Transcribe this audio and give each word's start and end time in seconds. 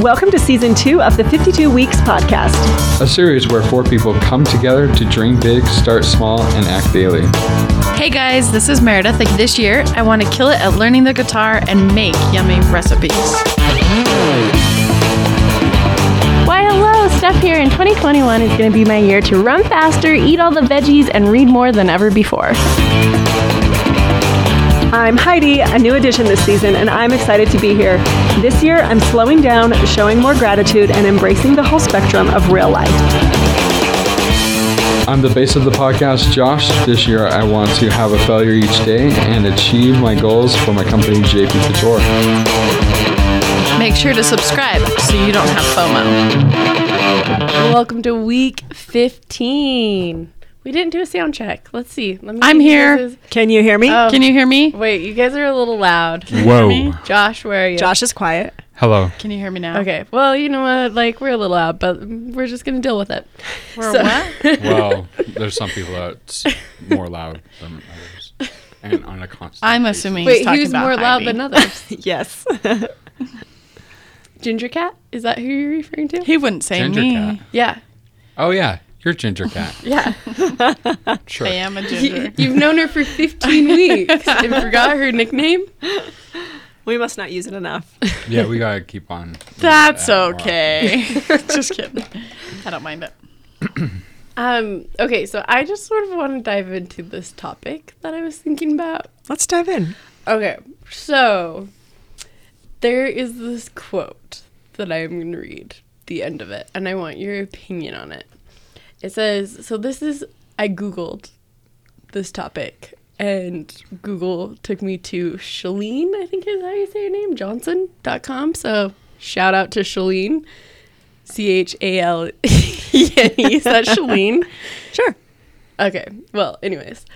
Welcome 0.00 0.30
to 0.30 0.38
season 0.38 0.74
two 0.74 1.02
of 1.02 1.18
the 1.18 1.24
52 1.24 1.70
Weeks 1.70 1.96
podcast. 1.98 2.54
A 3.02 3.06
series 3.06 3.48
where 3.48 3.62
four 3.62 3.84
people 3.84 4.14
come 4.14 4.44
together 4.44 4.90
to 4.94 5.04
dream 5.04 5.38
big, 5.38 5.66
start 5.66 6.06
small, 6.06 6.40
and 6.40 6.64
act 6.68 6.90
daily. 6.90 7.26
Hey 7.98 8.08
guys, 8.08 8.50
this 8.50 8.70
is 8.70 8.80
Meredith. 8.80 9.18
Like 9.18 9.28
this 9.36 9.58
year, 9.58 9.84
I 9.88 10.00
want 10.00 10.22
to 10.22 10.30
kill 10.30 10.48
it 10.48 10.58
at 10.62 10.78
learning 10.78 11.04
the 11.04 11.12
guitar 11.12 11.60
and 11.68 11.94
make 11.94 12.14
yummy 12.32 12.60
recipes. 12.70 13.12
Why, 16.46 16.64
hello, 16.64 17.08
Steph 17.18 17.36
here, 17.42 17.58
and 17.58 17.70
2021 17.70 18.40
is 18.40 18.48
going 18.56 18.72
to 18.72 18.74
be 18.74 18.86
my 18.86 18.96
year 18.96 19.20
to 19.20 19.42
run 19.42 19.62
faster, 19.64 20.14
eat 20.14 20.40
all 20.40 20.50
the 20.50 20.62
veggies, 20.62 21.10
and 21.12 21.28
read 21.28 21.48
more 21.48 21.72
than 21.72 21.90
ever 21.90 22.10
before. 22.10 22.52
I'm 24.92 25.16
Heidi, 25.16 25.60
a 25.60 25.78
new 25.78 25.94
addition 25.94 26.24
this 26.26 26.44
season, 26.44 26.74
and 26.74 26.90
I'm 26.90 27.12
excited 27.12 27.48
to 27.52 27.60
be 27.60 27.76
here. 27.76 27.98
This 28.40 28.60
year, 28.60 28.78
I'm 28.78 28.98
slowing 28.98 29.40
down, 29.40 29.72
showing 29.86 30.18
more 30.18 30.34
gratitude, 30.34 30.90
and 30.90 31.06
embracing 31.06 31.54
the 31.54 31.62
whole 31.62 31.78
spectrum 31.78 32.28
of 32.30 32.50
real 32.50 32.70
life. 32.70 32.90
I'm 35.06 35.22
the 35.22 35.30
base 35.32 35.54
of 35.54 35.64
the 35.64 35.70
podcast, 35.70 36.32
Josh. 36.32 36.68
This 36.86 37.06
year, 37.06 37.28
I 37.28 37.44
want 37.44 37.70
to 37.76 37.88
have 37.88 38.10
a 38.10 38.18
failure 38.26 38.50
each 38.50 38.84
day 38.84 39.12
and 39.12 39.46
achieve 39.46 39.96
my 40.00 40.20
goals 40.20 40.56
for 40.56 40.72
my 40.72 40.82
company, 40.82 41.20
JP 41.20 41.52
Couture. 41.68 42.00
Make 43.78 43.94
sure 43.94 44.12
to 44.12 44.24
subscribe 44.24 44.82
so 45.02 45.14
you 45.24 45.30
don't 45.30 45.46
have 45.46 45.64
FOMO. 45.76 47.72
Welcome 47.72 48.02
to 48.02 48.20
week 48.20 48.64
15. 48.74 50.32
We 50.62 50.72
didn't 50.72 50.90
do 50.92 51.00
a 51.00 51.06
sound 51.06 51.32
check. 51.34 51.68
Let's 51.72 51.90
see. 51.92 52.18
Let 52.20 52.34
me 52.34 52.40
I'm 52.42 52.58
see 52.58 52.64
here. 52.64 53.16
Can 53.30 53.48
you 53.48 53.62
hear 53.62 53.78
me? 53.78 53.90
Oh. 53.90 54.08
Can 54.10 54.20
you 54.22 54.30
hear 54.32 54.46
me? 54.46 54.70
Wait, 54.70 55.00
you 55.02 55.14
guys 55.14 55.34
are 55.34 55.44
a 55.46 55.56
little 55.56 55.78
loud. 55.78 56.24
Whoa. 56.30 56.92
Josh, 57.04 57.44
where 57.44 57.64
are 57.64 57.68
you? 57.68 57.78
Josh 57.78 58.02
is 58.02 58.12
quiet. 58.12 58.52
Hello. 58.74 59.10
Can 59.18 59.30
you 59.30 59.38
hear 59.38 59.50
me 59.50 59.60
now? 59.60 59.80
Okay, 59.80 60.04
well, 60.10 60.34
you 60.36 60.48
know 60.48 60.62
what? 60.62 60.92
Like, 60.94 61.20
we're 61.20 61.30
a 61.30 61.36
little 61.36 61.54
loud, 61.56 61.78
but 61.78 62.00
we're 62.00 62.46
just 62.46 62.64
going 62.64 62.74
to 62.76 62.80
deal 62.86 62.98
with 62.98 63.10
it. 63.10 63.26
We're 63.76 63.92
So- 63.92 64.02
what? 64.02 64.60
Well, 64.62 65.06
there's 65.28 65.54
some 65.56 65.68
people 65.70 65.92
that's 65.94 66.44
more 66.88 67.08
loud 67.08 67.42
than 67.60 67.82
others, 67.92 68.32
and 68.82 69.04
on 69.04 69.22
a 69.22 69.28
constant. 69.28 69.70
I'm 69.70 69.82
basis. 69.84 69.98
assuming 70.04 70.26
Wait, 70.26 70.36
he's 70.38 70.44
talking 70.46 70.60
who's 70.60 70.70
about 70.70 70.82
more 70.82 70.96
loud 70.96 71.22
Heidi. 71.22 71.24
than 71.26 71.40
others? 71.40 71.84
Yes. 72.06 72.46
Ginger 74.40 74.68
Cat? 74.68 74.94
Is 75.12 75.22
that 75.24 75.38
who 75.38 75.44
you're 75.44 75.70
referring 75.70 76.08
to? 76.08 76.22
He 76.24 76.36
wouldn't 76.38 76.64
say 76.64 76.78
Ginger 76.78 77.00
me. 77.00 77.12
cat. 77.14 77.38
Yeah. 77.52 77.78
Oh 78.38 78.50
yeah, 78.50 78.78
you're 79.02 79.14
Ginger 79.14 79.46
Cat. 79.48 79.74
Yeah. 79.82 80.12
Sure. 81.26 81.46
I 81.46 81.50
am 81.50 81.76
a 81.76 81.82
You, 81.82 81.88
ginger. 81.88 82.32
you've 82.36 82.56
known 82.56 82.78
her 82.78 82.88
for 82.88 83.04
15 83.04 83.66
weeks 83.68 84.28
and 84.28 84.54
forgot 84.54 84.96
her 84.96 85.10
nickname? 85.12 85.64
we 86.84 86.98
must 86.98 87.16
not 87.18 87.30
use 87.32 87.46
it 87.46 87.54
enough. 87.54 87.96
Yeah, 88.28 88.46
we 88.46 88.58
gotta 88.58 88.80
keep 88.80 89.10
on. 89.10 89.36
That's 89.58 90.08
adding 90.08 90.32
more. 90.32 90.40
okay. 90.40 91.04
Just 91.48 91.72
kidding. 91.72 92.04
I 92.64 92.70
don't 92.70 92.82
mind 92.84 93.04
it. 93.04 93.90
Um, 94.36 94.86
okay, 94.98 95.26
so 95.26 95.44
I 95.48 95.64
just 95.64 95.84
sort 95.86 96.04
of 96.04 96.10
want 96.16 96.32
to 96.38 96.42
dive 96.42 96.72
into 96.72 97.02
this 97.02 97.30
topic 97.32 97.92
that 98.00 98.14
I 98.14 98.22
was 98.22 98.38
thinking 98.38 98.72
about. 98.72 99.08
Let's 99.28 99.46
dive 99.46 99.68
in. 99.68 99.94
Okay, 100.26 100.56
so 100.90 101.68
there 102.80 103.04
is 103.06 103.36
this 103.38 103.68
quote 103.68 104.40
that 104.74 104.90
I'm 104.90 105.10
going 105.10 105.32
to 105.32 105.38
read, 105.38 105.76
the 106.06 106.22
end 106.22 106.40
of 106.40 106.50
it, 106.50 106.70
and 106.74 106.88
I 106.88 106.94
want 106.94 107.18
your 107.18 107.42
opinion 107.42 107.94
on 107.94 108.12
it. 108.12 108.24
It 109.02 109.12
says, 109.12 109.64
so 109.66 109.76
this 109.76 110.02
is, 110.02 110.24
I 110.58 110.68
Googled 110.68 111.30
this 112.12 112.30
topic, 112.30 112.94
and 113.18 113.74
Google 114.02 114.56
took 114.62 114.82
me 114.82 114.98
to 114.98 115.32
Chalene, 115.34 116.14
I 116.14 116.26
think 116.26 116.46
is 116.46 116.62
how 116.62 116.70
you 116.72 116.86
say 116.86 117.02
your 117.02 117.10
name, 117.10 117.36
Johnson.com. 117.36 118.54
So 118.54 118.92
shout 119.18 119.54
out 119.54 119.70
to 119.72 119.80
Chalene, 119.80 120.44
C 121.24 121.48
H 121.48 121.76
A 121.80 122.00
L 122.00 122.28
E 122.28 123.12
N 123.16 123.30
E. 123.38 123.54
Is 123.56 123.64
that 123.64 123.84
Chalene? 123.84 124.44
Sure. 124.92 125.14
Okay. 125.78 126.04
Well, 126.32 126.58
anyways. 126.62 127.06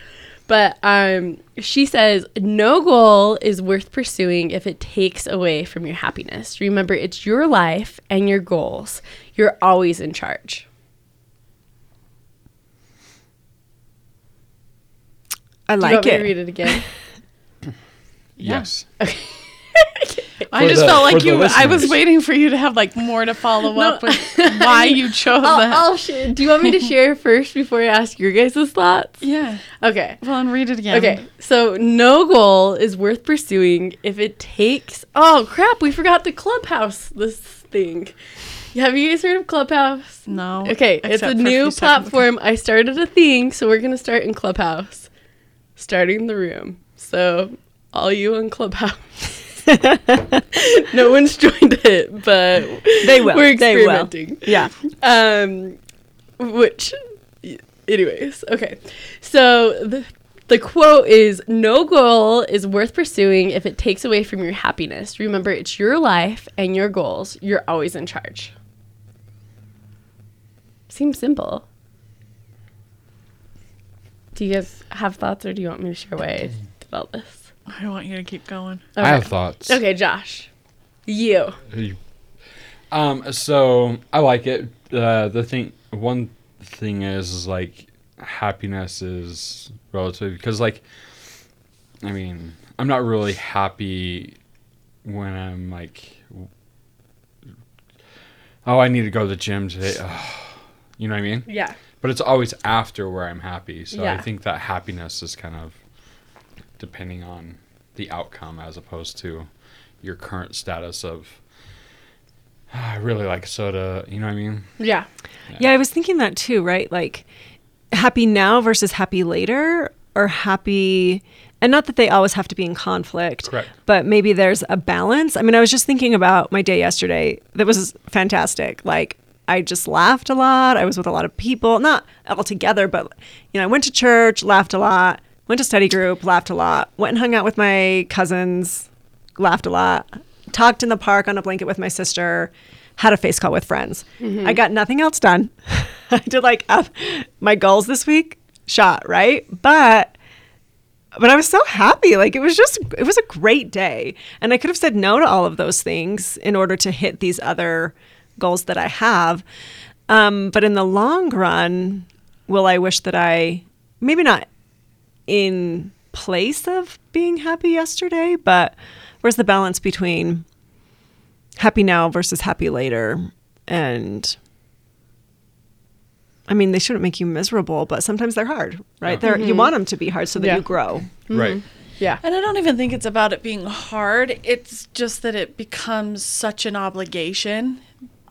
But 0.46 0.78
um 0.82 1.38
she 1.58 1.86
says 1.86 2.24
no 2.38 2.82
goal 2.82 3.38
is 3.42 3.60
worth 3.60 3.90
pursuing 3.90 4.50
if 4.52 4.66
it 4.66 4.78
takes 4.78 5.26
away 5.26 5.64
from 5.64 5.86
your 5.86 5.96
happiness. 5.96 6.60
Remember 6.60 6.94
it's 6.94 7.26
your 7.26 7.46
life 7.46 7.98
and 8.08 8.28
your 8.28 8.38
goals. 8.38 9.02
You're 9.34 9.58
always 9.60 10.00
in 10.00 10.12
charge. 10.12 10.68
I 15.68 15.76
Do 15.76 15.78
you 15.78 15.82
like 15.82 15.92
want 15.94 16.04
me 16.06 16.10
to 16.10 16.16
it. 16.18 16.22
read 16.22 16.36
it 16.38 16.48
again? 16.48 16.82
Yes. 18.36 18.84
I 19.00 20.62
For 20.64 20.68
just 20.68 20.80
the- 20.80 20.86
felt 20.86 21.08
for 21.08 21.14
like 21.14 21.22
the 21.22 21.28
you. 21.28 21.34
I 21.36 21.66
was 21.66 21.82
listeners. 21.82 21.90
waiting 21.90 22.20
for 22.20 22.32
you 22.32 22.50
to 22.50 22.56
have 22.56 22.74
like 22.76 22.96
more 22.96 23.24
to 23.24 23.32
follow 23.34 23.80
up 23.80 24.02
with 24.02 24.16
why 24.36 24.84
you 24.86 25.10
chose 25.12 25.42
I'll, 25.44 25.58
that. 25.58 25.72
I'll 25.72 25.96
sh- 25.96 26.32
do 26.32 26.42
you 26.42 26.48
want 26.48 26.62
me 26.64 26.72
to 26.72 26.80
share 26.80 27.14
first 27.14 27.54
before 27.54 27.80
I 27.80 27.86
ask 27.86 28.18
your 28.18 28.32
guys' 28.32 28.70
thoughts? 28.72 29.22
yeah. 29.22 29.58
Okay. 29.82 30.18
Well, 30.22 30.34
and 30.40 30.52
read 30.52 30.68
it 30.70 30.78
again. 30.80 30.96
Okay, 30.98 31.24
so 31.38 31.76
no 31.76 32.26
goal 32.26 32.74
is 32.74 32.96
worth 32.96 33.24
pursuing 33.24 33.94
if 34.02 34.18
it 34.18 34.38
takes. 34.40 35.04
Oh 35.14 35.46
crap! 35.48 35.80
We 35.80 35.92
forgot 35.92 36.24
the 36.24 36.32
clubhouse. 36.32 37.08
This 37.10 37.38
thing. 37.38 38.08
Have 38.74 38.96
you 38.96 39.10
guys 39.10 39.22
heard 39.22 39.40
of 39.40 39.46
Clubhouse? 39.46 40.26
No. 40.26 40.66
Okay, 40.68 40.96
it's 40.96 41.06
a 41.06 41.12
except 41.14 41.36
for 41.36 41.42
new 41.42 41.44
few 41.50 41.70
seconds 41.70 41.78
platform. 41.78 42.38
I 42.42 42.56
started 42.56 42.98
a 42.98 43.06
thing, 43.06 43.52
so 43.52 43.68
we're 43.68 43.78
gonna 43.80 43.96
start 43.98 44.24
in 44.24 44.34
Clubhouse. 44.34 45.03
Starting 45.84 46.28
the 46.28 46.34
room. 46.34 46.78
So 46.96 47.58
all 47.92 48.10
you 48.10 48.36
on 48.36 48.48
Clubhouse. 48.48 48.96
no 50.94 51.10
one's 51.10 51.36
joined 51.36 51.74
it, 51.84 52.10
but 52.24 52.60
They 53.04 53.20
will. 53.20 53.36
We're 53.36 53.54
They 53.54 53.76
will. 53.76 53.90
experimenting. 54.06 54.38
Yeah. 54.46 54.70
Um, 55.02 55.78
which, 56.38 56.94
anyways, 57.86 58.44
okay. 58.50 58.78
So 59.20 59.84
the 59.84 60.06
the 60.48 60.58
quote 60.58 61.06
is: 61.06 61.42
"No 61.48 61.84
goal 61.84 62.40
is 62.40 62.66
worth 62.66 62.94
pursuing 62.94 63.50
if 63.50 63.66
it 63.66 63.76
takes 63.76 64.06
away 64.06 64.24
from 64.24 64.42
your 64.42 64.52
happiness. 64.52 65.20
Remember, 65.20 65.50
it's 65.50 65.78
your 65.78 65.98
life 65.98 66.48
and 66.56 66.74
your 66.74 66.88
goals. 66.88 67.36
You're 67.42 67.64
always 67.68 67.94
in 67.94 68.06
charge." 68.06 68.54
Seems 70.88 71.18
simple. 71.18 71.68
Do 74.34 74.44
you 74.44 74.54
guys 74.54 74.82
have 74.90 75.16
thoughts, 75.16 75.46
or 75.46 75.52
do 75.52 75.62
you 75.62 75.68
want 75.68 75.82
me 75.82 75.90
to 75.90 75.94
share 75.94 76.18
why 76.18 76.26
I 76.26 76.50
did 76.80 76.88
all 76.92 77.08
this? 77.12 77.52
I 77.66 77.88
want 77.88 78.06
you 78.06 78.16
to 78.16 78.24
keep 78.24 78.46
going. 78.46 78.80
I 78.96 79.08
have 79.08 79.24
thoughts. 79.24 79.70
Okay, 79.70 79.94
Josh, 79.94 80.50
you. 81.06 81.52
Um. 82.90 83.32
So 83.32 83.98
I 84.12 84.18
like 84.18 84.46
it. 84.46 84.68
Uh, 84.92 85.28
the 85.28 85.42
thing. 85.44 85.72
One 85.90 86.30
thing 86.60 87.02
is, 87.02 87.32
is 87.32 87.46
like 87.46 87.86
happiness 88.18 89.02
is 89.02 89.70
relative 89.92 90.32
because, 90.32 90.60
like, 90.60 90.82
I 92.02 92.12
mean, 92.12 92.52
I'm 92.78 92.88
not 92.88 93.04
really 93.04 93.34
happy 93.34 94.36
when 95.04 95.32
I'm 95.32 95.70
like, 95.70 96.16
oh, 98.66 98.78
I 98.78 98.88
need 98.88 99.02
to 99.02 99.10
go 99.10 99.20
to 99.20 99.28
the 99.28 99.36
gym 99.36 99.68
today. 99.68 99.94
Ugh. 100.00 100.43
You 100.98 101.08
know 101.08 101.14
what 101.14 101.20
I 101.20 101.22
mean? 101.22 101.44
Yeah. 101.46 101.74
But 102.00 102.10
it's 102.10 102.20
always 102.20 102.54
after 102.64 103.08
where 103.10 103.28
I'm 103.28 103.40
happy. 103.40 103.84
So 103.84 104.04
I 104.04 104.18
think 104.18 104.42
that 104.42 104.60
happiness 104.60 105.22
is 105.22 105.34
kind 105.34 105.56
of 105.56 105.74
depending 106.78 107.22
on 107.24 107.58
the 107.96 108.10
outcome 108.10 108.60
as 108.60 108.76
opposed 108.76 109.16
to 109.18 109.46
your 110.02 110.14
current 110.14 110.54
status 110.54 111.04
of 111.04 111.40
"Ah, 112.72 112.92
I 112.92 112.96
really 112.96 113.24
like 113.24 113.46
soda, 113.46 114.04
you 114.08 114.20
know 114.20 114.26
what 114.26 114.32
I 114.32 114.36
mean? 114.36 114.64
Yeah. 114.78 115.04
Yeah, 115.60 115.70
I 115.70 115.76
was 115.76 115.90
thinking 115.90 116.18
that 116.18 116.36
too, 116.36 116.62
right? 116.62 116.90
Like 116.92 117.24
happy 117.92 118.26
now 118.26 118.60
versus 118.60 118.92
happy 118.92 119.24
later 119.24 119.92
or 120.14 120.28
happy 120.28 121.22
and 121.60 121.70
not 121.70 121.86
that 121.86 121.96
they 121.96 122.10
always 122.10 122.34
have 122.34 122.46
to 122.48 122.54
be 122.54 122.64
in 122.64 122.74
conflict. 122.74 123.48
Correct. 123.50 123.70
But 123.86 124.04
maybe 124.04 124.34
there's 124.34 124.62
a 124.68 124.76
balance. 124.76 125.36
I 125.36 125.42
mean, 125.42 125.54
I 125.54 125.60
was 125.60 125.70
just 125.70 125.86
thinking 125.86 126.12
about 126.12 126.52
my 126.52 126.60
day 126.60 126.78
yesterday. 126.78 127.40
That 127.54 127.66
was 127.66 127.94
fantastic. 128.10 128.84
Like 128.84 129.16
I 129.46 129.62
just 129.62 129.86
laughed 129.86 130.30
a 130.30 130.34
lot. 130.34 130.76
I 130.76 130.84
was 130.84 130.96
with 130.96 131.06
a 131.06 131.10
lot 131.10 131.24
of 131.24 131.36
people, 131.36 131.78
not 131.78 132.04
all 132.28 132.44
together, 132.44 132.88
but 132.88 133.12
you 133.52 133.60
know, 133.60 133.64
I 133.64 133.66
went 133.66 133.84
to 133.84 133.92
church, 133.92 134.42
laughed 134.42 134.74
a 134.74 134.78
lot, 134.78 135.20
went 135.48 135.58
to 135.58 135.64
study 135.64 135.88
group, 135.88 136.24
laughed 136.24 136.50
a 136.50 136.54
lot, 136.54 136.90
went 136.96 137.10
and 137.10 137.18
hung 137.18 137.34
out 137.34 137.44
with 137.44 137.58
my 137.58 138.06
cousins, 138.10 138.88
laughed 139.38 139.66
a 139.66 139.70
lot, 139.70 140.08
talked 140.52 140.82
in 140.82 140.88
the 140.88 140.96
park 140.96 141.28
on 141.28 141.36
a 141.36 141.42
blanket 141.42 141.66
with 141.66 141.78
my 141.78 141.88
sister, 141.88 142.52
had 142.96 143.12
a 143.12 143.16
face 143.16 143.38
call 143.38 143.52
with 143.52 143.64
friends. 143.64 144.04
I 144.46 144.52
got 144.52 144.70
nothing 144.70 145.00
else 145.00 145.18
done. 145.20 145.50
I 146.10 146.18
did 146.18 146.42
like 146.42 146.64
uh, 146.68 146.84
my 147.40 147.54
goals 147.54 147.86
this 147.86 148.06
week, 148.06 148.38
shot, 148.66 149.06
right? 149.08 149.46
But 149.62 150.16
but 151.18 151.30
I 151.30 151.36
was 151.36 151.48
so 151.48 151.64
happy. 151.66 152.16
Like 152.16 152.34
it 152.34 152.40
was 152.40 152.56
just 152.56 152.78
it 152.96 153.04
was 153.04 153.18
a 153.18 153.22
great 153.28 153.70
day. 153.70 154.14
And 154.40 154.52
I 154.52 154.58
could 154.58 154.70
have 154.70 154.76
said 154.76 154.96
no 154.96 155.20
to 155.20 155.26
all 155.26 155.44
of 155.44 155.56
those 155.56 155.82
things 155.82 156.36
in 156.38 156.56
order 156.56 156.76
to 156.76 156.90
hit 156.90 157.20
these 157.20 157.38
other 157.40 157.94
goals 158.38 158.64
that 158.64 158.76
I 158.76 158.88
have. 158.88 159.44
Um, 160.08 160.50
but 160.50 160.64
in 160.64 160.74
the 160.74 160.84
long 160.84 161.30
run, 161.30 162.04
will 162.48 162.66
I 162.66 162.78
wish 162.78 163.00
that 163.00 163.14
I 163.14 163.62
maybe 164.00 164.22
not 164.22 164.48
in 165.26 165.90
place 166.12 166.68
of 166.68 166.98
being 167.12 167.38
happy 167.38 167.70
yesterday, 167.70 168.36
but 168.36 168.74
where's 169.20 169.36
the 169.36 169.44
balance 169.44 169.78
between 169.78 170.44
happy 171.56 171.82
now 171.82 172.08
versus 172.08 172.42
happy 172.42 172.68
later. 172.70 173.30
And 173.66 174.36
I 176.48 176.54
mean, 176.54 176.72
they 176.72 176.78
shouldn't 176.78 177.02
make 177.02 177.20
you 177.20 177.26
miserable, 177.26 177.86
but 177.86 178.04
sometimes 178.04 178.34
they're 178.34 178.44
hard, 178.44 178.82
right? 179.00 179.12
Yeah. 179.12 179.16
They're, 179.36 179.38
You 179.38 179.54
want 179.54 179.72
them 179.74 179.84
to 179.86 179.96
be 179.96 180.08
hard 180.08 180.28
so 180.28 180.38
that 180.40 180.46
Yeah. 180.46 180.56
you 180.56 180.62
grow. 180.62 181.02
Right. 181.28 181.62
Yeah. 181.98 182.18
And 182.22 182.34
I 182.34 182.40
don't 182.40 182.58
even 182.58 182.76
think 182.76 182.92
it's 182.92 183.06
about 183.06 183.32
it 183.32 183.42
being 183.42 183.64
hard. 183.64 184.38
It's 184.42 184.86
just 184.94 185.22
that 185.22 185.34
it 185.34 185.56
becomes 185.56 186.22
such 186.24 186.66
an 186.66 186.76
obligation 186.76 187.80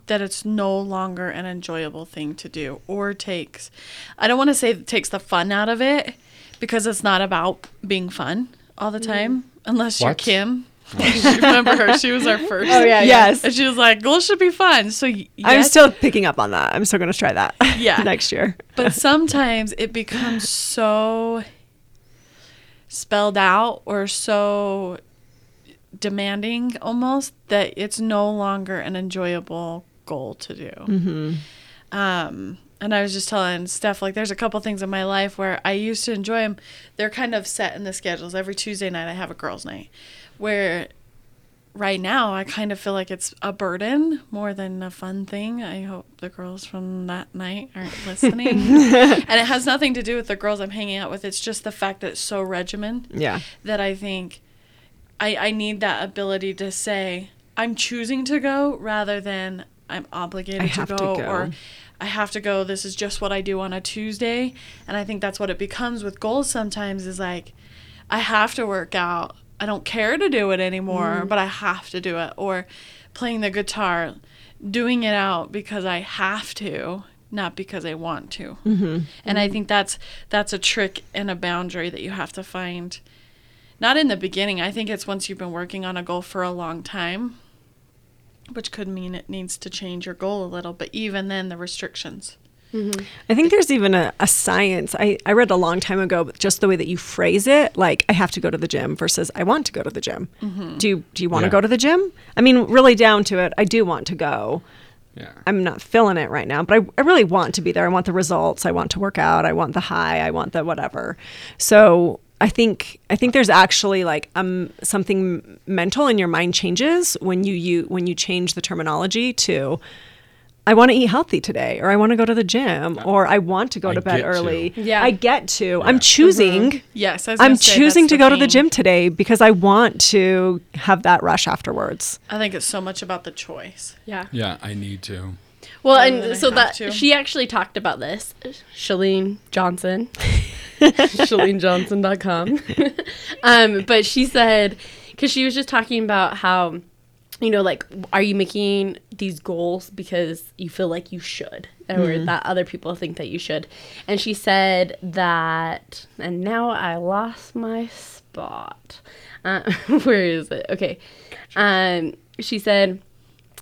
that 0.08 0.22
it's 0.22 0.44
no 0.44 0.78
longer 0.78 1.30
an 1.30 1.46
enjoyable 1.46 2.06
thing 2.06 2.36
to 2.36 2.50
do 2.50 2.82
or 2.88 3.14
takes 3.14 3.72
I 4.18 4.28
don't 4.28 4.38
want 4.38 4.50
to 4.50 4.54
say 4.54 4.72
it 4.72 4.88
takes 4.88 5.10
the 5.10 5.20
fun 5.20 5.52
out 5.52 5.70
of 5.70 5.82
it 5.82 6.16
because 6.60 6.88
it's 6.88 7.04
not 7.04 7.22
about 7.22 7.68
being 7.86 8.10
fun 8.10 8.50
all 8.78 8.92
the 8.92 9.00
mm-hmm. 9.00 9.12
time 9.12 9.44
unless 9.66 10.02
you're 10.02 10.14
Kim. 10.14 10.66
Remember 10.94 11.76
her? 11.76 11.98
She 11.98 12.12
was 12.12 12.28
our 12.28 12.36
oh, 12.40 12.48
first. 12.48 12.72
Oh 12.72 12.80
yeah. 12.80 13.02
yeah. 13.02 13.04
yes. 13.04 13.44
And 13.44 13.54
she 13.54 13.66
was 13.66 13.78
like, 13.78 14.02
"Goals 14.02 14.26
should 14.26 14.38
be 14.38 14.52
fun." 14.52 14.92
So 14.92 15.12
I'm 15.44 15.64
still 15.64 15.92
picking 15.92 16.26
up 16.26 16.40
on 16.40 16.52
that. 16.52 16.76
I'm 16.76 16.86
still 16.86 17.00
going 17.00 17.12
to 17.12 17.18
try 17.18 17.34
that 17.34 17.56
Yeah. 17.78 18.04
next 18.04 18.32
year. 18.32 18.56
but 18.76 18.94
sometimes 18.94 19.74
it 19.78 19.92
becomes 19.92 20.48
so 20.48 21.44
spelled 22.88 23.38
out 23.38 23.82
or 23.86 24.06
so 24.08 25.00
demanding 25.98 26.78
almost 26.82 27.34
that 27.48 27.74
it's 27.76 28.00
no 28.00 28.30
longer 28.32 28.80
an 28.80 28.96
enjoyable 28.96 29.86
goal 30.06 30.36
to 30.36 30.54
do. 30.56 30.70
Mm-hmm. 30.70 31.34
Um, 31.98 32.58
and 32.82 32.94
I 32.94 33.02
was 33.02 33.14
just 33.14 33.30
telling 33.30 33.68
Steph, 33.68 34.02
like, 34.02 34.14
there's 34.14 34.32
a 34.32 34.36
couple 34.36 34.60
things 34.60 34.82
in 34.82 34.90
my 34.90 35.04
life 35.06 35.38
where 35.38 35.62
I 35.64 35.74
used 35.74 36.04
to 36.06 36.14
enjoy 36.14 36.40
them. 36.40 36.58
They're 36.98 37.10
kind 37.10 37.34
of 37.36 37.48
set 37.48 37.76
in 37.76 37.84
the 37.84 37.94
schedules. 37.94 38.36
Every 38.36 38.56
Tuesday 38.56 38.90
night, 38.90 39.10
I 39.10 39.14
have 39.14 39.32
a 39.32 39.36
girls' 39.36 39.64
night. 39.64 39.90
Where 40.38 40.88
right 41.76 42.00
now, 42.02 42.34
I 42.34 42.44
kind 42.44 42.72
of 42.72 42.80
feel 42.80 42.94
like 42.94 43.10
it's 43.10 43.34
a 43.42 43.54
burden 43.54 44.22
more 44.32 44.54
than 44.54 44.84
a 44.84 44.92
fun 44.92 45.26
thing. 45.26 45.64
I 45.64 45.84
hope 45.84 46.06
the 46.18 46.30
girls 46.30 46.66
from 46.66 47.08
that 47.08 47.34
night 47.34 47.70
aren't 47.76 47.94
listening. 48.08 48.50
and 48.60 49.40
it 49.40 49.46
has 49.46 49.66
nothing 49.66 49.94
to 49.94 50.04
do 50.04 50.16
with 50.16 50.28
the 50.28 50.36
girls 50.36 50.60
I'm 50.60 50.72
hanging 50.72 50.98
out 50.98 51.10
with. 51.10 51.24
It's 51.24 51.40
just 51.40 51.64
the 51.64 51.72
fact 51.72 52.02
that 52.02 52.12
it's 52.12 52.20
so 52.22 52.42
regimen 52.42 53.08
Yeah. 53.12 53.40
that 53.64 53.80
I 53.80 53.96
think 53.96 54.42
I, 55.20 55.36
I 55.38 55.52
need 55.52 55.80
that 55.80 56.04
ability 56.04 56.54
to 56.56 56.72
say 56.72 57.30
I'm 57.56 57.76
choosing 57.76 58.26
to 58.26 58.40
go 58.40 58.76
rather 58.78 59.22
than 59.22 59.66
I'm 59.90 60.08
obligated 60.12 60.62
to, 60.62 60.68
have 60.68 60.90
to 60.90 60.96
go, 60.96 61.16
go. 61.16 61.26
or 61.26 61.52
I 62.00 62.06
have 62.06 62.32
to 62.32 62.42
go. 62.42 62.64
This 62.64 62.86
is 62.86 62.96
just 62.96 63.22
what 63.22 63.32
I 63.32 63.42
do 63.42 63.60
on 63.60 63.74
a 63.74 63.82
Tuesday, 63.82 64.54
and 64.88 64.98
I 64.98 65.04
think 65.04 65.22
that's 65.22 65.40
what 65.40 65.50
it 65.50 65.58
becomes 65.58 66.04
with 66.04 66.20
goals. 66.20 66.50
Sometimes 66.50 67.06
is 67.06 67.20
like 67.20 67.54
I 68.10 68.20
have 68.20 68.56
to 68.56 68.66
work 68.66 68.96
out. 68.96 69.36
I 69.60 69.66
don't 69.66 69.86
care 69.86 70.18
to 70.18 70.30
do 70.30 70.52
it 70.52 70.60
anymore, 70.60 71.24
but 71.26 71.38
I 71.38 71.46
have 71.46 71.90
to 71.92 72.02
do 72.02 72.18
it. 72.18 72.34
Or 72.36 72.68
playing 73.14 73.42
the 73.42 73.50
guitar, 73.50 74.16
doing 74.70 75.04
it 75.04 75.14
out 75.14 75.52
because 75.52 75.86
I 75.86 76.00
have 76.00 76.54
to, 76.56 77.04
not 77.32 77.56
because 77.56 77.86
I 77.86 77.94
want 77.94 78.32
to. 78.32 78.58
Mm-hmm. 78.66 79.00
And 79.26 79.40
I 79.40 79.48
think 79.48 79.68
that's 79.68 79.98
that's 80.30 80.54
a 80.54 80.60
trick 80.60 81.04
and 81.14 81.32
a 81.32 81.36
boundary 81.36 81.90
that 81.90 82.02
you 82.02 82.12
have 82.12 82.34
to 82.34 82.44
find. 82.44 83.00
Not 83.80 83.98
in 83.98 84.08
the 84.08 84.18
beginning. 84.18 84.62
I 84.62 84.72
think 84.72 84.90
it's 84.90 85.08
once 85.08 85.28
you've 85.28 85.40
been 85.40 85.52
working 85.52 85.86
on 85.86 85.98
a 85.98 86.04
goal 86.04 86.22
for 86.22 86.44
a 86.44 86.52
long 86.52 86.84
time, 86.84 87.40
which 88.52 88.72
could 88.72 88.88
mean 88.88 89.16
it 89.16 89.30
needs 89.30 89.58
to 89.58 89.70
change 89.70 90.06
your 90.06 90.16
goal 90.16 90.46
a 90.46 90.48
little, 90.48 90.74
but 90.74 90.90
even 90.92 91.28
then 91.28 91.50
the 91.50 91.58
restrictions. 91.58 92.38
Mm-hmm. 92.74 93.02
I 93.30 93.36
think 93.36 93.52
there's 93.52 93.70
even 93.70 93.94
a, 93.94 94.12
a 94.20 94.26
science. 94.26 94.96
I, 94.98 95.20
I 95.28 95.34
read 95.34 95.52
a 95.52 95.56
long 95.56 95.80
time 95.80 96.00
ago, 96.00 96.24
but 96.24 96.40
just 96.40 96.60
the 96.60 96.68
way 96.68 96.76
that 96.76 96.88
you 96.88 96.98
phrase 96.98 97.46
it, 97.46 97.78
like 97.78 98.04
I 98.10 98.14
have 98.14 98.32
to 98.32 98.40
go 98.40 98.50
to 98.50 98.58
the 98.58 98.68
gym 98.68 98.96
versus 98.96 99.30
I 99.36 99.44
want 99.44 99.68
to 99.68 99.72
go 99.72 99.84
to 99.84 99.92
the 99.92 100.02
gym. 100.02 100.28
Mm-hmm. 100.42 100.78
Do 100.80 100.88
you 100.90 101.04
do 101.14 101.22
you 101.22 101.30
want 101.30 101.44
to 101.44 101.48
Yeah. 101.48 101.52
go 101.52 101.62
to 101.62 101.68
the 101.68 101.78
gym? 101.78 102.12
I 102.36 102.42
mean, 102.42 102.64
really 102.64 102.96
down 102.96 103.24
to 103.26 103.38
it, 103.38 103.54
I 103.60 103.64
do 103.64 103.86
want 103.86 104.08
to 104.08 104.16
go. 104.16 104.64
Yeah. 105.16 105.32
I'm 105.46 105.64
not 105.64 105.84
feeling 105.84 106.18
it 106.18 106.32
right 106.32 106.48
now, 106.48 106.64
but 106.64 106.80
I, 106.80 106.86
I 106.98 107.02
really 107.02 107.24
want 107.24 107.54
to 107.56 107.62
be 107.62 107.72
there. 107.72 107.86
I 107.86 107.90
want 107.90 108.08
the 108.08 108.14
results. 108.14 108.66
I 108.66 108.72
want 108.72 108.90
to 108.92 109.00
work 109.00 109.20
out. 109.20 109.46
I 109.46 109.54
want 109.54 109.74
the 109.74 109.80
high. 109.80 110.22
I 110.22 110.32
want 110.32 110.54
the 110.54 110.64
whatever. 110.64 111.16
So 111.60 112.20
I 112.44 112.50
think 112.50 113.00
I 113.10 113.16
think 113.16 113.32
there's 113.34 113.50
actually 113.50 114.04
like 114.04 114.30
um 114.36 114.70
something 114.84 115.60
mental 115.66 116.08
in 116.08 116.18
your 116.18 116.28
mind 116.28 116.54
changes 116.54 117.16
when 117.22 117.44
you 117.46 117.54
you 117.68 117.84
when 117.84 118.06
you 118.06 118.16
change 118.16 118.54
the 118.54 118.62
terminology 118.62 119.32
to 119.48 119.80
I 120.66 120.74
want 120.74 120.92
to 120.92 120.96
eat 120.96 121.08
healthy 121.08 121.42
today, 121.42 121.82
or 121.82 121.90
I 121.90 121.98
want 121.98 122.12
to 122.12 122.16
go 122.16 122.24
to 122.24 122.34
the 122.34 122.44
gym, 122.56 122.98
or 123.04 123.28
I 123.28 123.38
want 123.38 123.74
to 123.74 123.82
go 123.82 123.90
I 123.90 123.96
to 123.96 124.02
bed 124.02 124.18
get 124.18 124.24
to. 124.24 124.28
early. 124.30 124.74
Yeah. 124.78 125.04
I 125.04 125.12
get 125.12 125.42
to. 125.60 125.82
I'm 125.84 125.96
Yeah. 125.96 126.00
choosing. 126.00 126.82
Yes, 126.94 127.28
I 127.28 127.32
was 127.34 127.42
I'm 127.42 127.56
say 127.58 127.76
choosing 127.76 128.08
to 128.08 128.18
go 128.18 128.30
to 128.30 128.38
the 128.38 128.48
gym 128.48 128.70
today 128.70 129.10
because 129.10 129.42
I 129.42 129.52
want 129.52 130.00
to 130.12 130.62
have 130.76 131.04
that 131.04 131.22
rush 131.22 131.48
afterwards. 131.50 132.18
I 132.30 132.38
think 132.38 132.54
it's 132.54 132.66
so 132.66 132.80
much 132.80 133.02
about 133.02 133.26
the 133.26 133.32
choice. 133.32 133.98
Yeah. 134.06 134.28
Yeah, 134.32 134.58
I 134.62 134.74
need 134.74 135.02
to. 135.04 135.34
Well, 135.84 135.98
and 135.98 136.38
so 136.38 136.50
that 136.52 136.76
to. 136.76 136.92
she 136.92 137.14
actually 137.14 137.46
talked 137.46 137.78
about 137.78 138.00
this. 138.00 138.34
Chalene 138.74 139.38
Johnson. 139.52 140.10
ChaleneJohnson.com. 140.80 142.60
um, 143.44 143.86
but 143.86 144.06
she 144.06 144.26
said, 144.26 144.78
because 145.12 145.32
she 145.32 145.46
was 145.46 145.54
just 145.54 145.70
talking 145.70 146.04
about 146.04 146.38
how, 146.38 146.80
you 147.40 147.50
know, 147.50 147.62
like, 147.62 147.86
are 148.12 148.22
you 148.22 148.36
making 148.36 148.98
these 149.16 149.40
goals 149.40 149.90
because 149.90 150.52
you 150.58 150.70
feel 150.70 150.88
like 150.88 151.12
you 151.12 151.20
should, 151.20 151.68
or 151.90 152.18
that 152.26 152.46
other 152.46 152.66
people 152.66 152.96
think 152.96 153.18
that 153.18 153.28
you 153.28 153.40
should? 153.40 153.68
And 154.08 154.20
she 154.20 154.34
said 154.34 154.98
that, 155.02 156.06
and 156.18 156.42
now 156.42 156.70
I 156.70 156.96
lost 156.96 157.56
my 157.56 157.88
spot. 157.88 159.02
Uh, 159.46 159.72
where 160.04 160.26
is 160.26 160.50
it? 160.52 160.66
Okay. 160.70 161.00
Um, 161.56 162.16
she 162.40 162.60
said, 162.60 163.02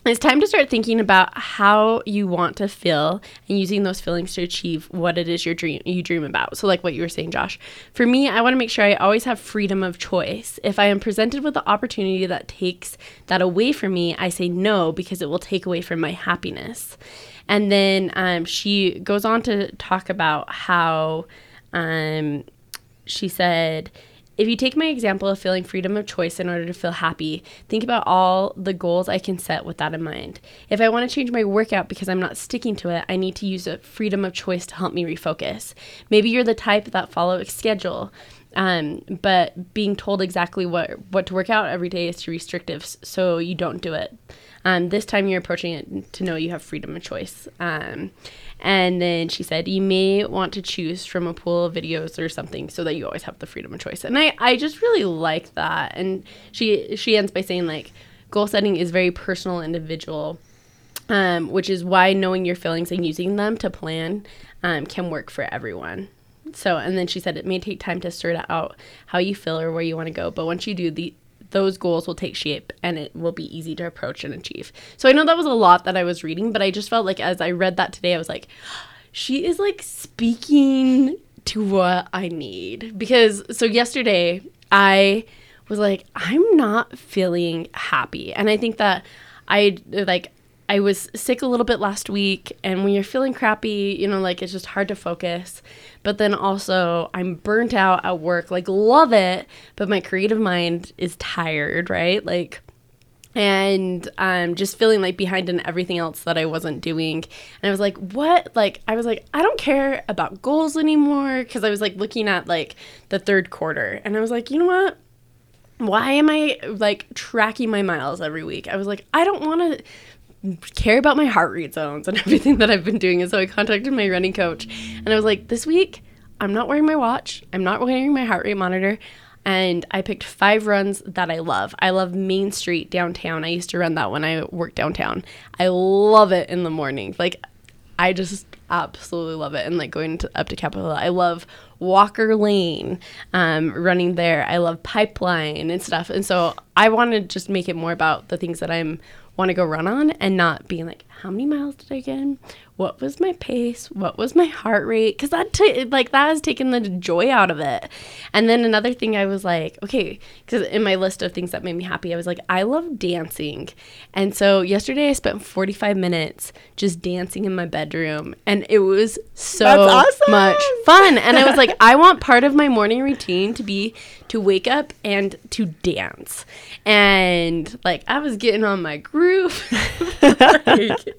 it's 0.04 0.20
time 0.20 0.42
to 0.42 0.48
start 0.48 0.68
thinking 0.68 1.00
about 1.00 1.38
how 1.38 2.02
you 2.08 2.28
want 2.28 2.56
to 2.58 2.68
feel 2.68 3.22
and 3.48 3.60
using 3.60 3.84
those 3.84 4.02
feelings 4.02 4.34
to 4.34 4.42
achieve 4.42 4.86
what 4.86 5.18
it 5.18 5.30
is 5.30 5.46
your 5.46 5.54
dream 5.54 5.80
you 5.86 6.02
dream 6.02 6.24
about. 6.24 6.58
So 6.58 6.66
like 6.66 6.84
what 6.84 6.96
you 6.96 7.04
were 7.04 7.10
saying, 7.10 7.30
Josh. 7.30 7.60
For 7.94 8.08
me, 8.08 8.28
I 8.28 8.42
want 8.42 8.54
to 8.54 8.58
make 8.58 8.72
sure 8.72 8.84
I 8.84 8.96
always 8.96 9.26
have 9.26 9.40
freedom 9.40 9.84
of 9.84 10.00
choice. 10.00 10.60
If 10.64 10.80
I 10.80 10.86
am 10.86 11.00
presented 11.00 11.44
with 11.44 11.54
the 11.54 11.68
opportunity 11.70 12.26
that 12.26 12.48
takes 12.48 12.98
that 13.28 13.44
away 13.44 13.72
from 13.72 13.94
me, 13.94 14.16
I 14.18 14.30
say 14.30 14.50
no 14.50 14.92
because 14.92 15.22
it 15.22 15.30
will 15.30 15.40
take 15.40 15.68
away 15.68 15.82
from 15.82 16.00
my 16.00 16.12
happiness. 16.12 16.98
And 17.48 17.72
then 17.72 18.12
um, 18.16 18.46
she 18.46 19.00
goes 19.00 19.24
on 19.24 19.44
to 19.44 19.72
talk 19.76 20.10
about 20.10 20.52
how 20.52 21.26
um, 21.74 22.44
she 23.06 23.28
said, 23.28 23.92
if 24.38 24.48
you 24.48 24.56
take 24.56 24.76
my 24.76 24.86
example 24.86 25.28
of 25.28 25.40
feeling 25.40 25.64
freedom 25.64 25.98
of 25.98 26.06
choice 26.06 26.40
in 26.40 26.50
order 26.50 26.66
to 26.66 26.74
feel 26.74 26.92
happy, 26.92 27.44
think 27.70 27.84
about 27.84 28.04
all 28.08 28.54
the 28.56 28.74
goals 28.74 29.10
I 29.10 29.20
can 29.20 29.38
set 29.38 29.66
with 29.66 29.78
that 29.78 29.94
in 29.94 30.02
mind. 30.02 30.40
If 30.70 30.82
I 30.82 30.90
want 30.90 31.10
to 31.10 31.14
change 31.14 31.32
my 31.32 31.44
workout 31.44 31.90
because 31.90 32.10
I'm 32.10 32.20
not 32.20 32.38
sticking 32.38 32.76
to 32.78 32.90
it, 32.90 33.06
I 33.10 33.18
need 33.18 33.36
to 33.36 33.46
use 33.46 33.68
a 33.68 33.78
freedom 33.80 34.26
of 34.26 34.34
choice 34.34 34.66
to 34.68 34.76
help 34.76 34.94
me 34.94 35.04
refocus. 35.04 35.74
Maybe 36.10 36.30
you're 36.30 36.44
the 36.44 36.56
type 36.56 36.86
that 36.86 37.12
follow 37.12 37.38
a 37.38 37.46
schedule. 37.46 38.12
Um, 38.56 39.02
but 39.22 39.74
being 39.74 39.96
told 39.96 40.22
exactly 40.22 40.66
what 40.66 40.92
what 41.12 41.26
to 41.28 41.34
work 41.34 41.50
out 41.50 41.70
every 41.70 41.88
day 41.88 42.10
is 42.10 42.18
too 42.18 42.32
restrictive, 42.32 42.84
so 42.84 43.38
you 43.38 43.56
don't 43.56 43.82
do 43.82 43.94
it. 43.94 44.18
Um, 44.66 44.90
this 44.90 45.06
time 45.06 45.28
you're 45.28 45.40
approaching 45.40 45.74
it 45.74 46.14
to 46.14 46.24
know 46.24 46.36
you 46.36 46.50
have 46.50 46.62
freedom 46.62 46.96
of 46.96 47.02
choice. 47.02 47.48
Um, 47.60 48.12
and 48.62 49.02
then 49.02 49.28
she 49.28 49.42
said, 49.42 49.68
you 49.68 49.82
may 49.82 50.24
want 50.26 50.54
to 50.54 50.62
choose 50.62 51.06
from 51.06 51.26
a 51.26 51.34
pool 51.34 51.66
of 51.66 51.74
videos 51.74 52.20
or 52.20 52.30
something 52.30 52.70
so 52.70 52.84
that 52.84 52.96
you 52.96 53.06
always 53.06 53.24
have 53.24 53.40
the 53.40 53.48
freedom 53.48 53.74
of 53.74 53.80
choice. 53.80 54.04
And 54.04 54.18
I, 54.18 54.36
I 54.38 54.56
just 54.56 54.82
really 54.82 55.04
like 55.04 55.54
that. 55.56 55.94
And 55.96 56.24
she 56.52 56.96
she 56.96 57.18
ends 57.18 57.32
by 57.32 57.42
saying 57.42 57.66
like 57.66 57.92
goal 58.30 58.48
setting 58.48 58.76
is 58.76 58.92
very 58.92 59.10
personal, 59.10 59.62
individual, 59.62 60.38
um, 61.10 61.50
which 61.50 61.70
is 61.70 61.84
why 61.84 62.14
knowing 62.14 62.46
your 62.46 62.56
feelings 62.56 62.92
and 62.92 63.06
using 63.06 63.36
them 63.36 63.58
to 63.58 63.70
plan 63.70 64.26
um, 64.62 64.86
can 64.86 65.10
work 65.10 65.32
for 65.32 65.44
everyone. 65.52 66.08
So, 66.54 66.78
and 66.78 66.98
then 66.98 67.08
she 67.08 67.20
said 67.20 67.38
it 67.38 67.46
may 67.46 67.60
take 67.60 67.80
time 67.80 68.00
to 68.02 68.12
sort 68.12 68.36
out 68.50 68.76
how 69.08 69.20
you 69.20 69.34
feel 69.34 69.60
or 69.60 69.72
where 69.72 69.82
you 69.82 69.96
want 69.96 70.08
to 70.08 70.14
go, 70.14 70.30
but 70.30 70.46
once 70.46 70.68
you 70.68 70.74
do, 70.74 70.92
the 70.92 71.14
those 71.52 71.78
goals 71.78 72.08
will 72.08 72.16
take 72.16 72.36
shape 72.36 72.74
and 72.82 72.98
it 72.98 73.16
will 73.16 73.32
be 73.32 73.56
easy 73.56 73.76
to 73.76 73.86
approach 73.86 74.24
and 74.24 74.34
achieve. 74.34 74.72
So 74.98 75.08
I 75.08 75.12
know 75.12 75.26
that 75.26 75.38
was 75.38 75.46
a 75.46 75.50
lot 75.50 75.86
that 75.86 75.96
I 75.96 76.04
was 76.04 76.24
reading, 76.24 76.52
but 76.52 76.62
I 76.62 76.72
just 76.72 76.90
felt 76.90 77.06
like 77.06 77.20
as 77.20 77.40
I 77.40 77.52
read 77.52 77.78
that 77.78 77.94
today, 77.94 78.16
I 78.16 78.18
was 78.18 78.30
like, 78.30 78.48
she 79.12 79.46
is 79.46 79.60
like 79.60 79.82
speaking 79.82 81.18
to 81.46 81.64
what 81.64 82.08
I 82.14 82.28
need. 82.28 82.98
Because 82.98 83.44
so 83.56 83.66
yesterday, 83.66 84.42
I 84.72 85.26
was 85.68 85.80
like, 85.80 86.06
I'm 86.16 86.56
not 86.56 86.98
feeling 86.98 87.68
happy. 87.74 88.34
And 88.34 88.50
I 88.50 88.58
think 88.58 88.78
that 88.78 89.06
I 89.48 89.78
like, 89.86 90.32
I 90.70 90.80
was 90.80 91.10
sick 91.14 91.42
a 91.42 91.48
little 91.48 91.66
bit 91.66 91.82
last 91.82 92.10
week, 92.10 92.58
and 92.64 92.84
when 92.84 92.94
you're 92.94 93.04
feeling 93.04 93.34
crappy, 93.34 93.98
you 94.00 94.08
know, 94.08 94.22
like 94.22 94.42
it's 94.42 94.54
just 94.54 94.68
hard 94.68 94.88
to 94.88 94.96
focus. 94.96 95.62
But 96.04 96.18
then 96.18 96.34
also, 96.34 97.10
I'm 97.14 97.36
burnt 97.36 97.74
out 97.74 98.04
at 98.04 98.20
work, 98.20 98.50
like, 98.50 98.68
love 98.68 99.14
it, 99.14 99.48
but 99.76 99.88
my 99.88 100.00
creative 100.00 100.40
mind 100.40 100.94
is 100.98 101.16
tired, 101.18 101.90
right? 101.90 102.26
Like, 102.26 102.62
and 103.36 104.10
um, 104.18 104.56
just 104.56 104.78
feeling 104.78 105.02
like 105.02 105.16
behind 105.16 105.48
in 105.48 105.66
everything 105.66 105.98
else 105.98 106.24
that 106.24 106.38
I 106.38 106.46
wasn't 106.46 106.82
doing. 106.82 107.24
And 107.62 107.70
I 107.70 107.70
was 107.70 107.80
like, 107.80 107.98
what? 107.98 108.54
Like, 108.56 108.82
I 108.88 108.96
was 108.96 109.06
like, 109.06 109.26
I 109.34 109.42
don't 109.42 109.58
care 109.58 110.04
about 110.10 110.42
goals 110.42 110.76
anymore 110.76 111.44
because 111.44 111.64
I 111.64 111.70
was 111.70 111.82
like 111.82 111.96
looking 111.96 112.28
at 112.28 112.48
like 112.48 112.76
the 113.10 113.20
third 113.20 113.50
quarter, 113.50 114.02
and 114.04 114.18
I 114.18 114.20
was 114.20 114.32
like, 114.32 114.52
you 114.52 114.60
know 114.60 114.66
what? 114.66 114.98
why 115.88 116.12
am 116.12 116.30
I 116.30 116.58
like 116.64 117.08
tracking 117.14 117.70
my 117.70 117.82
miles 117.82 118.22
every 118.22 118.44
week? 118.44 118.68
I 118.68 118.76
was 118.76 118.88
like, 118.88 119.06
I 119.14 119.24
don't 119.24 119.42
want 119.42 119.62
to 119.80 119.84
care 120.76 120.98
about 120.98 121.18
my 121.18 121.26
heart 121.26 121.52
rate 121.52 121.74
zones 121.74 122.08
and 122.08 122.18
everything 122.26 122.58
that 122.58 122.72
I've 122.72 122.84
been 122.84 122.98
doing. 122.98 123.22
And 123.22 123.30
so 123.30 123.40
I 123.40 123.46
contacted 123.46 123.94
my 123.94 124.10
running 124.10 124.34
coach 124.34 124.68
and 124.98 125.10
I 125.10 125.16
was 125.16 125.26
like, 125.26 125.48
this 125.48 125.66
week, 125.66 126.04
I'm 126.40 126.54
not 126.54 126.68
wearing 126.68 126.86
my 126.86 126.96
watch, 126.96 127.44
I'm 127.54 127.64
not 127.64 127.82
wearing 127.82 128.14
my 128.14 128.26
heart 128.26 128.46
rate 128.46 128.58
monitor. 128.58 128.98
And 129.44 129.86
I 129.90 130.04
picked 130.04 130.24
five 130.24 130.68
runs 130.68 131.02
that 131.06 131.32
I 131.32 131.40
love. 131.40 131.74
I 131.80 131.90
love 131.90 132.14
Main 132.14 132.52
Street 132.52 132.92
downtown. 132.92 133.44
I 133.44 133.48
used 133.48 133.72
to 133.72 133.80
run 133.80 133.96
that 133.96 134.12
when 134.12 134.24
I 134.24 134.44
worked 134.44 134.76
downtown. 134.76 135.26
I 135.60 135.68
love 135.70 136.32
it 136.32 136.50
in 136.50 136.64
the 136.64 136.70
morning. 136.70 137.16
Like, 137.18 137.44
I 137.98 138.14
just 138.14 138.46
absolutely 138.70 139.36
love 139.36 139.54
it. 139.56 139.66
And 139.66 139.78
like 139.78 139.92
going 139.92 140.18
to, 140.20 140.32
up 140.36 140.50
to 140.50 140.56
Capitol, 140.56 140.88
Hill. 140.88 140.96
I 140.96 141.10
love 141.10 141.46
Walker 141.80 142.36
Lane, 142.36 143.00
um, 143.34 143.74
running 143.74 144.16
there. 144.16 144.46
I 144.46 144.58
love 144.58 144.82
Pipeline 144.84 145.70
and 145.70 145.82
stuff. 145.82 146.10
And 146.10 146.26
so 146.26 146.56
I 146.78 146.90
want 146.90 147.12
to 147.12 147.20
just 147.20 147.50
make 147.50 147.68
it 147.68 147.76
more 147.76 147.92
about 147.92 148.30
the 148.30 148.38
things 148.38 148.60
that 148.60 148.72
I'm 148.72 149.00
want 149.38 149.50
to 149.50 149.54
go 149.54 149.66
run 149.66 149.88
on 149.88 150.12
and 150.12 150.38
not 150.38 150.68
being 150.68 150.86
like, 150.86 151.06
how 151.22 151.30
many 151.30 151.46
miles 151.46 151.76
did 151.76 151.92
I 151.92 152.00
get 152.00 152.18
in? 152.18 152.40
What 152.78 153.00
was 153.00 153.20
my 153.20 153.34
pace? 153.34 153.92
What 153.92 154.18
was 154.18 154.34
my 154.34 154.46
heart 154.46 154.88
rate? 154.88 155.16
Because 155.16 155.30
that 155.30 155.54
t- 155.54 155.86
like 155.86 156.10
that 156.12 156.30
has 156.30 156.42
taken 156.42 156.72
the 156.72 156.80
joy 156.80 157.30
out 157.30 157.52
of 157.52 157.60
it. 157.60 157.90
And 158.34 158.50
then 158.50 158.66
another 158.66 158.92
thing, 158.92 159.16
I 159.16 159.28
was 159.28 159.46
like, 159.46 159.78
okay, 159.84 160.18
because 160.44 160.64
in 160.68 160.82
my 160.82 160.96
list 160.96 161.22
of 161.22 161.32
things 161.32 161.52
that 161.52 161.64
made 161.64 161.76
me 161.76 161.84
happy, 161.84 162.12
I 162.12 162.18
was 162.18 162.26
like, 162.26 162.40
I 162.50 162.64
love 162.64 162.98
dancing, 162.98 163.70
and 164.16 164.36
so 164.36 164.62
yesterday 164.62 165.10
I 165.10 165.14
spent 165.14 165.44
45 165.44 165.96
minutes 165.96 166.54
just 166.76 167.02
dancing 167.02 167.46
in 167.46 167.54
my 167.54 167.66
bedroom, 167.68 168.34
and 168.48 168.66
it 168.68 168.80
was 168.80 169.20
so 169.36 169.68
awesome. 169.68 170.32
much 170.32 170.64
fun. 170.86 171.20
And 171.20 171.38
I 171.38 171.46
was 171.46 171.58
like, 171.58 171.76
I 171.80 171.96
want 171.96 172.20
part 172.20 172.44
of 172.44 172.56
my 172.56 172.68
morning 172.68 173.04
routine 173.04 173.54
to 173.56 173.64
be 173.64 173.94
to 174.30 174.42
wake 174.42 174.66
up 174.66 174.94
and 175.04 175.36
to 175.52 175.66
dance. 175.66 176.46
And 176.86 177.78
like 177.84 178.04
I 178.08 178.20
was 178.20 178.38
getting 178.38 178.64
on 178.64 178.82
my 178.82 178.98
groove. 178.98 179.62
Like, 180.22 181.11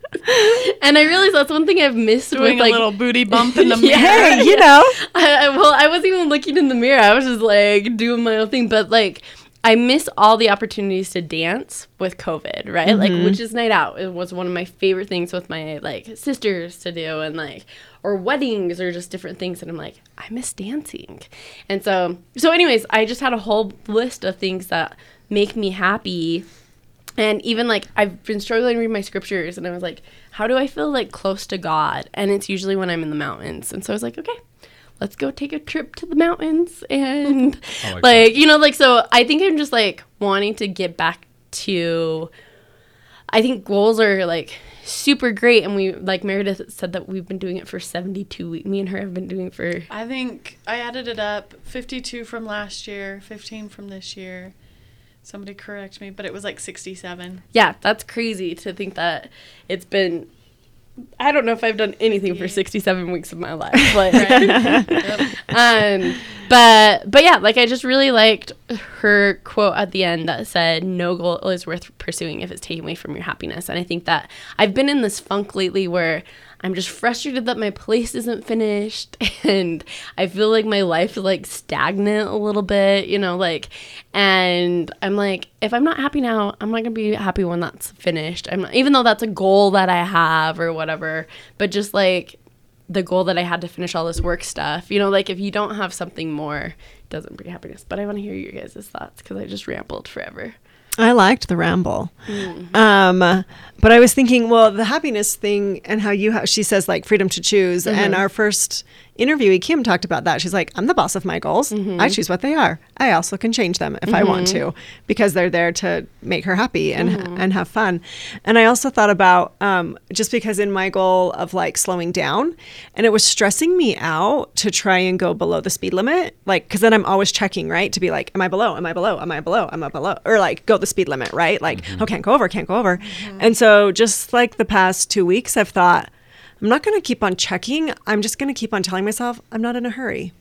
and 0.82 0.98
I 0.98 1.04
realized 1.04 1.34
that's 1.34 1.50
one 1.50 1.66
thing 1.66 1.80
I've 1.80 1.96
missed 1.96 2.30
Doing 2.30 2.42
with 2.42 2.60
like 2.60 2.70
a 2.70 2.72
little 2.72 2.92
booty 2.92 3.24
bump 3.24 3.56
in 3.56 3.68
the 3.68 3.76
mirror. 3.78 3.96
Hey, 3.96 4.42
you 4.42 4.56
know. 4.56 4.84
I, 5.14 5.46
I- 5.46 5.56
well, 5.56 5.72
I 5.74 5.88
wasn't 5.88 6.06
even 6.06 6.28
looking 6.28 6.56
in 6.56 6.68
the 6.68 6.74
mirror. 6.74 7.00
I 7.00 7.14
was 7.14 7.24
just 7.24 7.40
like 7.40 7.96
doing 7.96 8.22
my 8.22 8.36
own 8.36 8.48
thing. 8.48 8.68
But 8.68 8.90
like, 8.90 9.22
I 9.64 9.76
miss 9.76 10.08
all 10.16 10.36
the 10.36 10.50
opportunities 10.50 11.10
to 11.10 11.22
dance 11.22 11.86
with 12.00 12.18
COVID, 12.18 12.68
right? 12.68 12.96
Like, 12.96 13.12
mm-hmm. 13.12 13.24
which 13.24 13.38
is 13.38 13.54
night 13.54 13.70
out. 13.70 14.00
It 14.00 14.12
was 14.12 14.32
one 14.32 14.46
of 14.46 14.52
my 14.52 14.64
favorite 14.64 15.08
things 15.08 15.32
with 15.32 15.48
my 15.48 15.78
like 15.78 16.16
sisters 16.16 16.78
to 16.80 16.90
do, 16.90 17.20
and 17.20 17.36
like, 17.36 17.64
or 18.02 18.16
weddings, 18.16 18.80
or 18.80 18.90
just 18.90 19.10
different 19.10 19.38
things. 19.38 19.62
And 19.62 19.70
I'm 19.70 19.76
like, 19.76 20.02
I 20.18 20.26
miss 20.30 20.52
dancing. 20.52 21.20
And 21.68 21.84
so, 21.84 22.18
so, 22.36 22.50
anyways, 22.50 22.86
I 22.90 23.04
just 23.04 23.20
had 23.20 23.32
a 23.32 23.38
whole 23.38 23.72
list 23.86 24.24
of 24.24 24.36
things 24.36 24.66
that 24.66 24.96
make 25.30 25.54
me 25.54 25.70
happy 25.70 26.44
and 27.16 27.42
even 27.42 27.68
like 27.68 27.86
I've 27.96 28.22
been 28.22 28.40
struggling 28.40 28.74
to 28.74 28.80
read 28.80 28.90
my 28.90 29.00
scriptures, 29.00 29.58
and 29.58 29.66
I 29.66 29.70
was 29.70 29.82
like, 29.82 30.02
how 30.32 30.46
do 30.46 30.56
I 30.56 30.66
feel 30.66 30.90
like 30.90 31.12
close 31.12 31.46
to 31.48 31.58
God? 31.58 32.08
And 32.14 32.30
it's 32.30 32.48
usually 32.48 32.76
when 32.76 32.90
I'm 32.90 33.02
in 33.02 33.10
the 33.10 33.16
mountains. 33.16 33.72
And 33.72 33.84
so 33.84 33.92
I 33.92 33.94
was 33.94 34.02
like, 34.02 34.18
okay, 34.18 34.38
let's 35.00 35.16
go 35.16 35.30
take 35.30 35.52
a 35.52 35.58
trip 35.58 35.94
to 35.96 36.06
the 36.06 36.16
mountains. 36.16 36.82
And 36.90 37.58
like, 37.84 38.02
like 38.02 38.34
you 38.34 38.46
know, 38.46 38.56
like, 38.56 38.74
so 38.74 39.06
I 39.12 39.24
think 39.24 39.42
I'm 39.42 39.58
just 39.58 39.72
like 39.72 40.02
wanting 40.20 40.54
to 40.56 40.68
get 40.68 40.96
back 40.96 41.26
to, 41.52 42.30
I 43.28 43.42
think 43.42 43.64
goals 43.64 44.00
are 44.00 44.24
like 44.24 44.58
super 44.84 45.32
great. 45.32 45.64
And 45.64 45.76
we, 45.76 45.92
like 45.92 46.24
Meredith 46.24 46.72
said 46.72 46.92
that 46.94 47.08
we've 47.08 47.26
been 47.26 47.38
doing 47.38 47.58
it 47.58 47.68
for 47.68 47.78
72 47.78 48.50
weeks. 48.50 48.66
Me 48.66 48.80
and 48.80 48.88
her 48.88 48.98
have 49.00 49.12
been 49.12 49.28
doing 49.28 49.48
it 49.48 49.54
for, 49.54 49.82
I 49.90 50.06
think 50.06 50.58
I 50.66 50.78
added 50.78 51.08
it 51.08 51.18
up 51.18 51.54
52 51.64 52.24
from 52.24 52.46
last 52.46 52.86
year, 52.86 53.20
15 53.22 53.68
from 53.68 53.88
this 53.88 54.16
year. 54.16 54.54
Somebody 55.22 55.54
correct 55.54 56.00
me, 56.00 56.10
but 56.10 56.26
it 56.26 56.32
was 56.32 56.42
like 56.42 56.58
67. 56.58 57.42
yeah, 57.52 57.74
that's 57.80 58.02
crazy 58.02 58.54
to 58.56 58.72
think 58.72 58.94
that 58.94 59.30
it's 59.68 59.84
been. 59.84 60.28
I 61.18 61.32
don't 61.32 61.46
know 61.46 61.52
if 61.52 61.64
I've 61.64 61.78
done 61.78 61.94
anything 62.00 62.34
for 62.34 62.48
67 62.48 63.10
weeks 63.10 63.32
of 63.32 63.38
my 63.38 63.54
life, 63.54 63.72
but 63.94 64.14
um, 65.48 66.14
but 66.48 67.10
but 67.10 67.22
yeah, 67.22 67.36
like 67.36 67.56
I 67.56 67.64
just 67.66 67.82
really 67.84 68.10
liked 68.10 68.52
her 68.98 69.40
quote 69.44 69.74
at 69.76 69.92
the 69.92 70.04
end 70.04 70.28
that 70.28 70.46
said, 70.46 70.84
"No 70.84 71.16
goal 71.16 71.38
is 71.48 71.66
worth 71.66 71.96
pursuing 71.98 72.40
if 72.40 72.50
it's 72.50 72.60
taken 72.60 72.84
away 72.84 72.94
from 72.94 73.14
your 73.14 73.24
happiness." 73.24 73.70
And 73.70 73.78
I 73.78 73.84
think 73.84 74.04
that 74.04 74.28
I've 74.58 74.74
been 74.74 74.88
in 74.88 75.02
this 75.02 75.20
funk 75.20 75.54
lately 75.54 75.88
where 75.88 76.24
I'm 76.62 76.74
just 76.74 76.90
frustrated 76.90 77.46
that 77.46 77.58
my 77.58 77.70
place 77.70 78.14
isn't 78.14 78.44
finished, 78.44 79.16
and 79.44 79.84
I 80.16 80.26
feel 80.26 80.50
like 80.50 80.64
my 80.64 80.82
life 80.82 81.16
is 81.16 81.24
like 81.24 81.46
stagnant 81.46 82.28
a 82.28 82.36
little 82.36 82.62
bit, 82.62 83.08
you 83.08 83.18
know, 83.18 83.36
like, 83.36 83.68
and 84.14 84.90
I'm 85.02 85.16
like, 85.16 85.48
if 85.60 85.74
I'm 85.74 85.84
not 85.84 85.96
happy 85.96 86.20
now, 86.20 86.54
I'm 86.60 86.70
not 86.70 86.78
gonna 86.78 86.90
be 86.90 87.14
happy 87.14 87.44
when 87.44 87.60
that's 87.60 87.90
finished. 87.92 88.48
I'm 88.50 88.62
not, 88.62 88.74
even 88.74 88.92
though 88.92 89.02
that's 89.02 89.22
a 89.22 89.26
goal 89.28 89.72
that 89.72 89.88
I 89.88 90.04
have 90.04 90.60
or 90.60 90.72
whatever, 90.72 91.26
but 91.58 91.70
just 91.70 91.94
like 91.94 92.38
the 92.88 93.02
goal 93.02 93.24
that 93.24 93.38
I 93.38 93.42
had 93.42 93.60
to 93.62 93.68
finish 93.68 93.94
all 93.94 94.04
this 94.04 94.20
work 94.20 94.44
stuff. 94.44 94.90
You 94.90 94.98
know, 94.98 95.08
like 95.08 95.30
if 95.30 95.40
you 95.40 95.50
don't 95.50 95.74
have 95.74 95.92
something 95.92 96.30
more, 96.30 96.58
it 96.58 97.08
doesn't 97.10 97.36
bring 97.36 97.50
happiness. 97.50 97.84
But 97.88 97.98
I 97.98 98.06
want 98.06 98.18
to 98.18 98.22
hear 98.22 98.34
your 98.34 98.52
guys' 98.52 98.88
thoughts 98.88 99.22
because 99.22 99.36
I 99.36 99.46
just 99.46 99.66
rambled 99.66 100.08
forever. 100.08 100.54
I 100.98 101.12
liked 101.12 101.48
the 101.48 101.56
ramble. 101.56 102.10
Um, 102.74 103.18
but 103.80 103.90
I 103.92 103.98
was 103.98 104.14
thinking, 104.14 104.48
well, 104.50 104.70
the 104.70 104.84
happiness 104.84 105.34
thing 105.34 105.80
and 105.84 106.00
how 106.00 106.10
you, 106.10 106.32
ha- 106.32 106.44
she 106.44 106.62
says 106.62 106.86
like 106.88 107.04
freedom 107.04 107.28
to 107.30 107.40
choose. 107.40 107.86
And 107.86 108.14
our 108.14 108.28
first 108.28 108.84
interviewee, 109.18 109.60
Kim, 109.60 109.82
talked 109.82 110.04
about 110.04 110.24
that. 110.24 110.40
She's 110.40 110.54
like, 110.54 110.72
I'm 110.74 110.86
the 110.86 110.94
boss 110.94 111.14
of 111.14 111.24
my 111.24 111.38
goals. 111.38 111.70
Mm-hmm. 111.70 112.00
I 112.00 112.08
choose 112.08 112.28
what 112.28 112.40
they 112.40 112.54
are. 112.54 112.80
I 112.96 113.12
also 113.12 113.36
can 113.36 113.52
change 113.52 113.78
them 113.78 113.98
if 114.02 114.14
I 114.14 114.24
want 114.24 114.46
mm-hmm. 114.46 114.70
to 114.70 114.74
because 115.06 115.34
they're 115.34 115.50
there 115.50 115.72
to 115.72 116.06
make 116.22 116.44
her 116.44 116.54
happy 116.54 116.94
and, 116.94 117.10
mm-hmm. 117.10 117.36
and 117.38 117.52
have 117.52 117.68
fun. 117.68 118.00
And 118.44 118.58
I 118.58 118.64
also 118.64 118.90
thought 118.90 119.10
about 119.10 119.54
um, 119.60 119.98
just 120.12 120.30
because 120.30 120.58
in 120.58 120.72
my 120.72 120.88
goal 120.88 121.32
of 121.32 121.52
like 121.52 121.76
slowing 121.76 122.12
down, 122.12 122.56
and 122.94 123.04
it 123.04 123.10
was 123.10 123.24
stressing 123.24 123.76
me 123.76 123.96
out 123.96 124.54
to 124.56 124.70
try 124.70 124.98
and 124.98 125.18
go 125.18 125.34
below 125.34 125.60
the 125.60 125.70
speed 125.70 125.92
limit. 125.92 126.36
Like, 126.46 126.64
because 126.64 126.80
then 126.80 126.94
I'm 126.94 127.04
always 127.04 127.30
checking, 127.30 127.68
right? 127.68 127.92
To 127.92 128.00
be 128.00 128.10
like, 128.10 128.30
am 128.34 128.40
I 128.40 128.48
below? 128.48 128.76
Am 128.76 128.86
I 128.86 128.92
below? 128.92 129.18
Am 129.18 129.30
I 129.30 129.40
below? 129.40 129.68
Am 129.72 129.82
I 129.82 129.88
below? 129.88 130.16
Or 130.24 130.38
like, 130.38 130.64
go 130.66 130.78
the 130.78 130.86
speed 130.86 131.08
limit, 131.08 131.32
right? 131.32 131.60
Like, 131.60 131.84
oh, 132.00 132.06
can't 132.06 132.22
go 132.22 132.32
over, 132.32 132.48
can't 132.48 132.68
go 132.68 132.76
over. 132.76 132.98
And 133.40 133.56
so 133.56 133.92
just 133.92 134.32
like 134.32 134.56
the 134.56 134.64
past 134.64 135.10
two 135.10 135.26
weeks, 135.26 135.56
I've 135.56 135.68
thought, 135.68 136.10
I'm 136.62 136.68
not 136.68 136.84
going 136.84 136.96
to 136.96 137.02
keep 137.02 137.24
on 137.24 137.34
checking. 137.34 137.92
I'm 138.06 138.22
just 138.22 138.38
going 138.38 138.52
to 138.52 138.58
keep 138.58 138.72
on 138.72 138.84
telling 138.84 139.04
myself, 139.04 139.40
I'm 139.50 139.60
not 139.60 139.74
in 139.74 139.84
a 139.84 139.90
hurry. 139.90 140.32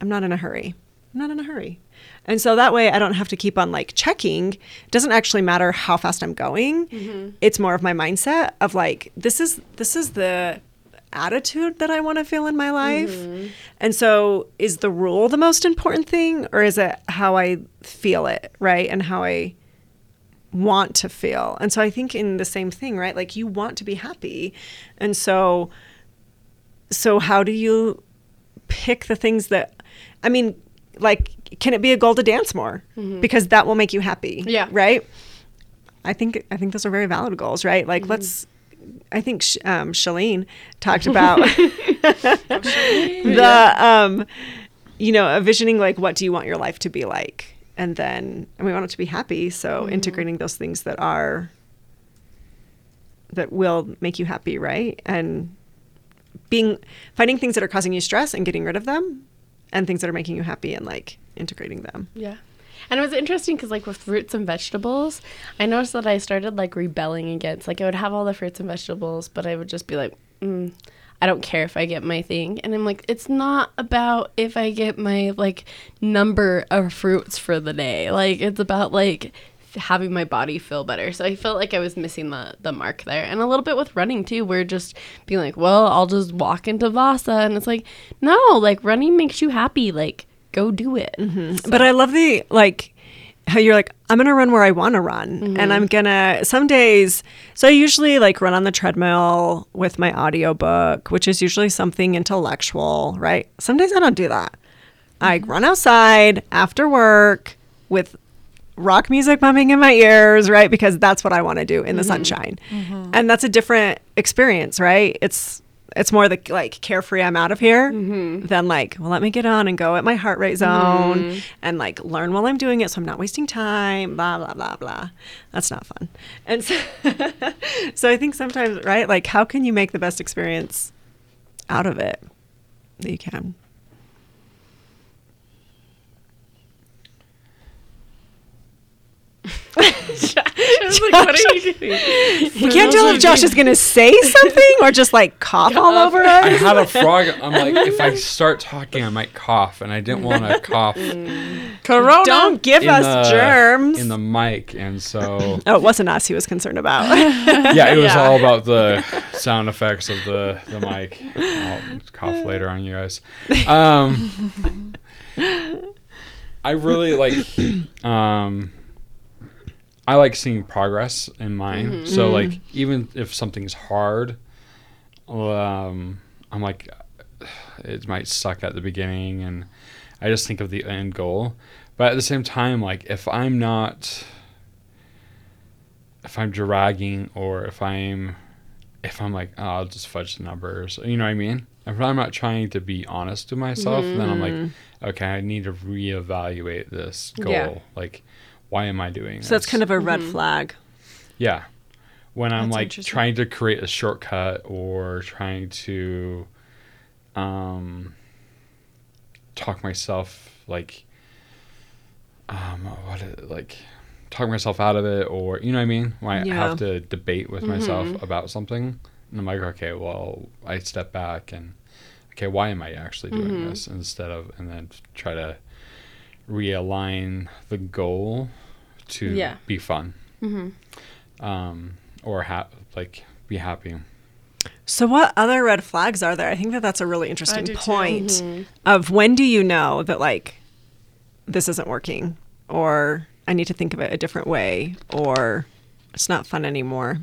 I'm 0.00 0.08
not 0.08 0.22
in 0.22 0.30
a 0.30 0.36
hurry. 0.36 0.74
I'm 1.14 1.20
not 1.20 1.30
in 1.30 1.40
a 1.40 1.44
hurry. 1.44 1.80
And 2.26 2.40
so 2.40 2.54
that 2.56 2.74
way 2.74 2.90
I 2.90 2.98
don't 2.98 3.14
have 3.14 3.28
to 3.28 3.36
keep 3.36 3.56
on 3.56 3.72
like 3.72 3.92
checking. 3.94 4.52
It 4.54 4.90
doesn't 4.90 5.12
actually 5.12 5.40
matter 5.42 5.72
how 5.72 5.96
fast 5.96 6.22
I'm 6.22 6.34
going. 6.34 6.86
Mm-hmm. 6.88 7.30
It's 7.40 7.58
more 7.58 7.74
of 7.74 7.82
my 7.82 7.94
mindset 7.94 8.52
of 8.60 8.74
like 8.74 9.10
this 9.16 9.40
is 9.40 9.60
this 9.76 9.96
is 9.96 10.10
the 10.10 10.60
attitude 11.12 11.78
that 11.78 11.90
I 11.90 12.00
want 12.00 12.18
to 12.18 12.24
feel 12.24 12.46
in 12.46 12.56
my 12.56 12.70
life. 12.70 13.10
Mm-hmm. 13.10 13.46
And 13.80 13.94
so 13.94 14.48
is 14.58 14.78
the 14.78 14.90
rule 14.90 15.28
the 15.28 15.36
most 15.36 15.64
important 15.64 16.08
thing 16.08 16.46
or 16.52 16.62
is 16.62 16.76
it 16.76 16.98
how 17.08 17.36
I 17.36 17.58
feel 17.82 18.26
it, 18.26 18.52
right? 18.58 18.88
And 18.90 19.02
how 19.02 19.22
I 19.22 19.54
want 20.54 20.94
to 20.94 21.08
feel. 21.08 21.58
And 21.60 21.72
so 21.72 21.82
I 21.82 21.90
think 21.90 22.14
in 22.14 22.38
the 22.38 22.44
same 22.44 22.70
thing, 22.70 22.96
right? 22.96 23.14
Like 23.14 23.36
you 23.36 23.46
want 23.46 23.76
to 23.78 23.84
be 23.84 23.94
happy. 23.94 24.54
And 24.98 25.16
so 25.16 25.68
so 26.90 27.18
how 27.18 27.42
do 27.42 27.52
you 27.52 28.02
pick 28.68 29.06
the 29.06 29.16
things 29.16 29.48
that 29.48 29.82
I 30.22 30.28
mean, 30.28 30.54
like 30.98 31.58
can 31.58 31.74
it 31.74 31.82
be 31.82 31.92
a 31.92 31.96
goal 31.96 32.14
to 32.14 32.22
dance 32.22 32.54
more? 32.54 32.84
Because 33.20 33.48
that 33.48 33.66
will 33.66 33.74
make 33.74 33.92
you 33.92 34.00
happy. 34.00 34.44
Yeah. 34.46 34.68
Right? 34.70 35.04
I 36.04 36.12
think 36.12 36.46
I 36.50 36.56
think 36.56 36.72
those 36.72 36.86
are 36.86 36.90
very 36.90 37.06
valid 37.06 37.36
goals, 37.36 37.64
right? 37.64 37.86
Like 37.86 38.08
let's 38.08 38.46
I 39.12 39.20
think 39.20 39.42
Sh- 39.42 39.56
um, 39.64 39.92
Chalene 39.92 40.46
talked 40.80 41.06
about 41.06 41.38
the 42.08 43.74
um, 43.78 44.26
you 44.98 45.12
know 45.12 45.36
envisioning 45.36 45.78
like 45.78 45.98
what 45.98 46.14
do 46.16 46.24
you 46.24 46.32
want 46.32 46.46
your 46.46 46.56
life 46.56 46.78
to 46.80 46.88
be 46.88 47.04
like, 47.04 47.53
and 47.76 47.96
then 47.96 48.46
and 48.58 48.66
we 48.66 48.72
want 48.72 48.84
it 48.84 48.90
to 48.90 48.98
be 48.98 49.06
happy. 49.06 49.50
So 49.50 49.88
integrating 49.88 50.38
those 50.38 50.56
things 50.56 50.82
that 50.82 50.98
are 51.00 51.50
that 53.32 53.52
will 53.52 53.94
make 54.00 54.18
you 54.18 54.24
happy, 54.24 54.58
right? 54.58 55.00
And 55.06 55.54
being 56.50 56.78
finding 57.14 57.38
things 57.38 57.54
that 57.54 57.64
are 57.64 57.68
causing 57.68 57.92
you 57.92 58.00
stress 58.00 58.34
and 58.34 58.44
getting 58.44 58.64
rid 58.64 58.76
of 58.76 58.84
them, 58.84 59.26
and 59.72 59.86
things 59.86 60.00
that 60.00 60.10
are 60.10 60.14
making 60.14 60.36
you 60.36 60.42
happy 60.42 60.74
and 60.74 60.86
like 60.86 61.18
integrating 61.36 61.82
them. 61.82 62.08
Yeah. 62.14 62.36
And 62.90 63.00
it 63.00 63.02
was 63.02 63.12
interesting 63.12 63.56
because, 63.56 63.70
like, 63.70 63.86
with 63.86 63.96
fruits 63.96 64.34
and 64.34 64.46
vegetables, 64.46 65.22
I 65.58 65.64
noticed 65.64 65.94
that 65.94 66.06
I 66.06 66.18
started 66.18 66.56
like 66.56 66.76
rebelling 66.76 67.30
against. 67.30 67.66
Like, 67.66 67.80
I 67.80 67.86
would 67.86 67.94
have 67.94 68.12
all 68.12 68.26
the 68.26 68.34
fruits 68.34 68.60
and 68.60 68.68
vegetables, 68.68 69.28
but 69.28 69.46
I 69.46 69.56
would 69.56 69.68
just 69.68 69.86
be 69.86 69.96
like, 69.96 70.14
mm, 70.42 70.70
I 71.24 71.26
don't 71.26 71.40
care 71.40 71.64
if 71.64 71.78
I 71.78 71.86
get 71.86 72.02
my 72.02 72.20
thing. 72.20 72.60
And 72.60 72.74
I'm 72.74 72.84
like, 72.84 73.02
it's 73.08 73.30
not 73.30 73.72
about 73.78 74.32
if 74.36 74.58
I 74.58 74.72
get 74.72 74.98
my 74.98 75.32
like 75.38 75.64
number 76.02 76.66
of 76.70 76.92
fruits 76.92 77.38
for 77.38 77.58
the 77.60 77.72
day. 77.72 78.10
Like, 78.10 78.42
it's 78.42 78.60
about 78.60 78.92
like 78.92 79.32
having 79.74 80.12
my 80.12 80.24
body 80.24 80.58
feel 80.58 80.84
better. 80.84 81.12
So 81.12 81.24
I 81.24 81.34
felt 81.34 81.56
like 81.56 81.72
I 81.72 81.78
was 81.78 81.96
missing 81.96 82.28
the 82.28 82.56
the 82.60 82.72
mark 82.72 83.04
there. 83.04 83.24
And 83.24 83.40
a 83.40 83.46
little 83.46 83.62
bit 83.64 83.78
with 83.78 83.96
running 83.96 84.26
too. 84.26 84.44
We're 84.44 84.64
just 84.64 84.98
being 85.24 85.40
like, 85.40 85.56
well, 85.56 85.86
I'll 85.86 86.06
just 86.06 86.34
walk 86.34 86.68
into 86.68 86.90
Vasa, 86.90 87.32
and 87.32 87.56
it's 87.56 87.66
like, 87.66 87.86
no, 88.20 88.38
like 88.60 88.84
running 88.84 89.16
makes 89.16 89.40
you 89.40 89.48
happy. 89.48 89.92
Like, 89.92 90.26
go 90.52 90.70
do 90.70 90.94
it. 90.94 91.16
Mm-hmm. 91.18 91.70
But 91.70 91.80
I 91.80 91.92
love 91.92 92.12
the 92.12 92.44
like 92.50 92.93
how 93.46 93.58
you're 93.58 93.74
like, 93.74 93.92
I'm 94.10 94.18
gonna 94.18 94.34
run 94.34 94.52
where 94.52 94.62
I 94.62 94.70
want 94.70 94.94
to 94.94 95.00
run, 95.00 95.40
mm-hmm. 95.40 95.60
and 95.60 95.72
I'm 95.72 95.86
gonna 95.86 96.40
some 96.44 96.66
days. 96.66 97.22
So 97.54 97.68
I 97.68 97.70
usually 97.70 98.18
like 98.18 98.40
run 98.40 98.54
on 98.54 98.64
the 98.64 98.72
treadmill 98.72 99.68
with 99.72 99.98
my 99.98 100.12
audiobook, 100.18 101.10
which 101.10 101.28
is 101.28 101.42
usually 101.42 101.68
something 101.68 102.14
intellectual, 102.14 103.16
right? 103.18 103.48
Some 103.58 103.76
days 103.76 103.92
I 103.94 104.00
don't 104.00 104.16
do 104.16 104.28
that. 104.28 104.56
I 105.20 105.38
mm-hmm. 105.38 105.50
run 105.50 105.64
outside 105.64 106.42
after 106.52 106.88
work 106.88 107.56
with 107.88 108.16
rock 108.76 109.08
music 109.08 109.38
bumping 109.40 109.70
in 109.70 109.78
my 109.78 109.92
ears, 109.92 110.50
right? 110.50 110.70
Because 110.70 110.98
that's 110.98 111.22
what 111.22 111.32
I 111.32 111.42
want 111.42 111.60
to 111.60 111.64
do 111.64 111.82
in 111.82 111.96
the 111.96 112.02
mm-hmm. 112.02 112.08
sunshine. 112.08 112.58
And 113.12 113.30
that's 113.30 113.44
a 113.44 113.48
different 113.48 114.00
experience, 114.16 114.80
right? 114.80 115.16
It's 115.22 115.62
it's 115.96 116.12
more 116.12 116.28
the 116.28 116.40
like 116.48 116.80
carefree 116.80 117.22
I'm 117.22 117.36
out 117.36 117.52
of 117.52 117.60
here 117.60 117.92
mm-hmm. 117.92 118.46
than 118.46 118.66
like, 118.68 118.96
well, 118.98 119.10
let 119.10 119.22
me 119.22 119.30
get 119.30 119.46
on 119.46 119.68
and 119.68 119.78
go 119.78 119.96
at 119.96 120.04
my 120.04 120.16
heart 120.16 120.38
rate 120.38 120.56
zone 120.56 121.18
mm-hmm. 121.18 121.38
and 121.62 121.78
like 121.78 122.02
learn 122.04 122.32
while 122.32 122.46
I'm 122.46 122.58
doing 122.58 122.80
it 122.80 122.90
so 122.90 122.98
I'm 122.98 123.04
not 123.04 123.18
wasting 123.18 123.46
time, 123.46 124.16
blah 124.16 124.38
blah 124.38 124.54
blah 124.54 124.76
blah. 124.76 125.10
That's 125.52 125.70
not 125.70 125.86
fun. 125.86 126.08
And 126.46 126.64
so 126.64 126.78
so 127.94 128.10
I 128.10 128.16
think 128.16 128.34
sometimes, 128.34 128.84
right? 128.84 129.08
Like 129.08 129.26
how 129.26 129.44
can 129.44 129.64
you 129.64 129.72
make 129.72 129.92
the 129.92 129.98
best 129.98 130.20
experience 130.20 130.92
out 131.68 131.86
of 131.86 131.98
it 131.98 132.22
that 133.00 133.10
you 133.10 133.18
can? 133.18 133.54
Just 140.94 141.02
like, 141.02 141.12
what 141.26 141.28
are 141.38 141.54
you 141.56 141.72
doing? 141.74 142.50
You 142.54 142.70
can't 142.70 142.92
tell 142.92 143.06
if 143.14 143.20
Josh 143.20 143.42
is 143.42 143.52
going 143.54 143.66
to 143.66 143.76
say 143.76 144.12
something 144.22 144.74
or 144.82 144.90
just 144.92 145.12
like 145.12 145.38
cough 145.40 145.76
all 145.76 145.92
over 145.94 146.22
us. 146.22 146.44
I 146.44 146.54
us. 146.54 146.60
had 146.60 146.76
a 146.76 146.86
frog. 146.86 147.26
I'm 147.42 147.52
like, 147.52 147.74
if 147.86 148.00
I 148.00 148.14
start 148.14 148.60
talking, 148.60 149.02
I 149.04 149.08
might 149.10 149.34
cough, 149.34 149.80
and 149.80 149.92
I 149.92 150.00
didn't 150.00 150.22
want 150.22 150.44
to 150.46 150.60
cough 150.60 150.96
Corona. 151.84 152.24
Don't 152.24 152.62
give 152.62 152.82
in 152.84 152.88
us 152.88 153.28
the 153.28 153.30
germs. 153.36 153.98
in 153.98 154.08
the 154.08 154.18
mic, 154.18 154.74
and 154.74 155.02
so 155.02 155.60
oh, 155.66 155.74
it 155.74 155.82
wasn't 155.82 156.08
us 156.08 156.26
he 156.26 156.34
was 156.34 156.46
concerned 156.46 156.78
about. 156.78 157.08
yeah, 157.74 157.92
it 157.92 157.96
was 157.96 158.04
Yeah. 158.14 158.20
all 158.22 158.36
about 158.36 158.64
the 158.64 159.02
sound 159.32 159.68
effects 159.68 160.08
of 160.08 160.16
the 160.24 160.60
the 160.68 160.80
mic. 160.80 161.20
I'll 161.36 162.00
cough 162.12 162.44
later 162.44 162.68
on 162.68 162.84
you 162.84 162.92
guys. 162.94 163.20
Um, 163.66 164.94
I 166.64 166.70
really 166.70 167.12
like. 167.14 167.34
Um, 168.04 168.72
I 170.06 170.16
like 170.16 170.36
seeing 170.36 170.64
progress 170.64 171.28
in 171.38 171.56
mine. 171.56 171.90
Mm-hmm. 171.90 172.06
So 172.06 172.24
mm-hmm. 172.24 172.32
like, 172.32 172.60
even 172.74 173.08
if 173.14 173.34
something's 173.34 173.74
hard, 173.74 174.36
um, 175.28 176.20
I'm 176.52 176.60
like, 176.60 176.88
it 177.78 178.06
might 178.06 178.28
suck 178.28 178.62
at 178.62 178.74
the 178.74 178.80
beginning, 178.80 179.42
and 179.42 179.66
I 180.20 180.28
just 180.28 180.46
think 180.46 180.60
of 180.60 180.70
the 180.70 180.84
end 180.84 181.14
goal. 181.14 181.54
But 181.96 182.12
at 182.12 182.14
the 182.16 182.22
same 182.22 182.42
time, 182.42 182.80
like 182.80 183.04
if 183.04 183.28
I'm 183.28 183.58
not 183.58 184.24
if 186.24 186.38
I'm 186.38 186.50
dragging 186.50 187.30
or 187.34 187.64
if 187.64 187.82
I'm 187.82 188.36
if 189.02 189.20
I'm 189.20 189.32
like, 189.32 189.52
oh, 189.58 189.62
I'll 189.62 189.84
just 189.84 190.08
fudge 190.08 190.36
the 190.36 190.44
numbers, 190.44 190.98
you 191.04 191.16
know 191.18 191.24
what 191.24 191.30
I 191.30 191.34
mean? 191.34 191.66
If 191.86 192.00
I'm 192.00 192.16
not 192.16 192.32
trying 192.32 192.70
to 192.70 192.80
be 192.80 193.04
honest 193.06 193.50
to 193.50 193.56
myself, 193.56 194.02
then 194.02 194.30
I'm 194.30 194.40
like, 194.40 194.54
mm-hmm. 194.54 195.04
okay, 195.04 195.26
I 195.26 195.42
need 195.42 195.64
to 195.64 195.74
reevaluate 195.74 196.88
this 196.88 197.34
goal. 197.38 197.52
Yeah. 197.52 197.78
Like, 197.94 198.22
why 198.74 198.86
am 198.86 199.00
I 199.00 199.08
doing 199.08 199.38
this? 199.38 199.46
so 199.46 199.54
that's 199.54 199.66
kind 199.66 199.84
of 199.84 199.90
a 199.92 200.00
red 200.00 200.20
flag. 200.20 200.74
yeah. 201.38 201.62
When 202.34 202.52
I'm 202.52 202.70
That's 202.70 202.98
like 202.98 203.06
trying 203.06 203.36
to 203.36 203.46
create 203.46 203.80
a 203.80 203.86
shortcut 203.86 204.62
or 204.64 205.20
trying 205.20 205.68
to 205.86 206.48
um 207.36 208.14
talk 209.54 209.84
myself 209.84 210.28
like 210.66 211.04
um 212.48 212.80
what 213.06 213.22
is- 213.22 213.48
like 213.48 213.76
talk 214.30 214.48
myself 214.48 214.80
out 214.80 214.96
of 214.96 215.04
it 215.04 215.28
or 215.30 215.60
you 215.60 215.70
know 215.70 215.78
what 215.78 215.82
I 215.82 215.86
mean? 215.86 216.14
When 216.18 216.36
I 216.42 216.44
Yeah. 216.44 216.54
have 216.54 216.76
to 216.78 216.98
debate 216.98 217.50
with 217.50 217.68
myself 217.68 218.20
about 218.20 218.50
something 218.50 218.98
and 219.30 219.38
I'm 219.40 219.46
like, 219.46 219.60
okay, 219.60 219.92
well, 219.92 220.48
I 220.66 220.80
step 220.80 221.12
back 221.12 221.52
and 221.52 221.74
okay, 222.32 222.48
why 222.48 222.70
am 222.70 222.82
I 222.82 222.90
actually 222.92 223.30
doing 223.30 223.62
this 223.62 223.86
instead 223.86 224.32
of 224.32 224.50
and 224.58 224.68
then 224.68 224.90
try 225.14 225.34
to 225.34 225.58
realign 226.50 227.46
the 227.68 227.78
goal 227.78 228.48
to 229.08 229.26
Yeah. 229.32 229.56
be 229.66 229.78
fun 229.78 230.14
um, 231.40 231.94
or 232.22 232.42
ha- 232.44 232.68
like 232.96 233.24
be 233.48 233.56
happy. 233.58 233.94
So 234.86 235.06
what 235.06 235.32
other 235.36 235.62
red 235.64 235.82
flags 235.84 236.22
are 236.22 236.36
there? 236.36 236.50
I 236.50 236.56
think 236.56 236.72
that 236.72 236.82
that's 236.82 237.00
a 237.00 237.06
really 237.06 237.28
interesting 237.30 237.64
do 237.64 237.72
too. 237.74 237.78
point 237.78 238.42
of 238.86 239.10
when 239.10 239.34
do 239.34 239.44
you 239.44 239.62
know 239.64 240.02
that 240.02 240.20
like 240.20 240.56
this 241.46 241.68
isn't 241.68 241.88
working 241.88 242.36
or 242.68 243.26
I 243.46 243.52
need 243.52 243.66
to 243.66 243.74
think 243.74 243.92
of 243.94 244.00
it 244.00 244.12
a 244.12 244.16
different 244.16 244.46
way 244.46 244.96
or 245.12 245.66
it's 246.14 246.28
not 246.28 246.46
fun 246.46 246.64
anymore. 246.64 247.18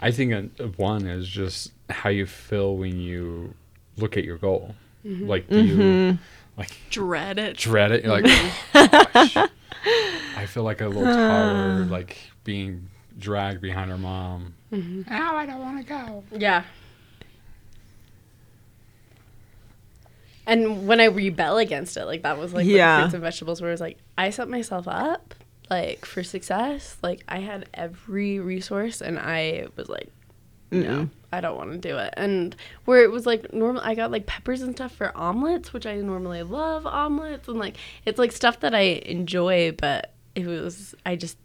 I 0.00 0.10
think 0.10 0.32
uh, 0.60 0.64
one 0.76 1.06
is 1.06 1.28
just 1.28 1.72
how 1.88 2.10
you 2.10 2.26
feel 2.26 2.76
when 2.76 2.98
you 3.00 3.54
look 3.96 4.16
at 4.16 4.24
your 4.24 4.36
goal. 4.38 4.74
Like 5.04 5.48
do 5.48 5.64
you 5.64 6.18
like 6.56 6.70
Dread 6.90 7.38
it. 7.38 7.56
dread 7.56 7.92
it. 7.92 8.04
You're 8.04 8.12
like, 8.12 8.24
mm-hmm. 8.24 8.78
oh, 8.78 9.06
gosh. 9.12 9.36
I 10.36 10.46
feel 10.46 10.62
like 10.62 10.80
a 10.80 10.86
little 10.88 11.04
toddler, 11.04 11.84
ah. 11.86 11.90
like 11.90 12.16
being 12.44 12.88
dragged 13.18 13.60
behind 13.60 13.90
her 13.90 13.98
mom. 13.98 14.54
Mm-hmm. 14.72 15.12
Ow, 15.12 15.36
I 15.36 15.46
don't 15.46 15.60
want 15.60 15.78
to 15.78 15.84
go. 15.84 16.24
Yeah. 16.36 16.64
And 20.46 20.88
when 20.88 21.00
I 21.00 21.04
rebel 21.04 21.58
against 21.58 21.96
it, 21.96 22.04
like 22.04 22.22
that 22.22 22.38
was 22.38 22.52
like 22.52 22.66
Yeah. 22.66 23.00
fruits 23.02 23.14
and 23.14 23.22
vegetables, 23.22 23.60
where 23.60 23.70
it 23.70 23.74
was 23.74 23.80
like 23.80 23.98
I 24.18 24.30
set 24.30 24.48
myself 24.48 24.88
up 24.88 25.34
like 25.70 26.04
for 26.04 26.22
success. 26.22 26.96
Like 27.02 27.22
I 27.28 27.38
had 27.38 27.68
every 27.74 28.40
resource, 28.40 29.00
and 29.00 29.18
I 29.18 29.66
was 29.76 29.88
like, 29.88 30.10
no, 30.72 31.08
I 31.32 31.40
don't 31.40 31.56
want 31.56 31.72
to 31.72 31.78
do 31.78 31.98
it. 31.98 32.14
And 32.16 32.56
where 32.84 33.02
it 33.02 33.10
was 33.10 33.26
like 33.26 33.52
normal, 33.52 33.82
I 33.82 33.94
got 33.94 34.10
like 34.10 34.26
peppers 34.26 34.62
and 34.62 34.74
stuff 34.74 34.92
for 34.92 35.16
omelets, 35.16 35.72
which 35.72 35.86
I 35.86 35.96
normally 35.96 36.42
love 36.42 36.86
omelets, 36.86 37.48
and 37.48 37.58
like 37.58 37.76
it's 38.04 38.18
like 38.18 38.32
stuff 38.32 38.60
that 38.60 38.74
I 38.74 39.02
enjoy, 39.06 39.72
but 39.72 40.12
it 40.34 40.46
was 40.46 40.94
I 41.04 41.16
just 41.16 41.36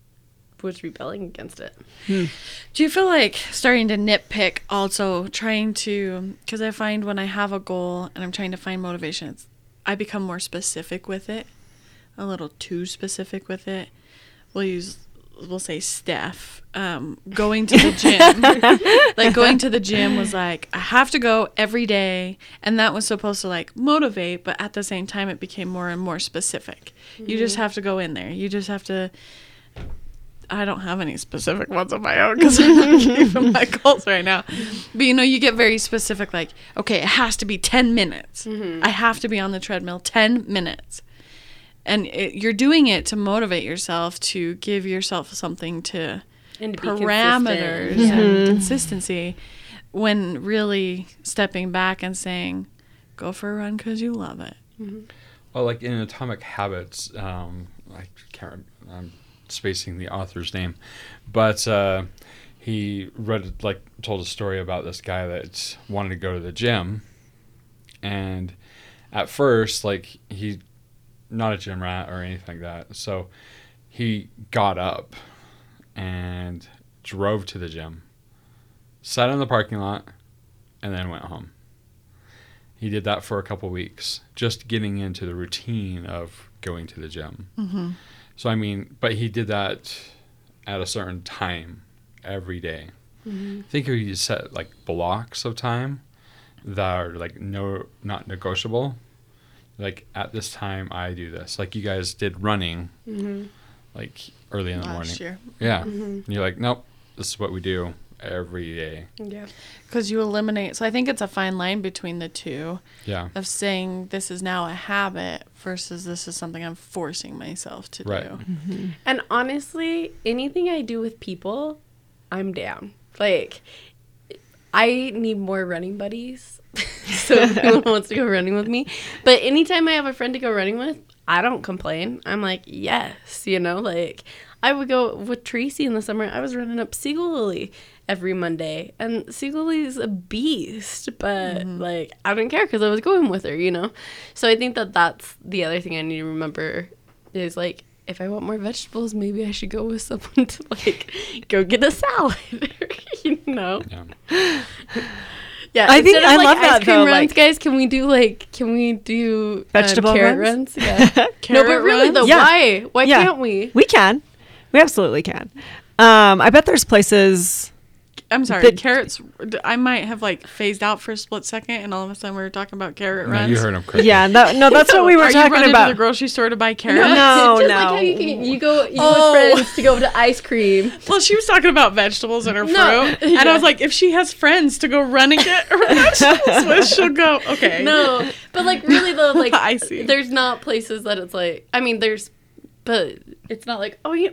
was 0.64 0.84
rebelling 0.84 1.24
against 1.24 1.60
it. 1.60 1.76
Hmm. 2.08 2.26
Do 2.74 2.84
you 2.84 2.90
feel 2.90 3.06
like 3.06 3.36
starting 3.52 3.88
to 3.90 3.98
nitpick 3.98 4.60
also 4.70 5.28
trying 5.28 5.74
to 5.76 6.36
because 6.42 6.62
I 6.62 6.72
find 6.72 7.04
when 7.04 7.20
I 7.20 7.26
have 7.26 7.52
a 7.52 7.60
goal 7.60 8.10
and 8.16 8.24
I'm 8.24 8.32
trying 8.32 8.52
to 8.52 8.58
find 8.58 8.82
motivation, 8.82 9.38
I 9.86 9.96
become 9.96 10.24
more 10.24 10.40
specific 10.40 11.08
with 11.08 11.30
it, 11.30 11.48
a 12.18 12.26
little 12.26 12.50
too 12.60 12.86
specific 12.86 13.48
with 13.48 13.68
it. 13.68 13.90
We'll 14.54 14.64
use 14.64 14.98
we'll 15.48 15.60
say 15.60 15.80
Steph 15.80 16.62
um, 16.74 17.18
going 17.30 17.66
to 17.68 17.78
the 17.78 17.92
gym. 17.92 19.14
like 19.18 19.34
going 19.34 19.58
to 19.60 19.70
the 19.70 19.80
gym 19.80 20.16
was 20.16 20.34
like 20.34 20.70
I 20.74 20.78
have 20.80 21.12
to 21.12 21.20
go 21.20 21.50
every 21.58 21.86
day, 21.86 22.38
and 22.62 22.80
that 22.80 22.94
was 22.94 23.06
supposed 23.08 23.42
to 23.42 23.48
like 23.48 23.76
motivate, 23.76 24.44
but 24.44 24.56
at 24.60 24.74
the 24.74 24.84
same 24.84 25.08
time 25.08 25.28
it 25.30 25.40
became 25.40 25.68
more 25.68 25.90
and 25.90 26.00
more 26.00 26.20
specific. 26.20 26.94
You 27.18 27.38
just 27.38 27.56
have 27.56 27.74
to 27.74 27.82
go 27.82 27.98
in 28.00 28.14
there. 28.14 28.30
You 28.30 28.48
just 28.48 28.68
have 28.68 28.84
to. 28.86 29.12
I 30.50 30.64
don't 30.64 30.80
have 30.80 31.02
any 31.02 31.18
specific 31.18 31.68
ones 31.68 31.92
of 31.92 32.02
my 32.02 32.22
own 32.22 32.38
because 32.38 32.58
I'm 32.60 32.76
not 32.78 33.02
keeping 33.02 33.52
my 33.52 33.66
goals 33.66 34.08
right 34.08 34.24
now. 34.24 34.44
But 34.96 35.06
you 35.06 35.14
know, 35.14 35.24
you 35.24 35.40
get 35.40 35.56
very 35.56 35.78
specific, 35.78 36.32
like, 36.32 36.52
okay, 36.78 36.98
it 37.00 37.04
has 37.06 37.36
to 37.38 37.46
be 37.46 37.58
10 37.58 37.94
minutes. 37.94 38.48
I 38.82 38.90
have 38.90 39.20
to 39.22 39.28
be 39.28 39.40
on 39.42 39.52
the 39.52 39.60
treadmill 39.60 40.00
10 40.00 40.46
minutes. 40.48 41.02
And 41.88 42.06
it, 42.08 42.36
you're 42.36 42.54
doing 42.54 42.86
it 42.88 43.06
to 43.08 43.16
motivate 43.16 43.64
yourself, 43.64 44.20
to 44.20 44.56
give 44.56 44.86
yourself 44.86 45.34
something 45.34 45.82
to 45.84 46.22
And 46.60 46.76
to 46.78 46.82
be 46.82 46.88
parameters 46.88 47.94
consistent. 47.96 48.20
and 48.20 48.48
consistency 48.48 49.36
when 49.92 50.44
really 50.44 51.08
stepping 51.24 51.72
back 51.72 52.04
and 52.04 52.16
saying, 52.16 52.68
go 53.16 53.32
for 53.32 53.54
a 53.54 53.56
run 53.56 53.78
because 53.78 54.02
you 54.02 54.14
love 54.14 54.40
it. 54.42 54.56
Well, 55.54 55.64
like 55.64 55.82
in 55.82 55.94
Atomic 55.94 56.44
Habits, 56.44 57.12
um, 57.16 57.68
I 57.96 58.04
can't. 58.32 58.66
Remember, 58.82 58.98
I'm 58.98 59.14
spacing 59.48 59.98
the 59.98 60.10
author's 60.10 60.54
name, 60.54 60.76
but 61.32 61.68
uh, 61.68 62.04
he 62.60 63.10
read 63.18 63.64
like 63.64 63.82
told 64.04 64.22
a 64.22 64.26
story 64.26 64.60
about 64.60 64.84
this 64.84 65.02
guy 65.02 65.26
that 65.26 65.78
wanted 65.90 66.10
to 66.10 66.16
go 66.18 66.34
to 66.34 66.40
the 66.40 66.52
gym, 66.52 67.02
and 68.04 68.54
at 69.12 69.30
first, 69.30 69.84
like 69.84 70.18
he, 70.30 70.60
not 71.30 71.54
a 71.54 71.58
gym 71.58 71.82
rat 71.82 72.10
or 72.10 72.22
anything 72.22 72.56
like 72.56 72.62
that, 72.62 72.96
so 72.96 73.28
he 73.90 74.30
got 74.52 74.78
up 74.78 75.16
and 75.96 76.68
drove 77.04 77.46
to 77.48 77.58
the 77.58 77.70
gym, 77.70 78.04
sat 79.02 79.30
in 79.30 79.40
the 79.40 79.48
parking 79.48 79.80
lot, 79.80 80.08
and 80.82 80.94
then 80.94 81.10
went 81.10 81.26
home. 81.26 81.52
He 82.76 82.90
did 82.90 83.04
that 83.06 83.24
for 83.24 83.40
a 83.40 83.44
couple 83.44 83.70
weeks, 83.70 84.22
just 84.36 84.68
getting 84.68 85.00
into 85.00 85.26
the 85.26 85.34
routine 85.34 86.06
of 86.06 86.50
going 86.62 86.86
to 86.88 87.00
the 87.00 87.08
gym. 87.08 87.50
Mm-hmm. 87.58 87.92
So 88.36 88.50
I 88.50 88.56
mean, 88.56 88.96
but 89.00 89.14
he 89.14 89.30
did 89.30 89.48
that 89.48 90.00
at 90.68 90.80
a 90.80 90.86
certain 90.86 91.24
time 91.24 91.82
every 92.24 92.60
day. 92.60 92.90
I 93.26 93.64
think 93.68 93.88
you 93.88 94.16
set 94.16 94.54
like 94.54 94.70
blocks 94.86 95.44
of 95.44 95.56
time 95.56 96.02
that 96.64 96.96
are 96.96 97.16
like 97.16 97.42
no 97.42 97.88
not 98.02 98.28
negotiable, 98.28 98.96
like 99.78 100.06
at 100.16 100.32
this 100.32 100.52
time 100.52 100.88
I 100.92 101.14
do 101.14 101.32
this. 101.32 101.60
Like 101.60 101.76
you 101.76 101.82
guys 101.82 102.14
did 102.14 102.42
running, 102.42 102.90
mm-hmm. 103.08 103.46
like 103.94 104.22
early 104.52 104.72
in 104.72 104.82
the 104.82 104.88
morning. 104.88 105.10
last 105.10 105.20
year 105.20 105.40
Yeah, 105.60 105.82
mm-hmm. 105.82 106.04
And 106.04 106.28
you're 106.28 106.44
like, 106.44 106.58
nope, 106.58 106.86
this 107.16 107.28
is 107.30 107.40
what 107.40 107.52
we 107.52 107.60
do 107.60 107.94
every 108.20 108.74
day. 108.76 109.06
Yeah. 109.18 109.46
because 109.86 110.10
you 110.10 110.20
eliminate. 110.22 110.76
So 110.76 110.86
I 110.86 110.90
think 110.90 111.08
it's 111.08 111.22
a 111.22 111.28
fine 111.28 111.58
line 111.58 111.82
between 111.82 112.18
the 112.20 112.30
two 112.30 112.80
Yeah, 113.06 113.30
of 113.36 113.46
saying 113.46 114.08
this 114.08 114.32
is 114.32 114.42
now 114.42 114.66
a 114.68 114.74
habit 114.74 115.44
versus 115.56 116.04
this 116.06 116.28
is 116.28 116.36
something 116.36 116.64
I'm 116.66 116.74
forcing 116.76 117.38
myself 117.38 117.92
to 117.92 118.04
Right. 118.04 118.24
do. 118.28 118.90
And 119.06 119.22
honestly, 119.30 120.14
anything 120.26 120.68
I 120.70 120.82
do 120.82 121.00
with 121.00 121.20
people, 121.20 121.80
I'm 122.32 122.54
down. 122.54 122.94
Like, 123.20 123.62
I 124.74 125.12
need 125.14 125.38
more 125.38 125.66
running 125.66 125.98
buddies. 125.98 126.60
so 127.06 127.36
if 127.36 127.58
anyone 127.58 127.84
wants 127.86 128.10
to 128.10 128.16
go 128.16 128.26
running 128.26 128.56
with 128.56 128.68
me. 128.68 128.88
But 129.24 129.42
anytime 129.42 129.88
I 129.88 129.94
have 129.94 130.06
a 130.06 130.14
friend 130.14 130.34
to 130.34 130.40
go 130.40 130.52
running 130.52 130.78
with, 130.78 130.98
I 131.28 131.42
don't 131.42 131.62
complain. 131.62 132.22
I'm 132.26 132.42
like, 132.42 132.64
yes, 132.66 133.46
you 133.46 133.60
know, 133.60 133.80
like 133.80 134.24
I 134.64 134.74
would 134.74 134.88
go 134.88 135.16
with 135.16 135.44
Tracy 135.44 135.86
in 135.86 135.94
the 135.94 136.02
summer. 136.02 136.26
I 136.26 136.40
was 136.40 136.56
running 136.56 136.80
up 136.80 136.96
Sego 136.96 137.22
Lily 137.22 137.72
every 138.08 138.34
Monday, 138.34 138.94
and 139.00 139.34
Sego 139.34 139.64
Lily's 139.64 139.98
a 139.98 140.08
beast, 140.08 141.10
but 141.20 141.58
mm-hmm. 141.58 141.82
like 141.82 142.12
I 142.26 142.34
don't 142.34 142.50
care 142.50 142.66
because 142.66 142.82
I 142.82 142.90
was 142.90 143.02
going 143.02 143.30
with 143.30 143.44
her, 143.44 143.56
you 143.56 143.72
know. 143.72 143.92
So 144.34 144.48
I 144.48 144.56
think 144.56 144.76
that 144.76 144.94
that's 144.94 145.36
the 145.44 145.66
other 145.66 145.82
thing 145.82 145.98
I 145.98 146.02
need 146.02 146.20
to 146.20 146.26
remember 146.26 146.90
is 147.34 147.58
like 147.58 147.84
if 148.08 148.22
I 148.22 148.30
want 148.30 148.46
more 148.46 148.58
vegetables, 148.58 149.14
maybe 149.14 149.46
I 149.46 149.52
should 149.52 149.70
go 149.70 149.84
with 149.84 150.02
someone 150.02 150.46
to 150.46 150.66
like 150.72 151.12
go 151.50 151.64
get 151.64 151.84
a 151.84 151.92
salad, 151.92 152.38
you 153.24 153.40
know. 153.46 153.82
yeah. 153.90 154.64
Yeah, 155.74 155.88
I 155.90 156.02
think- 156.02 156.18
of, 156.18 156.24
I 156.24 156.36
like, 156.38 156.46
love 156.46 156.58
ice 156.58 156.64
that, 156.64 156.84
cream 156.84 156.96
though, 156.98 157.06
runs, 157.06 157.30
like- 157.30 157.36
guys. 157.36 157.58
Can 157.60 157.76
we 157.76 157.88
do 157.88 158.06
like 158.08 158.48
can 158.52 158.72
we 158.74 158.94
do 158.94 159.58
um, 159.60 159.66
Vegetable 159.74 160.14
carrot 160.14 160.38
runs? 160.38 160.76
runs? 160.78 160.78
Yeah. 160.78 161.28
no, 161.50 161.64
but 161.64 161.82
really 161.82 162.10
though, 162.10 162.26
Yeah. 162.26 162.38
why? 162.44 162.80
Why 162.92 163.04
Yeah. 163.04 163.24
can't 163.24 163.38
we? 163.40 163.72
We 163.74 163.84
can. 163.86 164.22
We 164.72 164.80
absolutely 164.82 165.24
can. 165.24 165.50
Um, 166.00 166.42
I 166.42 166.50
bet 166.50 166.66
there's 166.66 166.84
places. 166.84 167.72
I'm 168.30 168.44
sorry, 168.44 168.62
The- 168.64 168.72
carrots. 168.74 169.22
I 169.64 169.78
might 169.78 170.04
have 170.04 170.22
like 170.22 170.46
phased 170.48 170.84
out 170.84 171.00
for 171.00 171.14
a 171.14 171.18
split 171.18 171.46
second, 171.46 171.76
and 171.76 171.94
all 171.94 172.04
of 172.04 172.12
a 172.12 172.16
sudden 172.16 172.36
we 172.36 172.42
were 172.44 172.50
talking 172.50 172.78
about 172.78 172.96
carrot 172.98 173.28
No, 173.28 173.34
runs. 173.34 173.52
you 173.52 173.58
heard 173.58 173.74
him. 173.74 173.84
Chris. 173.84 174.04
Yeah, 174.06 174.28
that, 174.28 174.56
no, 174.58 174.70
that's 174.74 174.92
what 174.94 175.06
we 175.06 175.16
were 175.16 175.24
Are 175.24 175.28
you 175.28 175.34
talking 175.34 175.52
running 175.54 175.68
to 175.70 175.72
about. 175.72 175.88
the 175.88 175.94
grocery 175.96 176.28
store 176.28 176.50
to 176.50 176.58
buy 176.58 176.74
carrots? 176.74 177.00
No, 177.16 177.58
just 177.60 177.70
no. 177.70 177.76
like 177.76 177.88
how 177.88 178.00
you 178.00 178.18
can 178.18 178.44
you 178.44 178.60
go 178.60 178.84
you 178.84 178.98
Oh. 179.00 179.32
with 179.32 179.54
friends 179.54 179.76
to 179.76 179.82
go 179.82 180.00
to 180.00 180.18
ice 180.18 180.42
cream. 180.42 180.92
Well, 181.08 181.22
she 181.22 181.36
was 181.36 181.46
talking 181.46 181.70
about 181.70 181.94
vegetables 181.94 182.48
and 182.48 182.58
her 182.58 182.66
No. 182.66 183.16
fruit, 183.16 183.24
and 183.40 183.48
I 183.48 183.54
was 183.54 183.64
like, 183.64 183.80
if 183.80 183.94
she 183.94 184.12
has 184.12 184.34
friends 184.34 184.78
to 184.80 184.88
go 184.90 185.00
run 185.02 185.32
and 185.32 185.42
get 185.42 185.68
her 185.68 185.78
vegetables 185.88 186.66
with, 186.66 186.88
she'll 186.88 187.10
go. 187.10 187.40
Okay. 187.48 187.82
No, 187.84 188.30
but 188.52 188.66
like 188.66 188.84
really 188.84 189.14
though, 189.14 189.32
like 189.32 189.54
I 189.54 189.78
see. 189.78 190.04
There's 190.04 190.30
not 190.32 190.62
places 190.62 191.04
that 191.04 191.18
it's 191.18 191.34
like. 191.34 191.68
I 191.74 191.80
mean, 191.80 192.00
there's, 192.00 192.30
but 192.84 193.20
it's 193.48 193.66
not 193.66 193.80
like 193.80 194.00
oh 194.04 194.12
yeah. 194.12 194.32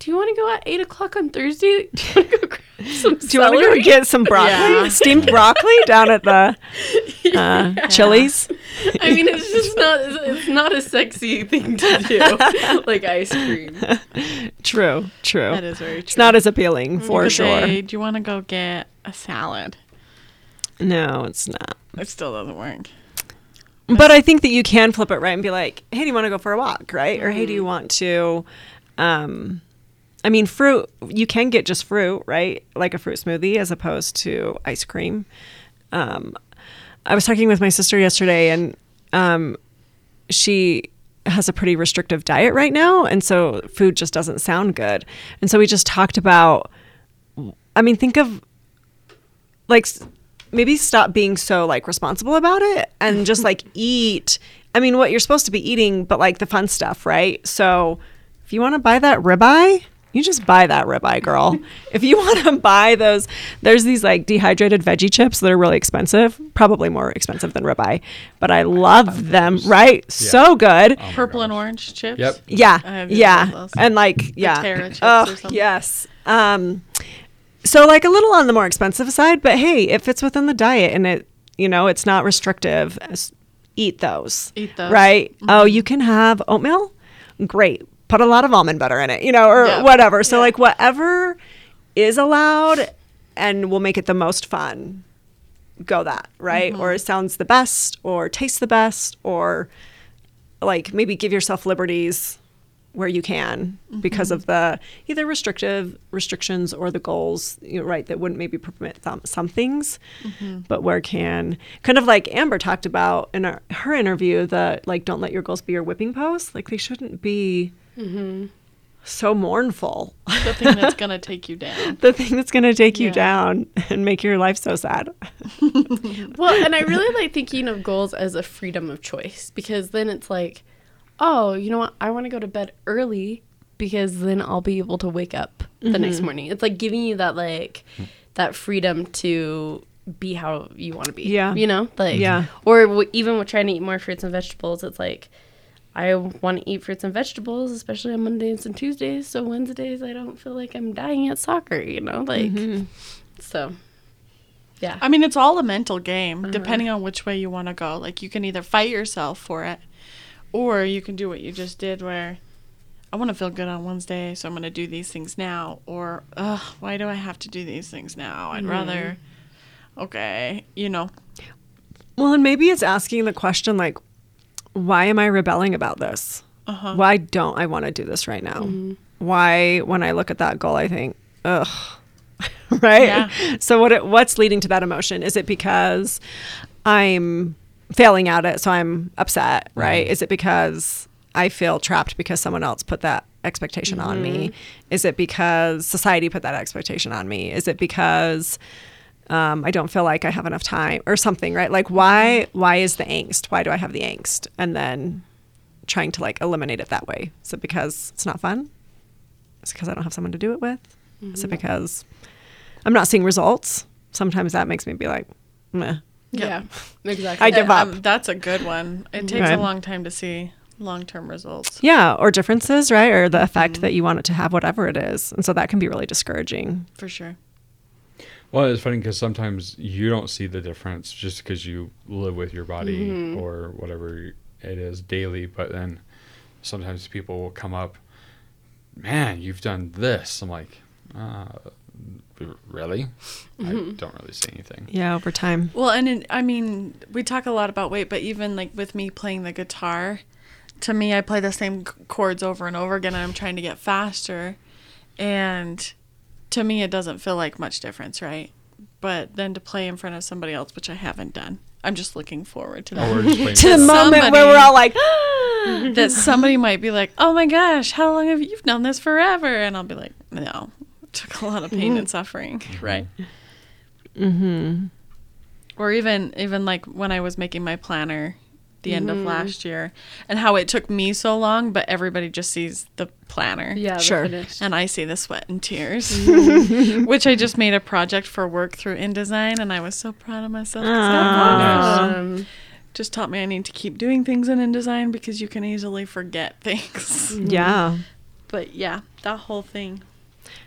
Do 0.00 0.10
you 0.10 0.16
want 0.16 0.34
to 0.34 0.40
go 0.40 0.52
at 0.52 0.62
eight 0.66 0.80
o'clock 0.80 1.14
on 1.16 1.28
Thursday? 1.30 1.88
Do 1.94 2.02
you 2.02 2.14
want 2.16 2.30
to 2.30 2.38
go 2.38 2.46
grab 2.48 2.60
some 2.86 3.16
Do 3.16 3.28
you 3.30 3.40
want 3.40 3.54
to 3.54 3.60
go 3.60 3.80
get 3.82 4.06
some 4.06 4.24
broccoli, 4.24 4.52
Yeah. 4.74 4.88
steamed 4.88 5.26
broccoli 5.26 5.74
down 5.86 6.10
at 6.10 6.22
the 6.24 6.56
uh, 7.36 7.88
Chili's? 7.88 8.48
I 9.00 9.12
mean, 9.14 9.28
it's 9.28 9.50
just 9.52 9.76
not. 9.76 10.00
It's, 10.28 10.48
not 10.48 10.74
a 10.74 10.82
sexy 10.82 11.44
thing 11.44 11.76
to 11.76 11.98
do, 12.08 12.82
like 12.86 13.04
ice 13.04 13.30
cream. 13.30 13.76
True, 14.62 15.06
true. 15.22 15.50
That 15.50 15.64
is 15.64 15.78
very 15.78 15.92
true. 15.92 15.98
It's 16.00 16.16
not 16.16 16.34
as 16.34 16.46
appealing 16.46 17.00
for 17.00 17.24
Could 17.24 17.32
sure. 17.32 17.66
Do 17.82 17.86
you 17.90 18.00
want 18.00 18.16
to 18.16 18.20
go 18.20 18.40
get 18.40 18.88
a 19.04 19.12
salad? 19.12 19.76
No, 20.80 21.24
it's 21.24 21.46
not. 21.48 21.76
It 21.96 22.08
still 22.08 22.32
doesn't 22.32 22.56
work. 22.56 22.88
But 23.86 24.10
I 24.10 24.20
think 24.20 24.42
that 24.42 24.48
you 24.50 24.62
can 24.62 24.92
flip 24.92 25.10
it 25.10 25.18
right 25.18 25.32
and 25.32 25.42
be 25.42 25.50
like, 25.50 25.84
"Hey, 25.92 26.00
do 26.00 26.06
you 26.06 26.14
want 26.14 26.24
to 26.24 26.30
go 26.30 26.38
for 26.38 26.52
a 26.52 26.58
walk?" 26.58 26.92
Right? 26.92 27.22
Or 27.22 27.30
"Hey, 27.30 27.46
do 27.46 27.52
Mm-hmm. 27.52 27.54
you 27.54 27.64
want 27.64 27.90
to?" 27.92 28.44
Um, 28.98 29.60
I 30.24 30.30
mean, 30.30 30.46
fruit. 30.46 30.90
You 31.06 31.26
can 31.26 31.50
get 31.50 31.66
just 31.66 31.84
fruit, 31.84 32.22
right? 32.26 32.64
Like 32.74 32.94
a 32.94 32.98
fruit 32.98 33.18
smoothie, 33.18 33.56
as 33.56 33.70
opposed 33.70 34.16
to 34.16 34.58
ice 34.64 34.82
cream. 34.82 35.26
Um, 35.92 36.34
I 37.06 37.14
was 37.14 37.26
talking 37.26 37.46
with 37.46 37.60
my 37.60 37.68
sister 37.68 37.98
yesterday, 37.98 38.48
and 38.48 38.74
um, 39.12 39.56
she 40.30 40.90
has 41.26 41.48
a 41.48 41.52
pretty 41.52 41.76
restrictive 41.76 42.24
diet 42.24 42.54
right 42.54 42.72
now, 42.72 43.04
and 43.04 43.22
so 43.22 43.60
food 43.72 43.96
just 43.96 44.14
doesn't 44.14 44.40
sound 44.40 44.74
good. 44.74 45.04
And 45.40 45.50
so 45.50 45.58
we 45.58 45.66
just 45.66 45.86
talked 45.86 46.16
about. 46.16 46.70
I 47.76 47.82
mean, 47.82 47.96
think 47.96 48.16
of 48.16 48.40
like 49.68 49.86
maybe 50.52 50.76
stop 50.76 51.12
being 51.12 51.36
so 51.36 51.66
like 51.66 51.86
responsible 51.86 52.36
about 52.36 52.62
it 52.62 52.92
and 53.00 53.26
just 53.26 53.42
like 53.42 53.64
eat 53.74 54.38
i 54.74 54.80
mean 54.80 54.96
what 54.96 55.10
you're 55.10 55.20
supposed 55.20 55.44
to 55.44 55.50
be 55.50 55.70
eating 55.70 56.04
but 56.04 56.18
like 56.18 56.38
the 56.38 56.46
fun 56.46 56.68
stuff 56.68 57.04
right 57.04 57.44
so 57.46 57.98
if 58.44 58.52
you 58.52 58.60
want 58.60 58.74
to 58.74 58.78
buy 58.78 58.98
that 58.98 59.18
ribeye 59.20 59.82
you 60.14 60.22
just 60.22 60.46
buy 60.46 60.66
that 60.66 60.86
ribeye 60.86 61.22
girl 61.22 61.58
if 61.92 62.02
you 62.02 62.16
want 62.16 62.38
to 62.44 62.52
buy 62.56 62.94
those 62.94 63.28
there's 63.60 63.84
these 63.84 64.02
like 64.02 64.24
dehydrated 64.26 64.82
veggie 64.82 65.12
chips 65.12 65.40
that 65.40 65.50
are 65.50 65.58
really 65.58 65.76
expensive 65.76 66.40
probably 66.54 66.88
more 66.88 67.10
expensive 67.12 67.52
than 67.52 67.62
ribeye 67.64 68.00
but 68.40 68.50
i 68.50 68.62
love 68.62 69.28
them 69.28 69.58
right 69.66 70.10
so 70.10 70.56
good 70.56 70.96
Oh 70.98 71.02
my 71.02 71.12
Purple 71.12 71.42
and 71.42 71.52
orange 71.52 71.94
chips. 71.94 72.18
Yep. 72.18 72.36
yeah, 72.46 72.80
I 72.84 72.90
have 72.98 73.10
used 73.10 73.20
yeah, 73.20 73.66
and 73.76 73.94
like 73.94 74.36
yeah, 74.36 74.62
Terra 74.62 74.88
chips 74.88 75.00
oh 75.02 75.36
yes. 75.50 76.06
Um, 76.26 76.84
so 77.64 77.86
like 77.86 78.04
a 78.04 78.08
little 78.08 78.32
on 78.34 78.46
the 78.46 78.52
more 78.52 78.66
expensive 78.66 79.10
side, 79.12 79.42
but 79.42 79.58
hey, 79.58 79.84
it 79.84 80.02
fits 80.02 80.22
within 80.22 80.46
the 80.46 80.54
diet, 80.54 80.92
and 80.92 81.06
it 81.06 81.28
you 81.56 81.68
know 81.68 81.86
it's 81.86 82.04
not 82.06 82.24
restrictive. 82.24 82.98
Eat 83.76 83.98
those. 83.98 84.52
Eat 84.54 84.76
those. 84.76 84.90
Right. 84.92 85.34
Oh, 85.48 85.64
you 85.64 85.82
can 85.82 86.00
have 86.00 86.42
oatmeal. 86.46 86.92
Great. 87.46 87.82
Put 88.08 88.20
a 88.20 88.26
lot 88.26 88.44
of 88.44 88.52
almond 88.52 88.78
butter 88.78 89.00
in 89.00 89.10
it, 89.10 89.22
you 89.22 89.32
know, 89.32 89.48
or 89.48 89.66
Yeah. 89.66 89.82
whatever. 89.82 90.22
So 90.22 90.38
like 90.38 90.58
whatever 90.58 91.36
is 91.96 92.18
allowed, 92.18 92.90
and 93.36 93.70
will 93.70 93.80
make 93.80 93.98
it 93.98 94.06
the 94.06 94.14
most 94.14 94.46
fun. 94.46 95.04
Go 95.84 96.04
that 96.04 96.28
right, 96.38 96.72
mm-hmm. 96.72 96.80
or 96.80 96.92
it 96.92 97.00
sounds 97.00 97.36
the 97.36 97.44
best, 97.44 97.98
or 98.02 98.28
tastes 98.28 98.58
the 98.58 98.66
best, 98.66 99.16
or 99.24 99.68
like 100.62 100.94
maybe 100.94 101.16
give 101.16 101.32
yourself 101.32 101.66
liberties 101.66 102.38
where 102.94 103.08
you 103.08 103.22
can 103.22 103.76
because 104.00 104.28
mm-hmm. 104.28 104.34
of 104.34 104.46
the 104.46 104.78
either 105.08 105.26
restrictive 105.26 105.98
restrictions 106.12 106.72
or 106.72 106.92
the 106.92 107.00
goals 107.00 107.58
you 107.60 107.80
know, 107.80 107.84
right 107.84 108.06
that 108.06 108.20
wouldn't 108.20 108.38
maybe 108.38 108.56
permit 108.56 109.02
some, 109.02 109.20
some 109.24 109.48
things 109.48 109.98
mm-hmm. 110.22 110.60
but 110.68 110.82
where 110.84 111.00
can 111.00 111.58
kind 111.82 111.98
of 111.98 112.04
like 112.04 112.32
amber 112.32 112.56
talked 112.56 112.86
about 112.86 113.28
in 113.34 113.44
our, 113.44 113.60
her 113.70 113.92
interview 113.92 114.46
the 114.46 114.80
like 114.86 115.04
don't 115.04 115.20
let 115.20 115.32
your 115.32 115.42
goals 115.42 115.60
be 115.60 115.72
your 115.72 115.82
whipping 115.82 116.14
post 116.14 116.54
like 116.54 116.70
they 116.70 116.76
shouldn't 116.76 117.20
be 117.20 117.72
so 119.06 119.34
mournful 119.34 120.14
The 120.44 120.54
thing 120.54 120.76
that's 120.76 120.94
gonna 120.94 121.18
take 121.18 121.48
you 121.48 121.56
down. 121.56 121.96
the 122.00 122.12
thing 122.12 122.36
that's 122.36 122.50
going 122.50 122.62
to 122.62 122.72
take 122.74 122.98
you 122.98 123.08
Yeah. 123.08 123.12
down 123.12 123.66
and 123.90 124.04
make 124.04 124.22
your 124.22 124.38
life 124.38 124.56
so 124.56 124.76
sad 124.76 125.10
Well, 125.62 126.64
and 126.64 126.74
I 126.74 126.80
really 126.80 127.14
like 127.14 127.32
thinking 127.32 127.68
of 127.68 127.82
goals 127.82 128.14
as 128.14 128.34
a 128.34 128.42
freedom 128.42 128.90
of 128.90 129.02
choice 129.02 129.50
because 129.50 129.90
then 129.90 130.08
it's 130.08 130.30
like, 130.30 130.62
oh, 131.20 131.52
you 131.52 131.70
know 131.70 131.78
what? 131.78 131.94
I 132.00 132.10
want 132.10 132.24
to 132.24 132.30
go 132.30 132.38
to 132.38 132.46
bed 132.46 132.72
early 132.86 133.42
because 133.78 134.20
then 134.20 134.40
I'll 134.40 134.60
be 134.60 134.78
able 134.78 134.98
to 134.98 135.08
wake 135.08 135.34
up 135.34 135.64
the 135.80 135.98
next 135.98 136.16
Mm-hmm. 136.16 136.24
morning. 136.24 136.46
It's 136.46 136.62
like 136.62 136.78
giving 136.78 137.02
you 137.02 137.16
that 137.16 137.36
like 137.36 137.84
that 138.34 138.54
freedom 138.54 139.06
to 139.06 139.84
be 140.18 140.34
how 140.34 140.70
you 140.74 140.94
want 140.94 141.06
to 141.06 141.12
be. 141.12 141.24
Yeah. 141.24 141.54
You 141.54 141.66
know, 141.66 141.88
like 141.98 142.18
Yeah. 142.18 142.46
Or 142.64 142.86
w- 142.86 143.08
even 143.12 143.38
with 143.38 143.48
trying 143.48 143.66
to 143.66 143.74
eat 143.74 143.82
more 143.82 143.98
fruits 143.98 144.24
and 144.24 144.32
vegetables, 144.32 144.82
it's 144.82 144.98
like. 144.98 145.28
I 145.96 146.14
want 146.16 146.58
to 146.60 146.68
eat 146.70 146.82
fruits 146.82 147.04
and 147.04 147.14
vegetables, 147.14 147.70
especially 147.70 148.14
on 148.14 148.24
Mondays 148.24 148.66
and 148.66 148.76
Tuesdays. 148.76 149.28
So 149.28 149.42
Wednesdays, 149.44 150.02
I 150.02 150.12
don't 150.12 150.36
feel 150.38 150.52
like 150.54 150.74
I'm 150.74 150.92
dying 150.92 151.28
at 151.28 151.38
soccer, 151.38 151.80
you 151.80 152.00
know? 152.00 152.24
Like, 152.26 152.50
Mm-hmm. 152.52 152.84
so, 153.38 153.72
yeah. 154.80 154.98
I 155.00 155.08
mean, 155.08 155.22
it's 155.22 155.36
all 155.36 155.58
a 155.58 155.62
mental 155.62 156.00
game, 156.00 156.50
depending 156.50 156.88
on 156.88 157.00
which 157.02 157.24
way 157.24 157.36
you 157.36 157.48
want 157.48 157.68
to 157.68 157.74
go. 157.74 157.96
Like, 157.96 158.22
you 158.22 158.28
can 158.28 158.44
either 158.44 158.60
fight 158.62 158.88
yourself 158.90 159.38
for 159.38 159.64
it, 159.64 159.78
or 160.52 160.84
you 160.84 161.00
can 161.00 161.14
do 161.14 161.28
what 161.28 161.40
you 161.40 161.52
just 161.52 161.78
did, 161.78 162.02
where 162.02 162.38
I 163.12 163.16
want 163.16 163.28
to 163.28 163.34
feel 163.34 163.50
good 163.50 163.68
on 163.68 163.84
Wednesday, 163.84 164.34
so 164.34 164.48
I'm 164.48 164.54
going 164.54 164.64
to 164.64 164.70
do 164.70 164.88
these 164.88 165.12
things 165.12 165.38
now. 165.38 165.78
Or, 165.86 166.24
ugh, 166.36 166.60
why 166.80 166.96
do 166.96 167.08
I 167.08 167.14
have 167.14 167.38
to 167.40 167.48
do 167.48 167.64
these 167.64 167.88
things 167.88 168.16
now? 168.16 168.50
I'd 168.50 168.64
rather, 168.66 169.16
okay, 169.96 170.64
you 170.74 170.88
know. 170.88 171.10
Well, 172.18 172.32
and 172.32 172.42
maybe 172.42 172.68
it's 172.70 172.82
asking 172.82 173.26
the 173.26 173.32
question 173.32 173.76
like, 173.76 173.96
why 174.74 175.06
am 175.06 175.18
I 175.18 175.26
rebelling 175.26 175.74
about 175.74 175.98
this? 175.98 176.42
Uh-huh. 176.66 176.94
Why 176.94 177.16
don't 177.16 177.58
I 177.58 177.66
want 177.66 177.84
to 177.86 177.90
do 177.90 178.04
this 178.04 178.28
right 178.28 178.42
now? 178.42 178.68
Why, 179.18 179.80
when 179.80 180.02
I 180.02 180.12
look 180.12 180.30
at 180.30 180.38
that 180.38 180.58
goal, 180.58 180.76
I 180.76 180.88
think, 180.88 181.16
ugh, 181.44 181.68
right? 182.80 183.04
Yeah. 183.04 183.56
So 183.60 183.78
what? 183.80 183.92
It, 183.92 184.04
what's 184.06 184.38
leading 184.38 184.60
to 184.60 184.68
that 184.68 184.82
emotion? 184.82 185.22
Is 185.22 185.36
it 185.36 185.46
because 185.46 186.20
I'm 186.84 187.54
failing 187.92 188.28
at 188.28 188.44
it, 188.44 188.60
so 188.60 188.70
I'm 188.70 189.10
upset, 189.18 189.70
right? 189.74 190.06
Is 190.06 190.22
it 190.22 190.28
because 190.28 191.08
I 191.34 191.48
feel 191.48 191.78
trapped 191.78 192.16
because 192.16 192.40
someone 192.40 192.62
else 192.62 192.82
put 192.82 193.00
that 193.02 193.24
expectation 193.44 194.00
on 194.00 194.22
me? 194.22 194.52
Is 194.90 195.04
it 195.04 195.16
because 195.16 195.86
society 195.86 196.28
put 196.28 196.42
that 196.42 196.54
expectation 196.54 197.12
on 197.12 197.28
me? 197.28 197.52
Is 197.52 197.68
it 197.68 197.78
because 197.78 198.58
um, 199.30 199.64
I 199.64 199.70
don't 199.70 199.90
feel 199.90 200.04
like 200.04 200.24
I 200.24 200.30
have 200.30 200.46
enough 200.46 200.62
time 200.62 201.02
or 201.06 201.16
something, 201.16 201.54
right? 201.54 201.70
Like 201.70 201.90
why 201.90 202.46
why 202.52 202.76
is 202.76 202.96
the 202.96 203.04
angst? 203.04 203.46
Why 203.46 203.62
do 203.62 203.70
I 203.70 203.76
have 203.76 203.92
the 203.92 204.00
angst? 204.00 204.46
And 204.58 204.74
then 204.76 205.22
trying 205.86 206.12
to 206.12 206.20
like 206.20 206.40
eliminate 206.40 206.80
it 206.80 206.88
that 206.88 207.06
way. 207.06 207.30
Is 207.44 207.52
it 207.52 207.60
because 207.60 208.10
it's 208.14 208.26
not 208.26 208.40
fun? 208.40 208.70
Is 209.62 209.70
it 209.70 209.74
because 209.74 209.88
I 209.88 209.94
don't 209.94 210.04
have 210.04 210.12
someone 210.14 210.32
to 210.32 210.38
do 210.38 210.52
it 210.52 210.60
with? 210.60 210.78
Is 211.22 211.42
it 211.42 211.48
because 211.48 212.04
I'm 212.84 212.92
not 212.92 213.08
seeing 213.08 213.24
results? 213.24 213.86
Sometimes 214.12 214.52
that 214.52 214.68
makes 214.68 214.86
me 214.86 214.92
be 214.92 215.08
like, 215.08 215.26
meh. 215.72 215.96
Yeah, 216.32 216.64
exactly. 217.04 217.46
I 217.46 217.50
give 217.50 217.70
Uh, 217.70 217.74
up. 217.74 217.88
um, 217.88 218.02
that's 218.02 218.28
a 218.28 218.34
good 218.34 218.62
one. 218.64 219.06
It 219.12 219.26
takes 219.28 219.40
Right. 219.40 219.58
a 219.58 219.60
long 219.62 219.80
time 219.80 220.04
to 220.04 220.10
see 220.10 220.52
long 220.78 221.06
term 221.06 221.28
results. 221.30 221.78
Yeah, 221.82 222.14
or 222.14 222.30
differences, 222.30 222.90
right? 222.90 223.10
Or 223.10 223.28
the 223.30 223.42
effect 223.42 223.80
that 223.80 223.94
you 223.94 224.02
want 224.04 224.18
it 224.18 224.24
to 224.26 224.32
have, 224.34 224.52
whatever 224.52 224.86
it 224.88 224.96
is. 224.98 225.32
And 225.32 225.44
so 225.44 225.52
that 225.54 225.68
can 225.70 225.78
be 225.78 225.88
really 225.88 226.04
discouraging. 226.06 226.86
For 226.98 227.08
sure. 227.08 227.36
Well, 228.54 228.66
it's 228.66 228.82
funny 228.82 228.98
because 228.98 229.18
sometimes 229.18 229.76
you 229.78 230.08
don't 230.08 230.30
see 230.30 230.46
the 230.46 230.60
difference 230.60 231.12
just 231.12 231.42
because 231.42 231.66
you 231.66 231.90
live 232.06 232.36
with 232.36 232.54
your 232.54 232.64
body 232.64 233.08
Mm-hmm. 233.10 233.40
or 233.42 233.70
whatever 233.70 234.16
it 234.62 234.78
is 234.78 235.00
daily. 235.00 235.46
But 235.46 235.72
then 235.72 235.98
sometimes 236.62 237.08
people 237.08 237.40
will 237.42 237.50
come 237.50 237.74
up, 237.74 237.96
man, 238.96 239.42
you've 239.42 239.60
done 239.60 239.90
this. 239.96 240.40
I'm 240.40 240.48
like, 240.50 240.78
uh, 241.16 241.46
really? 242.68 243.08
I 243.58 243.62
Mm-hmm. 243.62 243.92
don't 243.96 244.14
really 244.20 244.32
see 244.32 244.50
anything. 244.52 244.86
Yeah, 244.88 245.16
over 245.16 245.32
time. 245.32 245.70
Well, 245.74 245.90
and 245.90 246.08
in, 246.08 246.26
I 246.30 246.42
mean, 246.42 246.94
we 247.12 247.24
talk 247.24 247.46
a 247.46 247.50
lot 247.50 247.70
about 247.70 247.90
weight, 247.90 248.08
but 248.08 248.20
even 248.20 248.54
like 248.54 248.70
with 248.74 248.94
me 248.94 249.10
playing 249.10 249.42
the 249.42 249.52
guitar, 249.52 250.20
to 250.82 250.94
me, 250.94 251.12
I 251.12 251.22
play 251.22 251.40
the 251.40 251.50
same 251.50 251.82
chords 251.84 252.42
over 252.44 252.68
and 252.68 252.76
over 252.76 252.94
again, 252.94 253.14
and 253.14 253.22
I'm 253.24 253.32
trying 253.32 253.56
to 253.56 253.62
get 253.62 253.78
faster. 253.78 254.56
And 255.18 255.92
to 256.54 256.62
me, 256.62 256.84
it 256.84 256.90
doesn't 256.90 257.18
feel 257.18 257.34
like 257.34 257.58
much 257.58 257.80
difference, 257.80 258.22
right? 258.22 258.50
But 259.00 259.34
then 259.34 259.54
to 259.54 259.60
play 259.60 259.88
in 259.88 259.96
front 259.96 260.14
of 260.14 260.22
somebody 260.22 260.52
else, 260.52 260.74
which 260.76 260.88
I 260.88 260.94
haven't 260.94 261.34
done, 261.34 261.58
I'm 261.82 261.96
just 261.96 262.14
looking 262.14 262.44
forward 262.44 262.86
to 262.86 262.94
that. 262.94 263.10
Or 263.10 263.16
we're 263.16 263.22
just 263.24 263.36
playing 263.36 263.54
To 263.56 263.68
the 263.70 263.76
That 263.76 263.86
moment 263.86 264.32
where 264.32 264.46
we're 264.46 264.56
all 264.56 264.72
like, 264.72 264.94
that 265.94 266.12
somebody 266.12 266.56
might 266.56 266.80
be 266.80 266.92
like, 266.92 267.10
"Oh 267.18 267.34
my 267.34 267.46
gosh, 267.46 267.90
how 267.90 268.12
long 268.12 268.28
have 268.28 268.40
you 268.40 268.50
you've 268.50 268.64
known 268.66 268.82
this 268.82 269.00
forever?" 269.00 269.48
And 269.48 269.76
I'll 269.76 269.82
be 269.82 269.96
like, 269.96 270.12
"No, 270.30 270.70
it 271.02 271.12
took 271.12 271.40
a 271.42 271.46
lot 271.46 271.64
of 271.64 271.72
pain 271.72 271.96
and 271.96 272.08
suffering, 272.08 272.62
right?" 272.80 273.06
mm-hmm. 274.16 274.86
Or 275.76 275.90
even 275.90 276.34
even 276.36 276.64
like 276.64 276.86
when 276.86 277.10
I 277.10 277.20
was 277.20 277.36
making 277.36 277.64
my 277.64 277.74
planner 277.74 278.36
the 278.84 278.94
end 278.94 279.10
of 279.10 279.16
last 279.18 279.64
year, 279.64 279.92
and 280.28 280.38
how 280.38 280.54
it 280.56 280.68
took 280.68 280.88
me 280.88 281.12
so 281.12 281.36
long, 281.36 281.72
but 281.72 281.88
everybody 281.88 282.28
just 282.28 282.50
sees 282.52 282.86
the 282.96 283.06
planner, 283.28 283.74
yeah, 283.76 283.94
the 283.96 284.02
Sure. 284.02 284.22
finished. 284.24 284.62
and 284.62 284.74
I 284.74 284.86
see 284.86 285.04
the 285.04 285.16
sweat 285.16 285.44
and 285.48 285.60
tears, 285.62 286.16
which 287.06 287.26
I 287.26 287.34
just 287.34 287.58
made 287.58 287.74
a 287.74 287.80
project 287.80 288.26
for 288.28 288.46
work 288.46 288.76
through 288.76 288.96
InDesign, 288.96 289.58
and 289.58 289.72
I 289.72 289.80
was 289.80 289.94
so 289.96 290.12
proud 290.12 290.44
of 290.44 290.50
myself. 290.52 290.86
Um, 290.86 292.46
Just 292.94 293.12
taught 293.12 293.28
me 293.30 293.42
I 293.42 293.46
need 293.46 293.64
to 293.64 293.72
keep 293.72 293.98
doing 293.98 294.24
things 294.24 294.48
in 294.48 294.58
InDesign 294.60 295.10
because 295.10 295.40
you 295.40 295.48
can 295.48 295.64
easily 295.64 296.04
forget 296.04 296.60
things. 296.62 297.36
yeah. 297.36 297.98
But 298.48 298.74
yeah, 298.74 299.00
that 299.22 299.40
whole 299.40 299.62
thing. 299.62 300.02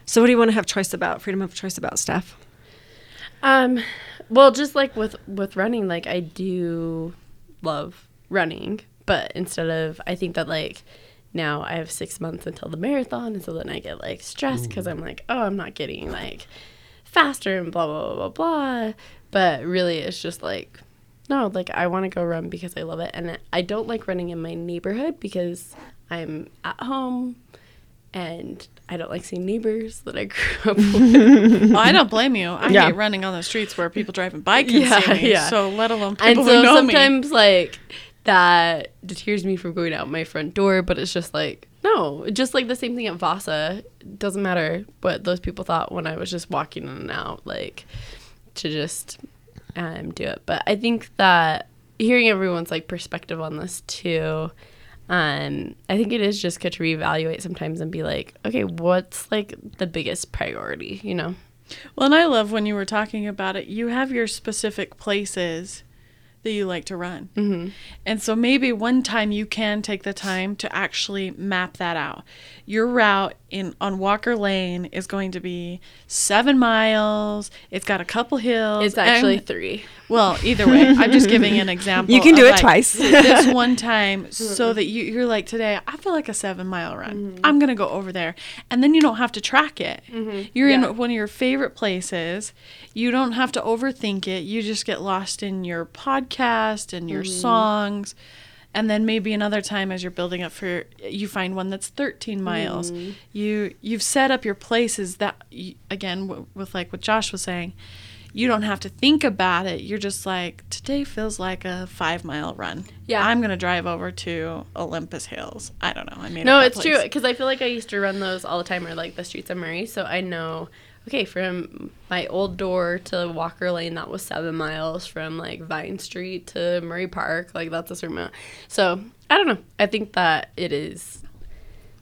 So 0.06 0.21
what 0.21 0.27
do 0.27 0.32
you 0.32 0.38
want 0.38 0.49
to 0.49 0.56
have 0.56 0.65
choice 0.65 0.93
about? 0.93 1.21
Freedom 1.21 1.41
of 1.41 1.53
choice 1.53 1.77
about, 1.77 1.99
Steph? 1.99 2.36
Um, 3.43 3.80
well, 4.30 4.51
just 4.51 4.75
like 4.75 4.95
with 4.95 5.15
with 5.27 5.56
running, 5.56 5.88
like 5.88 6.06
I 6.08 6.19
do 6.19 7.13
love 7.62 8.07
running, 8.30 8.82
but 9.06 9.32
instead 9.36 9.70
of 9.70 10.00
I 10.08 10.16
think 10.16 10.36
that 10.36 10.48
like 10.48 10.84
now 11.34 11.62
I 11.62 11.74
have 11.74 11.92
six 11.92 12.20
months 12.20 12.48
until 12.48 12.70
the 12.70 12.78
marathon, 12.78 13.34
and 13.34 13.44
so 13.44 13.54
then 13.54 13.70
I 13.70 13.80
get 13.80 14.02
like 14.02 14.22
stressed 14.22 14.66
mm. 14.66 14.70
because 14.70 14.88
I'm 14.88 15.00
like, 15.00 15.24
oh, 15.30 15.42
I'm 15.44 15.56
not 15.58 15.74
getting 15.76 16.12
like 16.12 16.48
faster 17.04 17.58
and 17.60 17.72
blah 17.72 17.86
blah 17.86 18.13
blah 18.16 18.16
blah 18.16 18.30
blah. 18.30 18.94
But 19.32 19.66
really, 19.66 20.00
it's 20.00 20.22
just 20.22 20.42
like 20.42 20.80
no, 21.30 21.48
like 21.54 21.70
I 21.72 21.88
want 21.88 22.04
to 22.06 22.10
go 22.10 22.24
run 22.24 22.48
because 22.50 22.74
I 22.78 22.84
love 22.84 23.00
it, 23.02 23.12
and 23.13 23.38
I 23.52 23.62
don't 23.62 23.88
like 23.88 24.08
running 24.08 24.30
in 24.30 24.42
my 24.42 24.54
neighborhood 24.54 25.20
because 25.20 25.76
I'm 26.10 26.50
at 26.63 26.80
home. 26.82 27.36
And 28.13 28.66
I 28.90 28.98
don't 28.98 29.12
like 29.12 29.26
seeing 29.26 29.46
neighbors 29.46 30.00
that 30.02 30.18
I 30.18 30.26
grew 30.26 30.72
up 30.72 30.78
with. 30.78 31.72
Oh, 31.76 31.78
I 31.78 31.92
don't 31.92 32.10
blame 32.10 32.36
you. 32.36 32.50
I 32.50 32.70
Yeah. 32.70 32.86
hate 32.86 32.96
running 32.96 33.24
on 33.26 33.34
the 33.36 33.44
streets 33.44 33.78
where 33.78 33.90
people 33.92 34.12
driving 34.13 34.40
by 34.42 34.63
can 34.63 34.82
Yeah, 34.82 35.00
see 35.02 35.12
me. 35.13 35.30
yeah. 35.32 35.50
So 35.50 35.70
let 35.70 35.92
alone 35.92 36.16
and 36.22 36.38
people 36.38 36.46
so 36.46 36.56
who 36.58 36.63
know 36.63 36.82
me. 36.82 36.94
sometimes 36.94 37.32
like 37.32 37.78
that 38.28 38.92
deters 39.06 39.46
me 39.46 39.56
from 39.56 39.74
going 39.74 39.94
out 39.94 40.10
my 40.10 40.26
front 40.26 40.54
door 40.54 40.82
but 40.82 41.00
it's 41.00 41.13
just 41.13 41.34
like 41.34 41.68
no 41.82 42.30
just 42.30 42.54
like 42.54 42.68
the 42.68 42.76
same 42.76 42.94
thing 42.94 43.08
at 43.08 43.16
vasa 43.16 43.82
it 44.02 44.20
doesn't 44.20 44.44
matter 44.44 44.86
what 45.00 45.24
those 45.24 45.40
people 45.40 45.63
thought 45.63 45.94
when 45.94 46.06
i 46.06 46.18
was 46.18 46.30
just 46.30 46.50
walking 46.50 46.84
in 46.84 46.90
and 46.90 47.12
out 47.12 47.42
like 47.48 47.86
to 48.54 48.70
just 48.70 49.18
um, 49.78 50.12
do 50.12 50.26
it 50.26 50.42
but 50.46 50.62
i 50.68 50.76
think 50.76 51.10
that 51.16 51.70
hearing 51.98 52.28
everyone's 52.28 52.70
like 52.70 52.90
perspective 52.90 53.40
on 53.40 53.56
this 53.56 53.82
too 53.88 54.52
um, 55.10 55.76
I 55.88 55.96
think 55.96 56.12
it 56.12 56.20
is 56.20 56.42
just 56.42 56.60
good 56.60 56.74
to 56.74 56.84
reevaluate 56.84 57.42
sometimes 57.42 57.80
and 57.80 57.90
be 57.90 58.04
like, 58.04 58.34
okay, 58.44 58.66
what's 58.66 59.32
like 59.32 59.56
the 59.78 59.88
biggest 59.88 60.34
priority, 60.34 61.00
you 61.02 61.16
know? 61.16 61.34
Well, 61.96 62.08
and 62.08 62.16
I 62.16 62.26
love 62.26 62.52
when 62.52 62.66
you 62.66 62.76
were 62.76 62.84
talking 62.84 63.26
about 63.26 63.56
it. 63.56 63.68
You 63.68 63.88
have 63.88 64.12
your 64.12 64.28
specific 64.28 64.98
places 64.98 65.84
that 66.43 66.52
you 66.52 66.65
like 66.65 66.86
to 66.86 66.95
run. 66.95 67.30
Mm-hmm. 67.36 67.69
And 68.06 68.21
so 68.21 68.36
maybe 68.36 68.71
one 68.71 69.04
time 69.04 69.32
you 69.32 69.45
can 69.45 69.82
take 69.82 70.04
the 70.04 70.13
time 70.13 70.56
to 70.58 70.73
actually 70.76 71.32
map 71.32 71.78
that 71.78 71.97
out. 71.97 72.23
Your 72.65 72.88
route 72.88 73.34
in 73.50 73.76
on 73.80 73.97
Walker 73.97 74.36
Lane 74.36 74.86
is 74.86 75.08
going 75.08 75.32
to 75.32 75.39
be 75.39 75.80
seven 76.06 76.58
miles. 76.60 77.50
It's 77.71 77.86
got 77.86 78.02
a 78.02 78.06
couple 78.06 78.38
hills. 78.38 78.86
It's 78.86 78.97
actually 78.97 79.38
and- 79.38 79.45
three. 79.47 79.86
well, 80.10 80.38
either 80.43 80.67
way, 80.67 80.88
I'm 80.88 81.12
just 81.12 81.28
giving 81.30 81.58
an 81.60 81.69
example. 81.78 82.13
You 82.13 82.21
can 82.21 82.36
do 82.36 82.45
it 82.45 82.52
like, 82.52 82.60
twice. 82.62 82.93
this 82.93 83.47
one 83.54 83.76
time, 83.93 84.23
mm-hmm. 84.23 84.32
so 84.32 84.73
that 84.73 84.86
you 84.86 85.04
you're 85.04 85.26
like 85.26 85.45
today. 85.45 85.80
I 85.88 85.97
feel 85.97 86.12
like 86.13 86.28
a 86.30 86.34
seven 86.34 86.67
mile 86.67 86.95
run. 86.97 87.15
Mm-hmm. 87.15 87.39
I'm 87.45 87.58
gonna 87.60 87.76
go 87.76 87.89
over 87.89 88.12
there, 88.12 88.36
and 88.69 88.84
then 88.84 88.93
you 88.93 89.02
don't 89.02 89.17
have 89.17 89.32
to 89.34 89.41
track 89.41 89.80
it. 89.82 90.02
Mm-hmm. 90.12 90.50
You're 90.54 90.69
Yeah. 90.69 90.89
in 90.89 90.97
one 90.97 91.10
of 91.10 91.15
your 91.15 91.28
favorite 91.28 91.71
places. 91.76 92.54
You 92.93 93.12
don't 93.12 93.34
have 93.34 93.52
to 93.54 93.62
overthink 93.62 94.28
it. 94.28 94.41
You 94.43 94.62
just 94.62 94.86
get 94.86 95.02
lost 95.02 95.41
in 95.43 95.63
your 95.63 95.86
podcast 95.86 96.28
and 96.39 97.10
your 97.10 97.23
mm-hmm. 97.23 97.41
songs. 97.41 98.15
And 98.73 98.89
then 98.89 99.06
maybe 99.06 99.34
another 99.34 99.62
time 99.62 99.91
as 99.91 100.04
you're 100.04 100.12
building 100.12 100.43
up 100.43 100.52
for 100.52 100.84
you 101.02 101.28
find 101.28 101.56
one 101.56 101.69
that's 101.69 101.88
13 101.88 102.43
miles. 102.43 102.91
Mm-hmm. 102.91 103.12
You 103.32 103.76
you've 103.82 104.04
set 104.04 104.30
up 104.30 104.45
your 104.45 104.54
places 104.54 105.17
that 105.17 105.43
you, 105.50 105.76
again 105.89 106.28
w- 106.28 106.45
with 106.54 106.76
like 106.76 106.91
what 106.91 107.02
Josh 107.02 107.32
was 107.32 107.41
saying. 107.41 107.73
You 108.34 108.47
don't 108.47 108.62
have 108.63 108.80
to 108.82 108.89
think 108.89 109.23
about 109.23 109.65
it. 109.65 109.82
You're 109.82 109.97
just 109.97 110.28
like 110.28 110.69
today 110.69 111.04
feels 111.04 111.39
like 111.39 111.65
a 111.65 111.88
5 111.88 112.23
mile 112.23 112.54
run. 112.54 112.86
Yeah. 113.08 113.26
I'm 113.26 113.39
going 113.39 113.50
to 113.50 113.58
drive 113.58 113.88
over 113.88 114.12
to 114.12 114.65
Olympus 114.76 115.26
Hills. 115.26 115.71
I 115.82 115.93
don't 115.93 116.06
know. 116.06 116.21
I 116.21 116.30
mean 116.30 116.45
No, 116.45 116.60
it's 116.60 116.80
true 116.80 117.02
because 117.02 117.23
I 117.23 117.34
feel 117.34 117.47
like 117.47 117.63
I 117.63 117.67
used 117.67 117.89
to 117.89 118.00
run 118.00 118.19
those 118.19 118.45
all 118.45 118.60
the 118.60 118.63
time, 118.63 118.86
or 118.86 118.93
like 118.93 119.15
the 119.15 119.23
streets 119.23 119.50
of 119.50 119.58
Murray. 119.58 119.88
So 119.88 120.04
I 120.04 120.21
know, 120.21 120.69
okay, 121.08 121.26
from 121.26 121.91
my 122.10 122.28
old 122.28 122.58
door 122.58 123.00
to 123.06 123.28
Walker 123.28 123.72
Lane, 123.72 123.96
that 123.96 124.10
was 124.10 124.22
seven 124.22 124.56
miles. 124.56 125.08
From 125.08 125.38
like 125.38 125.62
Vine 125.62 126.00
Street 126.00 126.48
to 126.48 126.82
Murray 126.82 127.08
Park, 127.08 127.52
like 127.54 127.70
that's 127.72 127.91
a 127.91 127.96
certain 127.96 128.17
amount. 128.17 128.34
So 128.67 129.02
I 129.30 129.38
don't 129.38 129.48
know. 129.48 129.58
I 129.80 129.88
think 129.88 130.13
that 130.13 130.52
it 130.58 130.72
is 130.72 131.24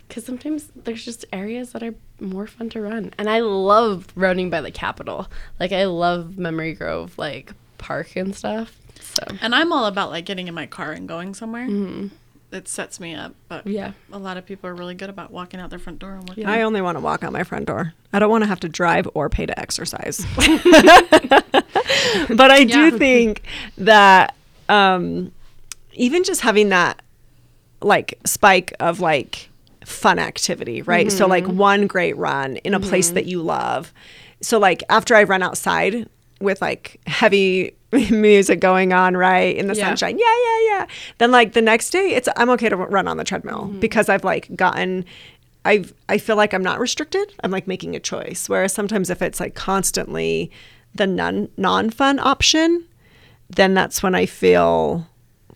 because 0.07 0.25
sometimes 0.25 0.69
there's 0.75 1.03
just 1.03 1.25
areas 1.33 1.71
that 1.71 1.83
are 1.83 1.95
more 2.19 2.47
fun 2.47 2.69
to 2.71 2.81
run, 2.81 3.13
and 3.17 3.29
I 3.29 3.39
love 3.39 4.07
running 4.15 4.49
by 4.49 4.61
the 4.61 4.71
Capitol. 4.71 5.27
Like 5.59 5.71
I 5.71 5.85
love 5.85 6.37
Memory 6.37 6.73
Grove, 6.73 7.17
like 7.17 7.53
park 7.77 8.15
and 8.15 8.35
stuff. 8.35 8.77
So 8.99 9.23
And 9.41 9.53
I'm 9.55 9.71
all 9.71 9.85
about 9.85 10.09
like 10.09 10.25
getting 10.25 10.47
in 10.47 10.53
my 10.53 10.65
car 10.65 10.91
and 10.91 11.07
going 11.07 11.33
somewhere. 11.33 11.67
Mm-hmm. 11.67 12.07
It 12.55 12.67
sets 12.69 12.99
me 13.01 13.13
up, 13.13 13.35
but 13.49 13.67
yeah. 13.67 13.91
a 14.13 14.17
lot 14.17 14.37
of 14.37 14.45
people 14.45 14.69
are 14.69 14.73
really 14.73 14.95
good 14.95 15.09
about 15.09 15.29
walking 15.29 15.59
out 15.59 15.69
their 15.69 15.77
front 15.79 15.99
door 15.99 16.13
and 16.13 16.27
working. 16.27 16.45
I 16.45 16.61
only 16.61 16.79
want 16.81 16.95
to 16.97 17.01
walk 17.01 17.21
out 17.21 17.33
my 17.33 17.43
front 17.43 17.65
door. 17.65 17.93
I 18.13 18.19
don't 18.19 18.29
want 18.29 18.43
to 18.43 18.47
have 18.47 18.61
to 18.61 18.69
drive 18.69 19.07
or 19.13 19.29
pay 19.29 19.45
to 19.45 19.59
exercise. 19.59 20.25
but 22.29 22.51
I 22.51 22.63
do 22.63 22.85
Yeah. 22.85 22.97
think 22.97 23.41
that 23.77 24.35
um, 24.69 25.31
even 25.93 26.23
just 26.23 26.41
having 26.41 26.69
that 26.69 27.01
like 27.81 28.17
spike 28.25 28.73
of 28.79 28.99
like 28.99 29.49
fun 29.83 30.17
activity, 30.17 30.81
right? 30.81 31.11
So 31.11 31.27
like 31.27 31.45
one 31.45 31.87
great 31.87 32.17
run 32.17 32.55
in 32.57 32.73
a 32.73 32.79
place 32.79 33.11
that 33.11 33.25
you 33.25 33.41
love. 33.41 33.93
So 34.41 34.57
like 34.59 34.81
after 34.89 35.13
I 35.15 35.23
run 35.23 35.43
outside 35.43 36.07
with 36.41 36.61
like 36.61 36.99
heavy 37.05 37.75
music 38.11 38.59
going 38.59 38.93
on, 38.93 39.15
right, 39.17 39.55
in 39.55 39.67
the 39.67 39.75
Yeah. 39.75 39.87
sunshine, 39.87 40.17
yeah, 40.17 40.25
yeah, 40.25 40.59
yeah. 40.67 40.85
Then 41.17 41.31
like 41.31 41.53
the 41.53 41.61
next 41.61 41.89
day, 41.91 42.09
it's 42.13 42.27
I'm 42.37 42.49
okay 42.51 42.69
to 42.69 42.75
run 42.75 43.07
on 43.07 43.17
the 43.17 43.23
treadmill 43.23 43.65
mm-hmm. 43.65 43.79
because 43.79 44.09
I've 44.09 44.23
like 44.23 44.55
gotten. 44.55 45.05
I 45.63 45.83
I 46.09 46.17
feel 46.17 46.35
like 46.35 46.53
I'm 46.53 46.63
not 46.63 46.79
restricted. 46.79 47.33
I'm 47.43 47.51
like 47.51 47.67
making 47.67 47.95
a 47.95 47.99
choice. 47.99 48.47
Whereas 48.47 48.73
sometimes 48.73 49.09
if 49.09 49.21
it's 49.21 49.39
like 49.39 49.55
constantly 49.55 50.51
the 50.93 51.07
non 51.07 51.49
non 51.57 51.89
fun 51.89 52.19
option, 52.19 52.85
then 53.49 53.73
that's 53.73 54.03
when 54.03 54.15
I 54.15 54.25
feel 54.25 55.07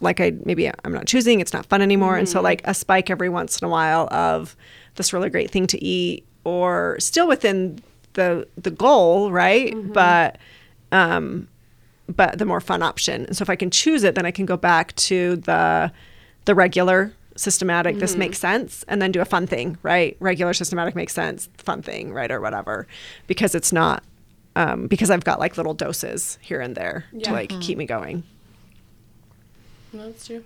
like 0.02 0.20
I 0.20 0.34
maybe 0.46 0.68
I'm 0.68 0.94
not 0.94 1.06
choosing. 1.06 1.40
It's 1.40 1.54
not 1.54 1.66
fun 1.66 1.82
anymore. 1.82 2.18
And 2.18 2.28
so 2.28 2.38
mm-hmm. 2.38 2.46
like 2.46 2.62
a 2.66 2.74
spike 2.74 3.10
every 3.10 3.30
once 3.30 3.60
in 3.60 3.66
a 3.66 3.70
while 3.70 4.08
of 4.12 4.56
this 4.96 5.14
really 5.14 5.30
great 5.30 5.52
thing 5.52 5.68
to 5.68 5.84
eat, 5.84 6.26
or 6.44 6.98
still 7.00 7.28
within 7.28 7.82
the 8.14 8.48
the 8.58 8.72
goal, 8.72 9.32
right? 9.32 9.74
Mm-hmm. 9.74 9.94
But 9.94 10.38
um, 10.92 11.48
but 12.16 12.38
the 12.40 12.46
more 12.46 12.60
fun 12.62 12.82
option. 12.84 13.26
And 13.26 13.38
so 13.38 13.44
if 13.44 13.50
I 13.50 13.56
can 13.56 13.70
choose 13.72 14.04
it, 14.04 14.16
then 14.16 14.26
I 14.26 14.32
can 14.32 14.46
go 14.46 14.58
back 14.58 14.96
to 14.96 15.36
the 15.38 15.92
the 16.46 16.56
regular 16.56 17.14
systematic. 17.36 18.00
This 18.00 18.18
makes 18.18 18.38
sense, 18.40 18.84
and 18.88 19.02
then 19.02 19.12
do 19.12 19.22
a 19.22 19.26
fun 19.26 19.48
thing, 19.48 19.78
right? 19.84 20.18
Regular 20.20 20.54
systematic 20.54 20.96
makes 20.96 21.14
sense, 21.14 21.48
fun 21.58 21.82
thing, 21.82 22.12
right, 22.12 22.32
or 22.32 22.42
whatever, 22.42 22.88
because 23.28 23.56
it's 23.56 23.72
not. 23.72 24.04
Um, 24.56 24.88
because 24.88 25.10
I've 25.12 25.24
got 25.24 25.40
like 25.40 25.56
little 25.58 25.74
doses 25.76 26.38
here 26.42 26.60
and 26.60 26.76
there 26.76 27.06
to 27.14 27.18
Yeah. 27.20 27.32
like 27.32 27.50
keep 27.62 27.78
me 27.78 27.86
going. 27.86 28.24
No, 29.94 30.08
that's 30.08 30.26
true. 30.28 30.44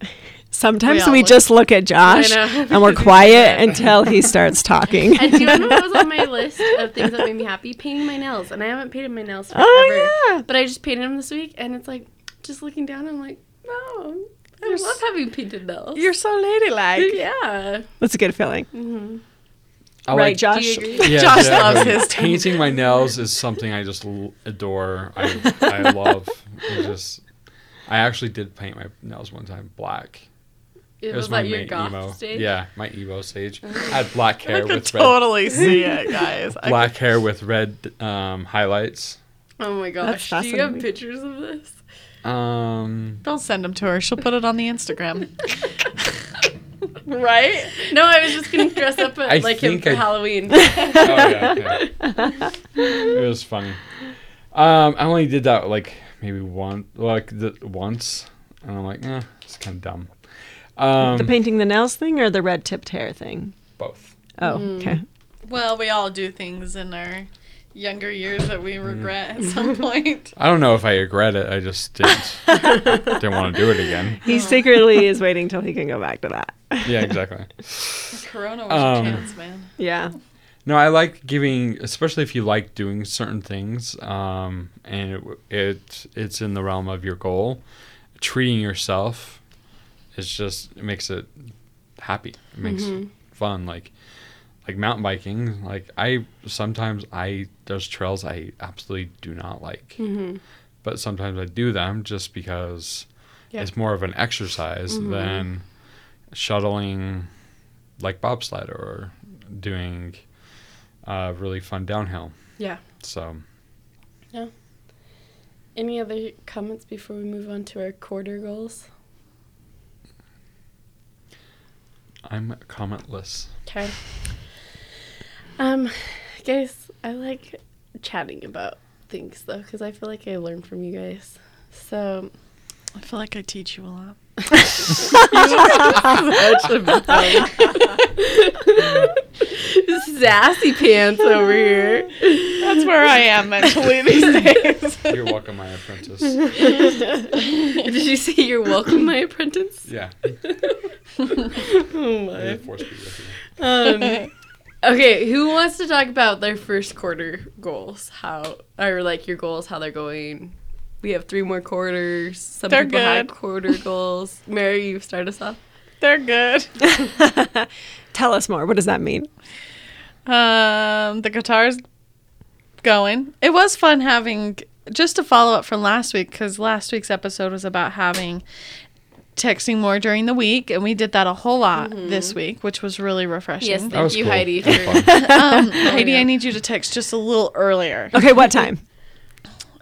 Sometimes 0.52 1.02
all 1.04 1.12
we 1.12 1.18
look- 1.20 1.28
just 1.28 1.50
look 1.50 1.70
at 1.72 1.84
Josh 1.84 2.30
and 2.36 2.82
we're 2.82 2.94
quiet 2.94 3.60
until 3.60 4.04
he 4.04 4.20
starts 4.20 4.62
talking. 4.62 5.18
And 5.18 5.32
do 5.32 5.38
you 5.38 5.46
know 5.46 5.68
what 5.68 5.82
was 5.82 5.92
on 5.92 6.08
my 6.08 6.24
list 6.28 6.60
of 6.78 6.92
things 6.92 7.12
that 7.12 7.24
made 7.24 7.36
me 7.36 7.44
happy? 7.44 7.72
Painting 7.72 8.06
my 8.06 8.16
nails. 8.16 8.50
And 8.50 8.62
I 8.62 8.66
haven't 8.66 8.90
painted 8.90 9.10
my 9.12 9.22
nails 9.22 9.50
oh, 9.54 9.54
forever. 9.54 9.64
Oh, 9.64 10.26
yeah. 10.36 10.42
But 10.42 10.56
I 10.56 10.64
just 10.64 10.82
painted 10.82 11.04
them 11.04 11.16
this 11.16 11.30
week, 11.30 11.54
and 11.56 11.74
it's 11.74 11.86
like, 11.88 12.06
just 12.42 12.62
looking 12.62 12.84
down, 12.84 13.06
I'm 13.06 13.20
like, 13.20 13.38
no, 13.66 14.24
I 14.62 14.74
love 14.74 15.00
having 15.00 15.30
painted 15.30 15.66
nails. 15.66 15.96
You're 15.96 16.12
so 16.12 16.30
ladylike. 16.36 17.04
yeah. 17.14 17.82
That's 18.00 18.14
a 18.14 18.18
good 18.18 18.34
feeling. 18.34 18.64
Mm-hmm. 18.66 19.18
I 20.08 20.14
right, 20.16 20.22
like- 20.30 20.36
Josh? 20.36 20.76
Do 20.76 20.82
you? 20.90 21.04
Yeah, 21.04 21.20
Josh 21.20 21.44
definitely. 21.44 21.92
loves 21.92 22.02
his 22.04 22.08
too. 22.08 22.20
painting 22.22 22.56
my 22.58 22.70
nails 22.70 23.18
is 23.18 23.36
something 23.36 23.72
I 23.72 23.84
just 23.84 24.04
l- 24.04 24.34
adore. 24.44 25.12
I 25.16 25.54
I 25.62 25.90
love. 25.92 26.28
It 26.62 26.82
just 26.84 27.20
I 27.86 27.98
actually 27.98 28.30
did 28.30 28.56
paint 28.56 28.76
my 28.76 28.86
nails 29.02 29.30
one 29.32 29.44
time 29.44 29.70
black. 29.76 30.26
It, 31.02 31.08
It 31.08 31.16
was, 31.16 31.24
was 31.24 31.30
my 31.30 31.40
your 31.42 31.64
goth 31.64 31.90
emo. 31.90 32.12
stage? 32.12 32.40
Yeah, 32.40 32.66
my 32.76 32.90
emo 32.94 33.22
stage. 33.22 33.62
I 33.64 33.68
had 34.02 34.12
black 34.12 34.42
hair 34.42 34.62
could 34.62 34.70
with 34.74 34.94
red 34.94 35.00
I 35.00 35.04
totally 35.04 35.48
see 35.50 35.82
it, 35.84 36.10
guys. 36.10 36.56
Black 36.68 36.96
hair 36.96 37.18
with 37.20 37.42
red 37.42 37.76
um, 38.00 38.44
highlights. 38.44 39.18
Oh 39.58 39.78
my 39.80 39.90
gosh. 39.90 40.30
That's 40.30 40.44
Do 40.46 40.50
you 40.56 40.60
have 40.60 40.78
pictures 40.78 41.22
of 41.22 41.36
this? 41.38 41.72
Um, 42.24 43.18
Don't 43.22 43.38
send 43.38 43.64
them 43.64 43.72
to 43.74 43.86
her. 43.86 44.00
She'll 44.00 44.18
put 44.18 44.34
it 44.34 44.44
on 44.44 44.56
the 44.56 44.68
Instagram. 44.68 45.30
Right? 47.06 47.64
No, 47.92 48.02
I 48.04 48.22
was 48.22 48.32
just 48.32 48.52
gonna 48.52 48.70
dress 48.70 48.98
up 48.98 49.18
I 49.18 49.38
like 49.38 49.58
him 49.58 49.80
for 49.82 49.90
I- 49.90 49.94
Halloween. 49.94 50.48
oh 50.52 50.56
yeah, 50.56 51.54
yeah. 51.54 52.50
it 52.76 53.26
was 53.28 53.42
funny. 53.42 53.72
Um, 54.52 54.94
I 54.96 55.04
only 55.04 55.26
did 55.26 55.44
that 55.44 55.68
like 55.68 55.94
maybe 56.22 56.40
one, 56.40 56.84
like 56.94 57.36
the, 57.36 57.56
once, 57.62 58.26
and 58.62 58.72
I'm 58.78 58.84
like, 58.84 59.04
eh, 59.04 59.22
it's 59.42 59.56
kind 59.56 59.76
of 59.76 59.82
dumb. 59.82 60.08
Um, 60.80 61.18
the 61.18 61.24
painting 61.24 61.58
the 61.58 61.64
nails 61.64 61.96
thing 61.96 62.18
or 62.20 62.30
the 62.30 62.42
red 62.42 62.64
tipped 62.64 62.88
hair 62.90 63.12
thing? 63.12 63.52
both. 63.78 64.16
Oh, 64.40 64.58
Mm. 64.58 64.76
okay. 64.80 65.00
well, 65.48 65.76
we 65.76 65.88
all 65.90 66.10
do 66.10 66.30
things 66.30 66.74
in 66.76 66.92
our 66.94 67.26
younger 67.74 68.10
years 68.10 68.48
that 68.48 68.62
we 68.62 68.74
Mm-hmm. 68.74 68.86
regret 68.86 69.36
at 69.36 69.44
some 69.44 69.76
point. 69.86 70.32
I 70.36 70.46
don't 70.48 70.60
know 70.60 70.74
if 70.74 70.84
I 70.84 70.96
regret 70.96 71.36
it. 71.36 71.46
I 71.52 71.60
just 71.60 71.94
didn't 71.94 72.36
didn't 73.20 73.32
want 73.32 73.54
to 73.54 73.60
do 73.60 73.70
it 73.70 73.78
again. 73.80 74.20
He 74.24 74.38
secretly 74.38 75.06
is 75.06 75.20
waiting 75.20 75.48
till 75.48 75.60
he 75.60 75.72
can 75.72 75.86
go 75.88 76.00
back 76.00 76.20
to 76.22 76.28
that. 76.28 76.54
Yeah, 76.88 77.00
exactly. 77.02 77.44
Corona 78.30 78.66
was 78.66 78.72
Um, 78.72 79.06
a 79.06 79.10
chance, 79.10 79.36
man. 79.36 79.64
Yeah. 79.76 80.12
No, 80.66 80.76
I 80.76 80.88
like 80.88 81.26
giving, 81.26 81.78
especially 81.82 82.22
if 82.22 82.34
you 82.34 82.42
like 82.44 82.74
doing 82.74 83.04
certain 83.04 83.40
things, 83.40 84.00
um, 84.02 84.70
and 84.84 85.12
it, 85.12 85.22
it 85.50 86.06
it's 86.14 86.40
in 86.42 86.54
the 86.54 86.62
realm 86.62 86.88
of 86.88 87.04
your 87.04 87.16
goal. 87.16 87.62
Treating 88.20 88.60
yourself, 88.60 89.39
it's 90.16 90.34
just 90.34 90.72
it 90.76 90.82
makes 90.84 91.10
it 91.10 91.26
happy. 91.98 92.30
It 92.52 92.58
makes 92.58 92.82
it 92.84 93.08
fun. 93.32 93.66
Like 93.66 93.92
like 94.66 94.76
mountain 94.76 95.02
biking. 95.02 95.64
Like 95.64 95.90
I 95.96 96.26
sometimes 96.46 97.04
I 97.12 97.46
there's 97.66 97.86
trails 97.88 98.24
I 98.24 98.52
absolutely 98.60 99.10
do 99.20 99.34
not 99.34 99.62
like, 99.62 99.96
Mm-hmm. 99.98 100.36
but 100.82 100.98
sometimes 101.00 101.38
I 101.38 101.44
do 101.46 101.72
them 101.72 102.02
just 102.04 102.32
because 102.34 103.06
Yeah. 103.50 103.62
it's 103.62 103.76
more 103.76 103.94
of 103.94 104.02
an 104.02 104.14
exercise 104.16 104.98
than 104.98 105.62
shuttling 106.32 107.26
like 108.00 108.20
bobsled 108.20 108.70
or 108.70 109.12
doing 109.58 110.14
uh, 111.06 111.34
really 111.36 111.60
fun 111.60 111.84
downhill. 111.86 112.32
Yeah. 112.58 112.78
So 113.02 113.36
Yeah. 114.32 114.46
Any 115.76 116.00
other 116.00 116.30
comments 116.46 116.84
before 116.84 117.16
we 117.16 117.24
move 117.24 117.48
on 117.48 117.64
to 117.66 117.80
our 117.82 117.92
quarter 117.92 118.38
goals? 118.38 118.88
I'm 122.24 122.54
commentless. 122.68 123.46
Okay. 123.66 123.88
Um, 125.58 125.90
guys, 126.44 126.90
I 127.02 127.12
like 127.12 127.60
chatting 128.02 128.44
about 128.44 128.78
things 129.08 129.42
though, 129.42 129.58
because 129.58 129.82
I 129.82 129.92
feel 129.92 130.08
like 130.08 130.26
I 130.26 130.36
learn 130.36 130.62
from 130.62 130.82
you 130.82 130.98
guys. 130.98 131.38
So, 131.70 132.30
I 132.96 133.00
feel 133.00 133.18
like 133.18 133.36
I 133.36 133.42
teach 133.42 133.76
you 133.76 133.84
a 133.84 133.86
lot. 133.86 134.16
sassy 140.18 140.72
pants 140.72 141.20
over 141.20 141.52
here. 141.52 142.08
That's 142.20 142.84
where 142.84 143.04
I 143.04 143.18
am 143.18 143.48
mentally 143.48 144.02
these 144.02 144.42
days. 144.42 144.98
You're 145.14 145.24
welcome, 145.24 145.56
my 145.56 145.68
apprentice. 145.68 146.20
Did 146.20 147.94
you 147.94 148.16
say 148.16 148.42
you're 148.42 148.62
welcome, 148.62 149.04
my 149.04 149.16
apprentice? 149.16 149.86
Yeah. 149.86 150.10
Oh 150.22 152.26
my. 152.26 152.44
the 152.44 152.60
force 152.64 152.82
be 152.82 152.90
with 152.90 153.20
you. 153.58 153.64
Um, 153.64 154.30
okay, 154.84 155.30
who 155.30 155.48
wants 155.48 155.76
to 155.78 155.86
talk 155.86 156.08
about 156.08 156.40
their 156.40 156.56
first 156.56 156.94
quarter 156.94 157.40
goals? 157.60 158.08
How 158.08 158.58
or 158.78 159.02
like 159.02 159.26
your 159.26 159.36
goals, 159.36 159.66
how 159.66 159.78
they're 159.78 159.90
going? 159.90 160.54
We 161.02 161.10
have 161.10 161.26
three 161.26 161.42
more 161.42 161.60
quarters. 161.60 162.40
Some 162.40 162.70
They're 162.70 162.84
people 162.84 163.00
had 163.00 163.28
quarter 163.28 163.76
goals. 163.78 164.40
Mary, 164.46 164.88
you 164.88 165.00
start 165.00 165.28
us 165.28 165.40
off. 165.40 165.56
They're 166.00 166.18
good. 166.18 166.66
Tell 168.12 168.32
us 168.32 168.48
more. 168.48 168.66
What 168.66 168.76
does 168.76 168.86
that 168.86 169.00
mean? 169.00 169.26
Um, 170.26 171.22
the 171.22 171.30
guitar's 171.30 171.78
going. 172.82 173.34
It 173.40 173.52
was 173.52 173.76
fun 173.76 174.00
having 174.00 174.58
just 174.92 175.18
a 175.18 175.24
follow 175.24 175.54
up 175.54 175.64
from 175.64 175.82
last 175.82 176.14
week 176.14 176.30
because 176.30 176.58
last 176.58 176.92
week's 176.92 177.10
episode 177.10 177.52
was 177.52 177.64
about 177.64 177.92
having 177.92 178.42
texting 179.36 179.78
more 179.78 179.98
during 179.98 180.26
the 180.26 180.34
week, 180.34 180.70
and 180.70 180.82
we 180.82 180.94
did 180.94 181.12
that 181.12 181.26
a 181.26 181.34
whole 181.34 181.60
lot 181.60 181.90
this 181.90 182.34
week, 182.34 182.62
which 182.62 182.82
was 182.82 183.00
really 183.00 183.26
refreshing. 183.26 183.70
Yes, 183.70 183.86
thank 183.86 184.14
you, 184.14 184.24
cool. 184.24 184.32
Heidi. 184.32 184.60
That 184.60 184.86
was 184.86 185.02
For, 185.02 185.26
fun. 185.26 185.30
um, 185.66 185.70
Heidi, 185.70 186.16
I 186.16 186.24
need 186.24 186.42
you 186.44 186.52
to 186.52 186.60
text 186.60 186.92
just 186.92 187.12
a 187.12 187.16
little 187.16 187.52
earlier. 187.54 188.10
Okay, 188.14 188.32
what 188.32 188.50
time? 188.50 188.80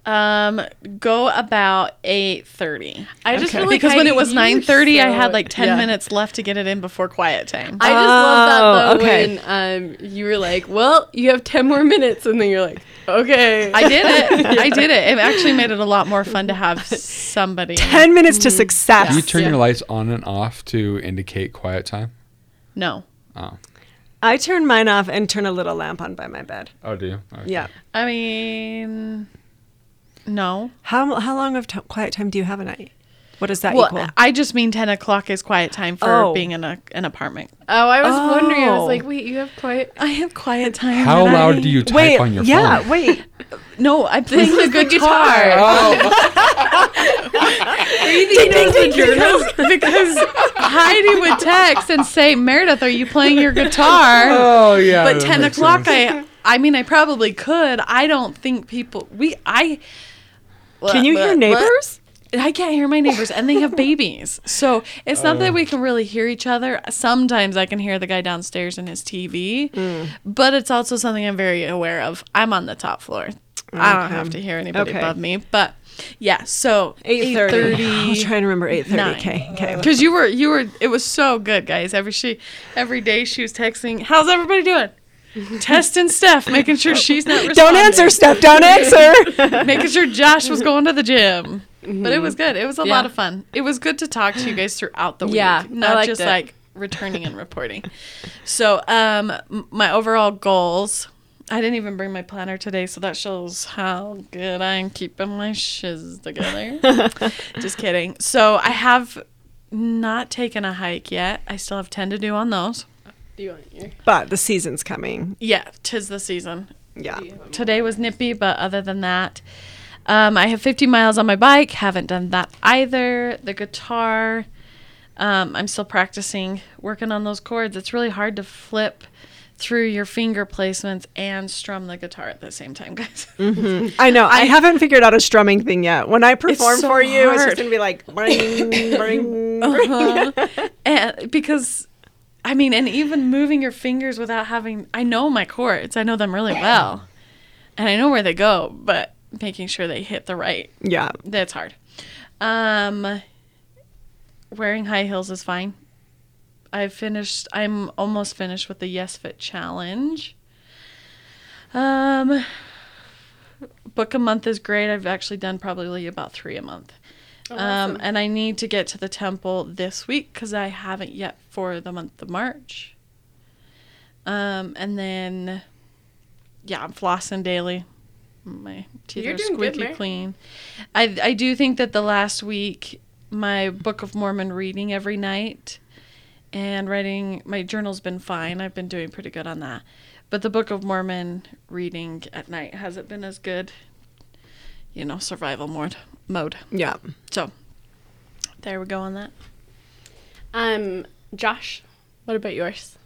Um, 0.08 0.62
go 0.98 1.28
about 1.28 1.92
eight 2.02 2.46
thirty. 2.46 3.06
I 3.26 3.36
just 3.36 3.52
feel 3.52 3.66
like 3.66 3.70
because 3.82 3.94
when 3.94 4.06
it 4.06 4.16
was 4.16 4.30
you 4.30 4.36
were 4.36 4.40
nine 4.42 4.62
thirty, 4.62 5.02
I 5.02 5.10
had 5.10 5.34
like 5.34 5.50
ten 5.50 5.68
yeah. 5.68 5.76
minutes 5.76 6.10
left 6.10 6.36
to 6.36 6.42
get 6.42 6.56
it 6.56 6.66
in 6.66 6.80
before 6.80 7.08
quiet 7.10 7.46
time. 7.46 7.76
I 7.78 7.90
just 7.90 8.06
love 8.06 8.48
that 8.48 8.62
Oh, 8.62 8.74
though 8.74 9.04
okay. 9.04 9.36
when 9.36 9.90
um 9.92 9.96
you 10.00 10.24
were 10.24 10.38
like, 10.38 10.66
"Well, 10.66 11.10
you 11.12 11.28
have 11.28 11.44
ten 11.44 11.68
more 11.68 11.84
minutes," 11.84 12.24
and 12.24 12.40
then 12.40 12.48
you're 12.48 12.62
like, 12.62 12.80
"Okay." 13.06 13.70
I 13.70 13.86
did 13.86 14.06
it. 14.06 14.46
I 14.58 14.70
did 14.70 14.90
it. 14.90 15.08
It 15.12 15.18
actually 15.18 15.52
made 15.52 15.70
it 15.70 15.78
a 15.78 15.84
lot 15.84 16.06
more 16.06 16.24
fun 16.24 16.48
to 16.48 16.54
have 16.54 16.86
somebody. 16.86 17.74
10 17.76 18.14
minutes 18.14 18.38
to 18.38 18.50
success. 18.50 19.10
Do 19.10 19.16
you 19.16 19.22
turn 19.22 19.42
Yeah. 19.42 19.48
your 19.50 19.58
lights 19.58 19.82
on 19.90 20.08
and 20.08 20.24
off 20.24 20.64
to 20.66 21.00
indicate 21.00 21.52
quiet 21.52 21.84
time? 21.84 22.12
No, 22.74 23.04
Oh. 23.36 23.58
I 24.22 24.36
turn 24.38 24.66
mine 24.66 24.88
off 24.88 25.08
and 25.10 25.28
turn 25.28 25.44
a 25.46 25.52
little 25.52 25.74
lamp 25.76 26.00
on 26.00 26.14
by 26.14 26.26
my 26.28 26.42
bed. 26.42 26.70
Oh, 26.82 26.96
do 26.96 27.06
you? 27.06 27.20
Okay. 27.32 27.42
Yeah. 27.52 27.66
I 27.94 28.04
mean, 28.06 29.28
no. 30.28 30.70
How 30.82 31.18
how 31.20 31.34
long 31.34 31.56
of 31.56 31.66
t- 31.66 31.80
quiet 31.88 32.12
time 32.12 32.30
do 32.30 32.38
you 32.38 32.44
have 32.44 32.60
a 32.60 32.64
night? 32.64 32.92
What 33.38 33.46
does 33.48 33.60
that 33.60 33.74
Well, 33.76 33.86
equal? 33.86 34.06
I 34.16 34.32
just 34.32 34.52
mean 34.52 34.72
ten 34.72 34.88
o'clock 34.88 35.30
is 35.30 35.42
quiet 35.42 35.70
time 35.70 35.96
for 35.96 36.08
Oh. 36.12 36.32
being 36.34 36.50
in 36.50 36.64
a 36.64 36.78
an 36.92 37.04
apartment. 37.04 37.50
Oh, 37.68 37.88
I 37.88 38.02
was 38.02 38.12
wondering. 38.32 38.64
I 38.64 38.68
Oh. 38.68 38.78
was 38.80 38.88
like, 38.88 39.04
"Wait, 39.06 39.24
you 39.26 39.36
have 39.38 39.50
quiet." 39.56 39.92
I 39.98 40.06
have 40.06 40.34
quiet 40.34 40.74
time. 40.74 41.04
How 41.04 41.24
loud 41.24 41.56
I- 41.56 41.60
do 41.60 41.68
you 41.68 41.82
type 41.82 41.94
wait, 41.94 42.18
on 42.18 42.34
your 42.34 42.42
yeah, 42.44 42.78
phone? 42.78 42.84
Yeah, 42.86 42.90
wait. 42.90 43.24
No, 43.78 44.08
I'm 44.08 44.24
playing 44.24 44.50
the 44.50 44.62
is 44.62 44.70
the 44.72 44.84
guitar. 44.84 45.52
Oh, 45.56 46.88
Are 48.00 48.10
you 48.12 48.26
thinking 48.34 48.52
it 48.60 48.66
was 48.66 48.76
a 48.76 48.90
journal? 48.96 49.38
because, 49.56 49.68
because 49.68 50.18
Heidi 50.56 51.20
would 51.20 51.38
text 51.38 51.88
and 51.90 52.04
say, 52.04 52.34
Meredith, 52.34 52.82
are 52.82 52.88
you 52.88 53.06
playing 53.06 53.38
your 53.38 53.52
guitar? 53.52 54.24
oh 54.30 54.76
yeah. 54.76 55.04
but 55.04 55.20
10 55.22 55.44
o'clock 55.44 55.84
sense. 55.84 56.26
I 56.44 56.54
I 56.54 56.58
mean 56.58 56.74
I 56.74 56.82
probably 56.82 57.32
could. 57.32 57.80
I 57.86 58.06
don't 58.06 58.36
think 58.36 58.66
people 58.66 59.08
we 59.16 59.36
I 59.46 59.78
Can 60.86 61.04
you 61.04 61.16
hear 61.16 61.36
neighbors? 61.36 62.00
I 62.32 62.52
can't 62.52 62.74
hear 62.74 62.86
my 62.88 63.00
neighbors 63.00 63.30
and 63.30 63.48
they 63.48 63.54
have 63.60 63.74
babies. 63.88 64.38
So 64.44 64.82
it's 65.06 65.22
not 65.22 65.38
that 65.38 65.54
we 65.54 65.64
can 65.64 65.80
really 65.80 66.04
hear 66.04 66.28
each 66.28 66.46
other. 66.46 66.80
Sometimes 66.90 67.56
I 67.56 67.64
can 67.64 67.78
hear 67.78 67.98
the 67.98 68.06
guy 68.06 68.20
downstairs 68.20 68.76
in 68.76 68.86
his 68.86 69.02
TV, 69.02 69.70
Mm. 69.72 70.08
but 70.26 70.52
it's 70.52 70.70
also 70.70 70.96
something 70.96 71.24
I'm 71.26 71.36
very 71.38 71.64
aware 71.64 72.02
of. 72.02 72.22
I'm 72.34 72.52
on 72.52 72.66
the 72.66 72.74
top 72.74 73.00
floor. 73.00 73.30
I 73.72 73.92
don't 74.00 74.10
have 74.10 74.30
to 74.30 74.40
hear 74.40 74.56
anybody 74.58 74.90
Okay. 74.90 74.98
above 74.98 75.16
me. 75.18 75.38
But 75.38 75.74
yeah, 76.18 76.44
so 76.44 76.96
8:30. 77.04 78.04
I 78.06 78.08
was 78.10 78.22
trying 78.22 78.42
to 78.42 78.46
remember 78.46 78.68
8:30. 78.70 78.96
Nine. 78.96 79.14
Okay. 79.16 79.48
Okay. 79.52 79.76
Because 79.76 80.00
you 80.00 80.12
were 80.12 80.26
you 80.26 80.48
were 80.48 80.64
it 80.80 80.88
was 80.88 81.04
so 81.04 81.38
good, 81.38 81.66
guys. 81.66 81.92
Every 81.92 82.12
she 82.12 82.38
every 82.76 83.00
day 83.02 83.24
she 83.26 83.42
was 83.42 83.52
texting, 83.52 84.02
"How's 84.02 84.28
everybody 84.28 84.62
doing?" 84.62 84.88
Testing 85.60 86.08
Steph, 86.08 86.48
making 86.48 86.76
sure 86.76 86.94
she's 87.06 87.26
not 87.26 87.46
responding. 87.46 87.54
Don't 87.54 87.76
answer, 87.76 88.10
Steph. 88.10 88.40
Don't 88.40 88.64
answer. 88.64 89.64
making 89.64 89.88
sure 89.88 90.06
Josh 90.06 90.48
was 90.48 90.62
going 90.62 90.84
to 90.86 90.92
the 90.92 91.02
gym. 91.02 91.62
But 91.82 92.12
it 92.12 92.20
was 92.20 92.34
good. 92.34 92.56
It 92.56 92.66
was 92.66 92.78
a 92.78 92.84
Yeah. 92.86 92.92
lot 92.94 93.06
of 93.06 93.12
fun. 93.12 93.44
It 93.52 93.62
was 93.62 93.78
good 93.78 93.98
to 93.98 94.08
talk 94.08 94.34
to 94.34 94.48
you 94.48 94.54
guys 94.54 94.74
throughout 94.78 95.18
the 95.18 95.26
week. 95.26 95.36
Yeah, 95.36 95.64
not 95.70 96.04
just 96.06 96.20
it. 96.20 96.26
like 96.26 96.54
returning 96.74 97.24
and 97.24 97.36
reporting. 97.36 97.84
So, 98.44 98.82
um, 98.88 99.32
my 99.70 99.90
overall 99.90 100.30
goals. 100.30 101.08
I 101.50 101.62
didn't 101.62 101.76
even 101.76 101.96
bring 101.96 102.12
my 102.12 102.20
planner 102.20 102.58
today, 102.58 102.84
so 102.84 103.00
that 103.00 103.16
shows 103.16 103.64
how 103.64 104.18
good 104.32 104.60
I'm 104.60 104.90
keeping 104.90 105.30
my 105.30 105.52
shiz 105.52 106.18
together. 106.18 106.78
just 107.58 107.78
kidding. 107.78 108.16
So 108.20 108.56
I 108.56 108.68
have 108.70 109.22
not 109.70 110.28
taken 110.30 110.66
a 110.66 110.74
hike 110.74 111.10
yet. 111.10 111.40
I 111.48 111.56
still 111.56 111.78
have 111.78 111.88
ten 111.88 112.10
to 112.10 112.18
do 112.18 112.34
on 112.34 112.50
those. 112.50 112.84
Do 113.38 113.44
you 113.44 113.50
want 113.50 113.72
your? 113.72 113.90
but 114.04 114.30
the 114.30 114.36
season's 114.36 114.82
coming. 114.82 115.36
Yeah, 115.38 115.70
tis 115.84 116.08
the 116.08 116.18
season. 116.18 116.74
Yeah. 116.96 117.20
Today 117.52 117.80
was 117.82 117.96
nippy, 117.96 118.32
but 118.32 118.56
other 118.56 118.82
than 118.82 119.00
that, 119.02 119.40
um, 120.06 120.36
I 120.36 120.48
have 120.48 120.60
50 120.60 120.88
miles 120.88 121.18
on 121.18 121.26
my 121.26 121.36
bike. 121.36 121.70
Haven't 121.70 122.06
done 122.06 122.30
that 122.30 122.52
either. 122.64 123.38
The 123.40 123.54
guitar, 123.54 124.46
um, 125.18 125.54
I'm 125.54 125.68
still 125.68 125.84
practicing 125.84 126.62
working 126.80 127.12
on 127.12 127.22
those 127.22 127.38
chords. 127.38 127.76
It's 127.76 127.92
really 127.92 128.08
hard 128.08 128.34
to 128.36 128.42
flip 128.42 129.04
through 129.58 129.86
your 129.86 130.04
finger 130.04 130.44
placements 130.44 131.06
and 131.14 131.48
strum 131.48 131.86
the 131.86 131.96
guitar 131.96 132.28
at 132.28 132.40
the 132.40 132.50
same 132.50 132.74
time, 132.74 132.94
guys. 132.96 133.28
I 133.38 134.10
know. 134.10 134.26
I, 134.26 134.46
haven't 134.46 134.78
figured 134.78 135.02
out 135.02 135.14
a 135.14 135.20
strumming 135.20 135.64
thing 135.64 135.84
yet. 135.84 136.08
When 136.08 136.24
I 136.24 136.34
perform 136.36 136.78
so 136.78 136.88
for 136.88 137.02
you, 137.02 137.30
it's 137.30 137.44
just 137.44 137.56
going 137.56 137.68
to 137.68 137.74
be 137.74 137.78
like, 137.78 138.06
bring, 138.06 138.70
bring, 138.70 139.60
bring. 139.60 140.32
and 140.84 141.30
because, 141.30 141.87
I 142.48 142.54
mean, 142.54 142.72
and 142.72 142.88
even 142.88 143.26
moving 143.26 143.60
your 143.60 143.72
fingers 143.72 144.18
without 144.18 144.46
having, 144.46 144.86
I 144.94 145.02
know 145.02 145.28
my 145.28 145.44
chords. 145.44 145.98
I 145.98 146.02
know 146.02 146.16
them 146.16 146.34
really 146.34 146.54
well, 146.54 147.06
and 147.76 147.86
I 147.86 147.96
know 147.96 148.08
where 148.08 148.22
they 148.22 148.32
go, 148.32 148.74
but 148.74 149.14
making 149.42 149.66
sure 149.68 149.86
they 149.86 150.02
hit 150.02 150.24
the 150.24 150.34
right 150.34 150.70
Yeah. 150.80 151.10
That's 151.24 151.52
hard. 151.52 151.74
Um, 152.40 153.20
wearing 154.50 154.86
high 154.86 155.04
heels 155.04 155.30
is 155.30 155.42
fine. 155.42 155.74
I 156.72 156.88
finished. 156.88 157.48
I'm 157.52 157.90
almost 157.98 158.34
finished 158.34 158.66
with 158.66 158.78
the 158.78 158.86
Yes 158.86 159.18
Fit 159.18 159.38
challenge. 159.38 160.34
Um, 161.74 162.46
book 163.94 164.14
a 164.14 164.18
month 164.18 164.46
is 164.46 164.58
great. 164.58 164.90
I've 164.90 165.06
actually 165.06 165.36
done 165.36 165.58
probably 165.58 166.06
about 166.06 166.32
three 166.32 166.56
a 166.56 166.62
month. 166.62 166.94
Um, 167.50 167.96
and 168.00 168.18
I 168.18 168.26
need 168.26 168.58
to 168.58 168.68
get 168.68 168.86
to 168.88 168.98
the 168.98 169.08
temple 169.08 169.64
this 169.64 170.06
week 170.06 170.32
because 170.32 170.52
I 170.52 170.68
haven't 170.68 171.12
yet 171.12 171.38
for 171.50 171.80
the 171.80 171.92
month 171.92 172.20
of 172.20 172.28
March. 172.28 172.94
Um, 174.26 174.74
and 174.76 174.98
then, 174.98 175.62
yeah, 176.64 176.82
I'm 176.82 176.92
flossing 176.92 177.42
daily. 177.42 177.84
My 178.44 178.86
teeth 179.06 179.24
You're 179.24 179.34
are 179.34 179.36
doing 179.36 179.56
good, 179.56 179.74
squeaky 179.74 179.94
clean. 179.94 180.34
I 180.94 181.16
I 181.22 181.32
do 181.34 181.54
think 181.54 181.76
that 181.78 181.92
the 181.92 182.00
last 182.00 182.42
week, 182.42 183.00
my 183.30 183.70
Book 183.70 184.02
of 184.02 184.14
Mormon 184.14 184.52
reading 184.52 184.92
every 184.92 185.16
night, 185.16 185.78
and 186.52 186.88
writing 186.88 187.42
my 187.44 187.62
journal's 187.62 188.00
been 188.00 188.18
fine. 188.18 188.60
I've 188.60 188.74
been 188.74 188.88
doing 188.88 189.10
pretty 189.10 189.30
good 189.30 189.46
on 189.46 189.60
that, 189.60 189.82
but 190.30 190.42
the 190.42 190.50
Book 190.50 190.70
of 190.70 190.82
Mormon 190.82 191.44
reading 191.68 192.22
at 192.32 192.48
night 192.48 192.74
hasn't 192.74 193.08
been 193.08 193.24
as 193.24 193.38
good. 193.38 193.72
You 194.94 195.04
know, 195.04 195.18
survival 195.18 195.68
mode 195.68 195.96
mode. 196.28 196.56
Yeah. 196.70 196.96
So 197.30 197.50
there 198.62 198.78
we 198.80 198.86
go 198.86 199.00
on 199.00 199.14
that. 199.14 199.30
Um, 200.54 201.06
Josh, 201.34 201.82
what 202.24 202.36
about 202.36 202.54
yours? 202.54 202.96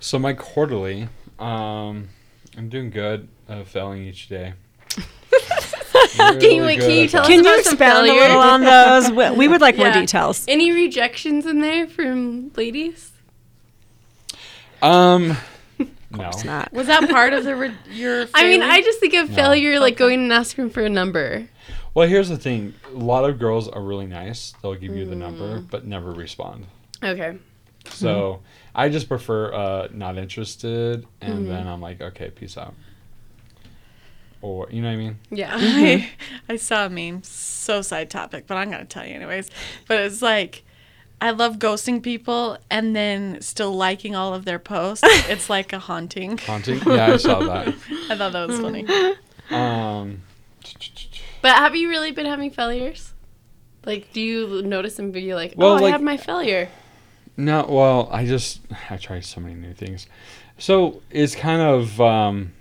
So 0.00 0.18
my 0.18 0.32
quarterly, 0.32 1.08
um, 1.38 2.08
I'm 2.56 2.68
doing 2.68 2.90
good. 2.90 3.28
Uh, 3.48 3.64
failing 3.64 4.04
each 4.04 4.28
day. 4.28 4.52
Can 6.16 6.40
you- 6.40 6.62
wait, 6.62 6.80
can 6.80 6.90
you 6.90 7.08
tell 7.08 7.22
us 7.22 7.26
Can 7.28 7.36
you 7.36 7.40
about 7.40 7.64
some 7.64 7.74
expound 7.74 8.06
a 8.06 8.10
failure? 8.10 8.20
little 8.20 8.40
on 8.40 8.60
those? 8.64 9.10
We, 9.10 9.30
we 9.36 9.48
would 9.48 9.60
like 9.60 9.76
more 9.76 9.90
details. 9.92 10.44
Any 10.48 10.72
rejections 10.72 11.46
in 11.46 11.60
there 11.60 11.86
from 11.86 12.52
ladies? 12.56 13.12
Um, 14.82 15.36
no. 16.10 16.28
It's 16.28 16.44
not. 16.44 16.72
Was 16.72 16.86
that 16.88 17.08
part 17.10 17.32
of 17.32 17.44
the 17.44 17.56
re- 17.56 17.74
your? 17.90 18.26
I 18.34 18.44
mean. 18.44 18.62
I 18.62 18.80
just 18.80 19.00
think 19.00 19.14
of 19.14 19.28
No. 19.30 19.34
failure 19.36 19.80
like 19.80 19.96
going 19.96 20.20
and 20.24 20.32
asking 20.32 20.70
for 20.70 20.82
a 20.82 20.88
number. 20.88 21.48
Well, 21.94 22.08
here's 22.08 22.28
the 22.28 22.36
thing. 22.36 22.74
A 22.86 22.96
lot 22.96 23.28
of 23.28 23.38
girls 23.38 23.68
are 23.68 23.82
really 23.82 24.06
nice. 24.06 24.54
They'll 24.62 24.74
give 24.74 24.94
you 24.94 25.04
the 25.04 25.14
Mm. 25.14 25.18
number, 25.18 25.60
but 25.60 25.84
never 25.86 26.12
respond. 26.12 26.66
Okay. 27.02 27.38
So 27.90 28.40
I 28.74 28.88
just 28.88 29.08
prefer 29.08 29.52
uh, 29.52 29.88
not 29.92 30.18
interested, 30.18 31.06
and 31.20 31.40
Mm-hmm. 31.40 31.48
then 31.48 31.66
I'm 31.66 31.80
like, 31.80 32.00
okay, 32.00 32.30
peace 32.30 32.56
out. 32.58 32.74
Or 34.40 34.68
you 34.70 34.82
know 34.82 34.88
what 34.88 34.94
I 34.94 34.96
mean? 34.96 35.18
Yeah. 35.30 35.50
I, 35.52 36.08
I 36.48 36.56
saw 36.56 36.86
a 36.86 36.90
meme, 36.90 37.22
so 37.24 37.82
side 37.82 38.10
topic, 38.10 38.46
but 38.46 38.56
I'm 38.56 38.70
gonna 38.70 38.84
tell 38.84 39.04
you 39.06 39.14
anyways. 39.14 39.50
But 39.88 39.98
it's 40.00 40.22
like, 40.22 40.62
I 41.20 41.30
love 41.30 41.58
ghosting 41.58 42.00
people 42.02 42.56
and 42.70 42.94
then 42.94 43.40
still 43.40 43.74
liking 43.74 44.14
all 44.14 44.34
of 44.34 44.44
their 44.44 44.60
posts. 44.60 45.02
it's 45.28 45.50
like 45.50 45.72
a 45.72 45.80
haunting. 45.80 46.38
Haunting. 46.38 46.80
Yeah, 46.86 47.14
I 47.14 47.16
saw 47.16 47.40
that. 47.40 47.68
I 48.10 48.16
thought 48.16 48.32
that 48.32 48.48
was 48.48 48.60
funny. 48.60 48.86
Um, 49.50 50.22
but 51.42 51.56
have 51.56 51.74
you 51.76 51.88
really 51.88 52.12
been 52.12 52.26
having 52.26 52.50
failures? 52.50 53.14
Like, 53.84 54.12
do 54.12 54.20
you 54.20 54.62
notice 54.62 54.98
and 54.98 55.12
be 55.12 55.34
like, 55.34 55.54
Well, 55.56 55.72
oh, 55.72 55.76
I 55.76 55.80
like- 55.80 55.92
had 55.92 56.02
my 56.02 56.16
failure? 56.16 56.68
No, 57.36 57.64
well, 57.68 58.08
I 58.10 58.26
just 58.26 58.60
I 58.90 58.96
try 58.96 59.20
so 59.20 59.40
many 59.40 59.54
new 59.54 59.72
things. 59.72 60.06
So 60.58 61.02
it's 61.10 61.34
kind 61.34 61.62
of 61.62 62.00
um 62.00 62.52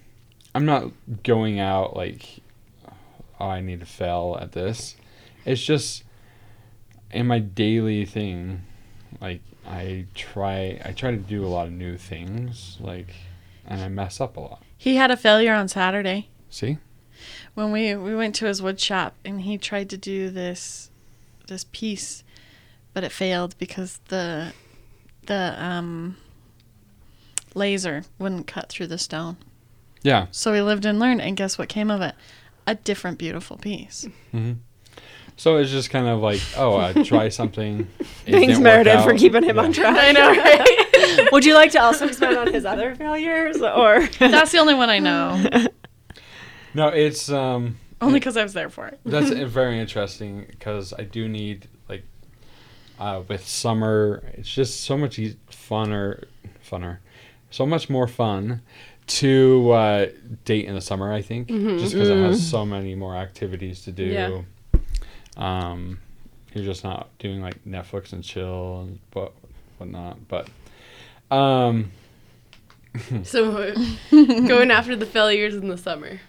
I'm 0.53 0.65
not 0.65 0.91
going 1.23 1.59
out 1.59 1.95
like 1.95 2.39
oh 3.39 3.47
I 3.47 3.61
need 3.61 3.79
to 3.79 3.85
fail 3.85 4.37
at 4.39 4.51
this. 4.51 4.95
It's 5.45 5.63
just 5.63 6.03
in 7.11 7.25
my 7.25 7.39
daily 7.39 8.05
thing 8.05 8.63
like 9.19 9.41
I 9.65 10.05
try 10.13 10.79
I 10.85 10.91
try 10.91 11.11
to 11.11 11.17
do 11.17 11.43
a 11.43 11.47
lot 11.47 11.67
of 11.67 11.73
new 11.73 11.97
things 11.97 12.77
like 12.79 13.15
and 13.65 13.81
I 13.81 13.87
mess 13.89 14.21
up 14.21 14.37
a 14.37 14.41
lot. 14.41 14.63
He 14.77 14.95
had 14.95 15.09
a 15.09 15.17
failure 15.17 15.53
on 15.53 15.67
Saturday 15.67 16.29
See? 16.49 16.77
When 17.57 17.71
we 17.71 17.95
we 17.95 18.15
went 18.15 18.35
to 18.35 18.45
his 18.45 18.61
wood 18.61 18.79
shop 18.79 19.15
and 19.25 19.41
he 19.41 19.57
tried 19.57 19.89
to 19.89 19.97
do 19.97 20.29
this 20.29 20.91
this 21.47 21.65
piece, 21.71 22.23
but 22.93 23.03
it 23.03 23.11
failed 23.11 23.57
because 23.57 23.99
the 24.09 24.53
the 25.25 25.55
um 25.57 26.17
laser 27.55 28.03
wouldn't 28.19 28.45
cut 28.45 28.69
through 28.69 28.85
the 28.85 28.99
stone. 28.99 29.37
Yeah. 30.03 30.27
So 30.29 30.51
we 30.51 30.61
lived 30.61 30.85
and 30.85 30.99
learned, 30.99 31.19
and 31.21 31.35
guess 31.35 31.57
what 31.57 31.67
came 31.67 31.89
of 31.89 31.99
it? 32.01 32.13
A 32.67 32.75
different 32.75 33.17
beautiful 33.17 33.57
piece. 33.57 34.07
So 35.35 35.57
it's 35.57 35.71
just 35.71 35.89
kind 35.89 36.07
of 36.07 36.19
like, 36.19 36.41
oh, 36.55 36.77
I 36.77 36.93
try 37.03 37.29
something. 37.29 37.87
Thanks, 38.25 38.59
Meredith, 38.59 39.03
for 39.03 39.15
keeping 39.17 39.41
him 39.43 39.55
Yeah. 39.55 39.63
on 39.63 39.73
track. 39.73 39.95
I 39.99 40.11
know, 40.11 40.29
right? 40.29 41.29
Would 41.31 41.43
you 41.45 41.55
like 41.55 41.71
to 41.71 41.81
also 41.81 42.05
expand 42.07 42.37
on 42.37 42.53
his 42.53 42.65
other 42.65 42.93
failures, 42.95 43.61
or 43.61 44.07
That's 44.19 44.51
the 44.51 44.59
only 44.59 44.75
one 44.75 44.89
I 44.91 44.99
know, 44.99 45.43
No, 46.77 46.89
it's 46.89 47.27
um 47.31 47.77
only 48.01 48.19
because 48.19 48.37
I 48.37 48.43
was 48.43 48.53
there 48.53 48.69
for 48.69 48.87
it. 48.87 48.99
That's 49.03 49.31
very 49.51 49.79
interesting 49.79 50.45
because 50.47 50.93
I 50.93 51.01
do 51.01 51.27
need 51.27 51.67
like 51.89 52.03
uh, 52.99 53.23
with 53.27 53.47
summer, 53.47 54.21
it's 54.33 54.47
just 54.47 54.81
so 54.81 54.95
much 54.95 55.17
e- 55.17 55.37
funner, 55.49 56.25
funner, 56.69 56.99
so 57.49 57.65
much 57.65 57.89
more 57.89 58.07
fun 58.07 58.61
to 59.07 59.71
uh, 59.71 60.05
date 60.45 60.65
in 60.65 60.75
the 60.75 60.81
summer. 60.81 61.11
I 61.11 61.23
think 61.23 61.47
just 61.47 61.93
because 61.95 62.09
it 62.09 62.17
has 62.17 62.47
so 62.47 62.63
many 62.63 62.93
more 62.93 63.15
activities 63.15 63.83
to 63.85 63.91
do. 63.91 64.03
Yeah. 64.05 64.41
Um, 65.35 65.99
you're 66.53 66.63
just 66.63 66.83
not 66.83 67.09
doing 67.17 67.41
like 67.41 67.63
Netflix 67.65 68.13
and 68.13 68.23
chill 68.23 68.81
and 68.81 68.99
what 69.13 69.33
whatnot. 69.79 70.19
But 70.27 70.47
um, 71.31 71.91
so, 73.23 73.73
going 74.11 74.69
after 74.69 74.95
the 74.95 75.07
failures 75.07 75.55
in 75.55 75.69
the 75.69 75.77
summer. 75.77 76.19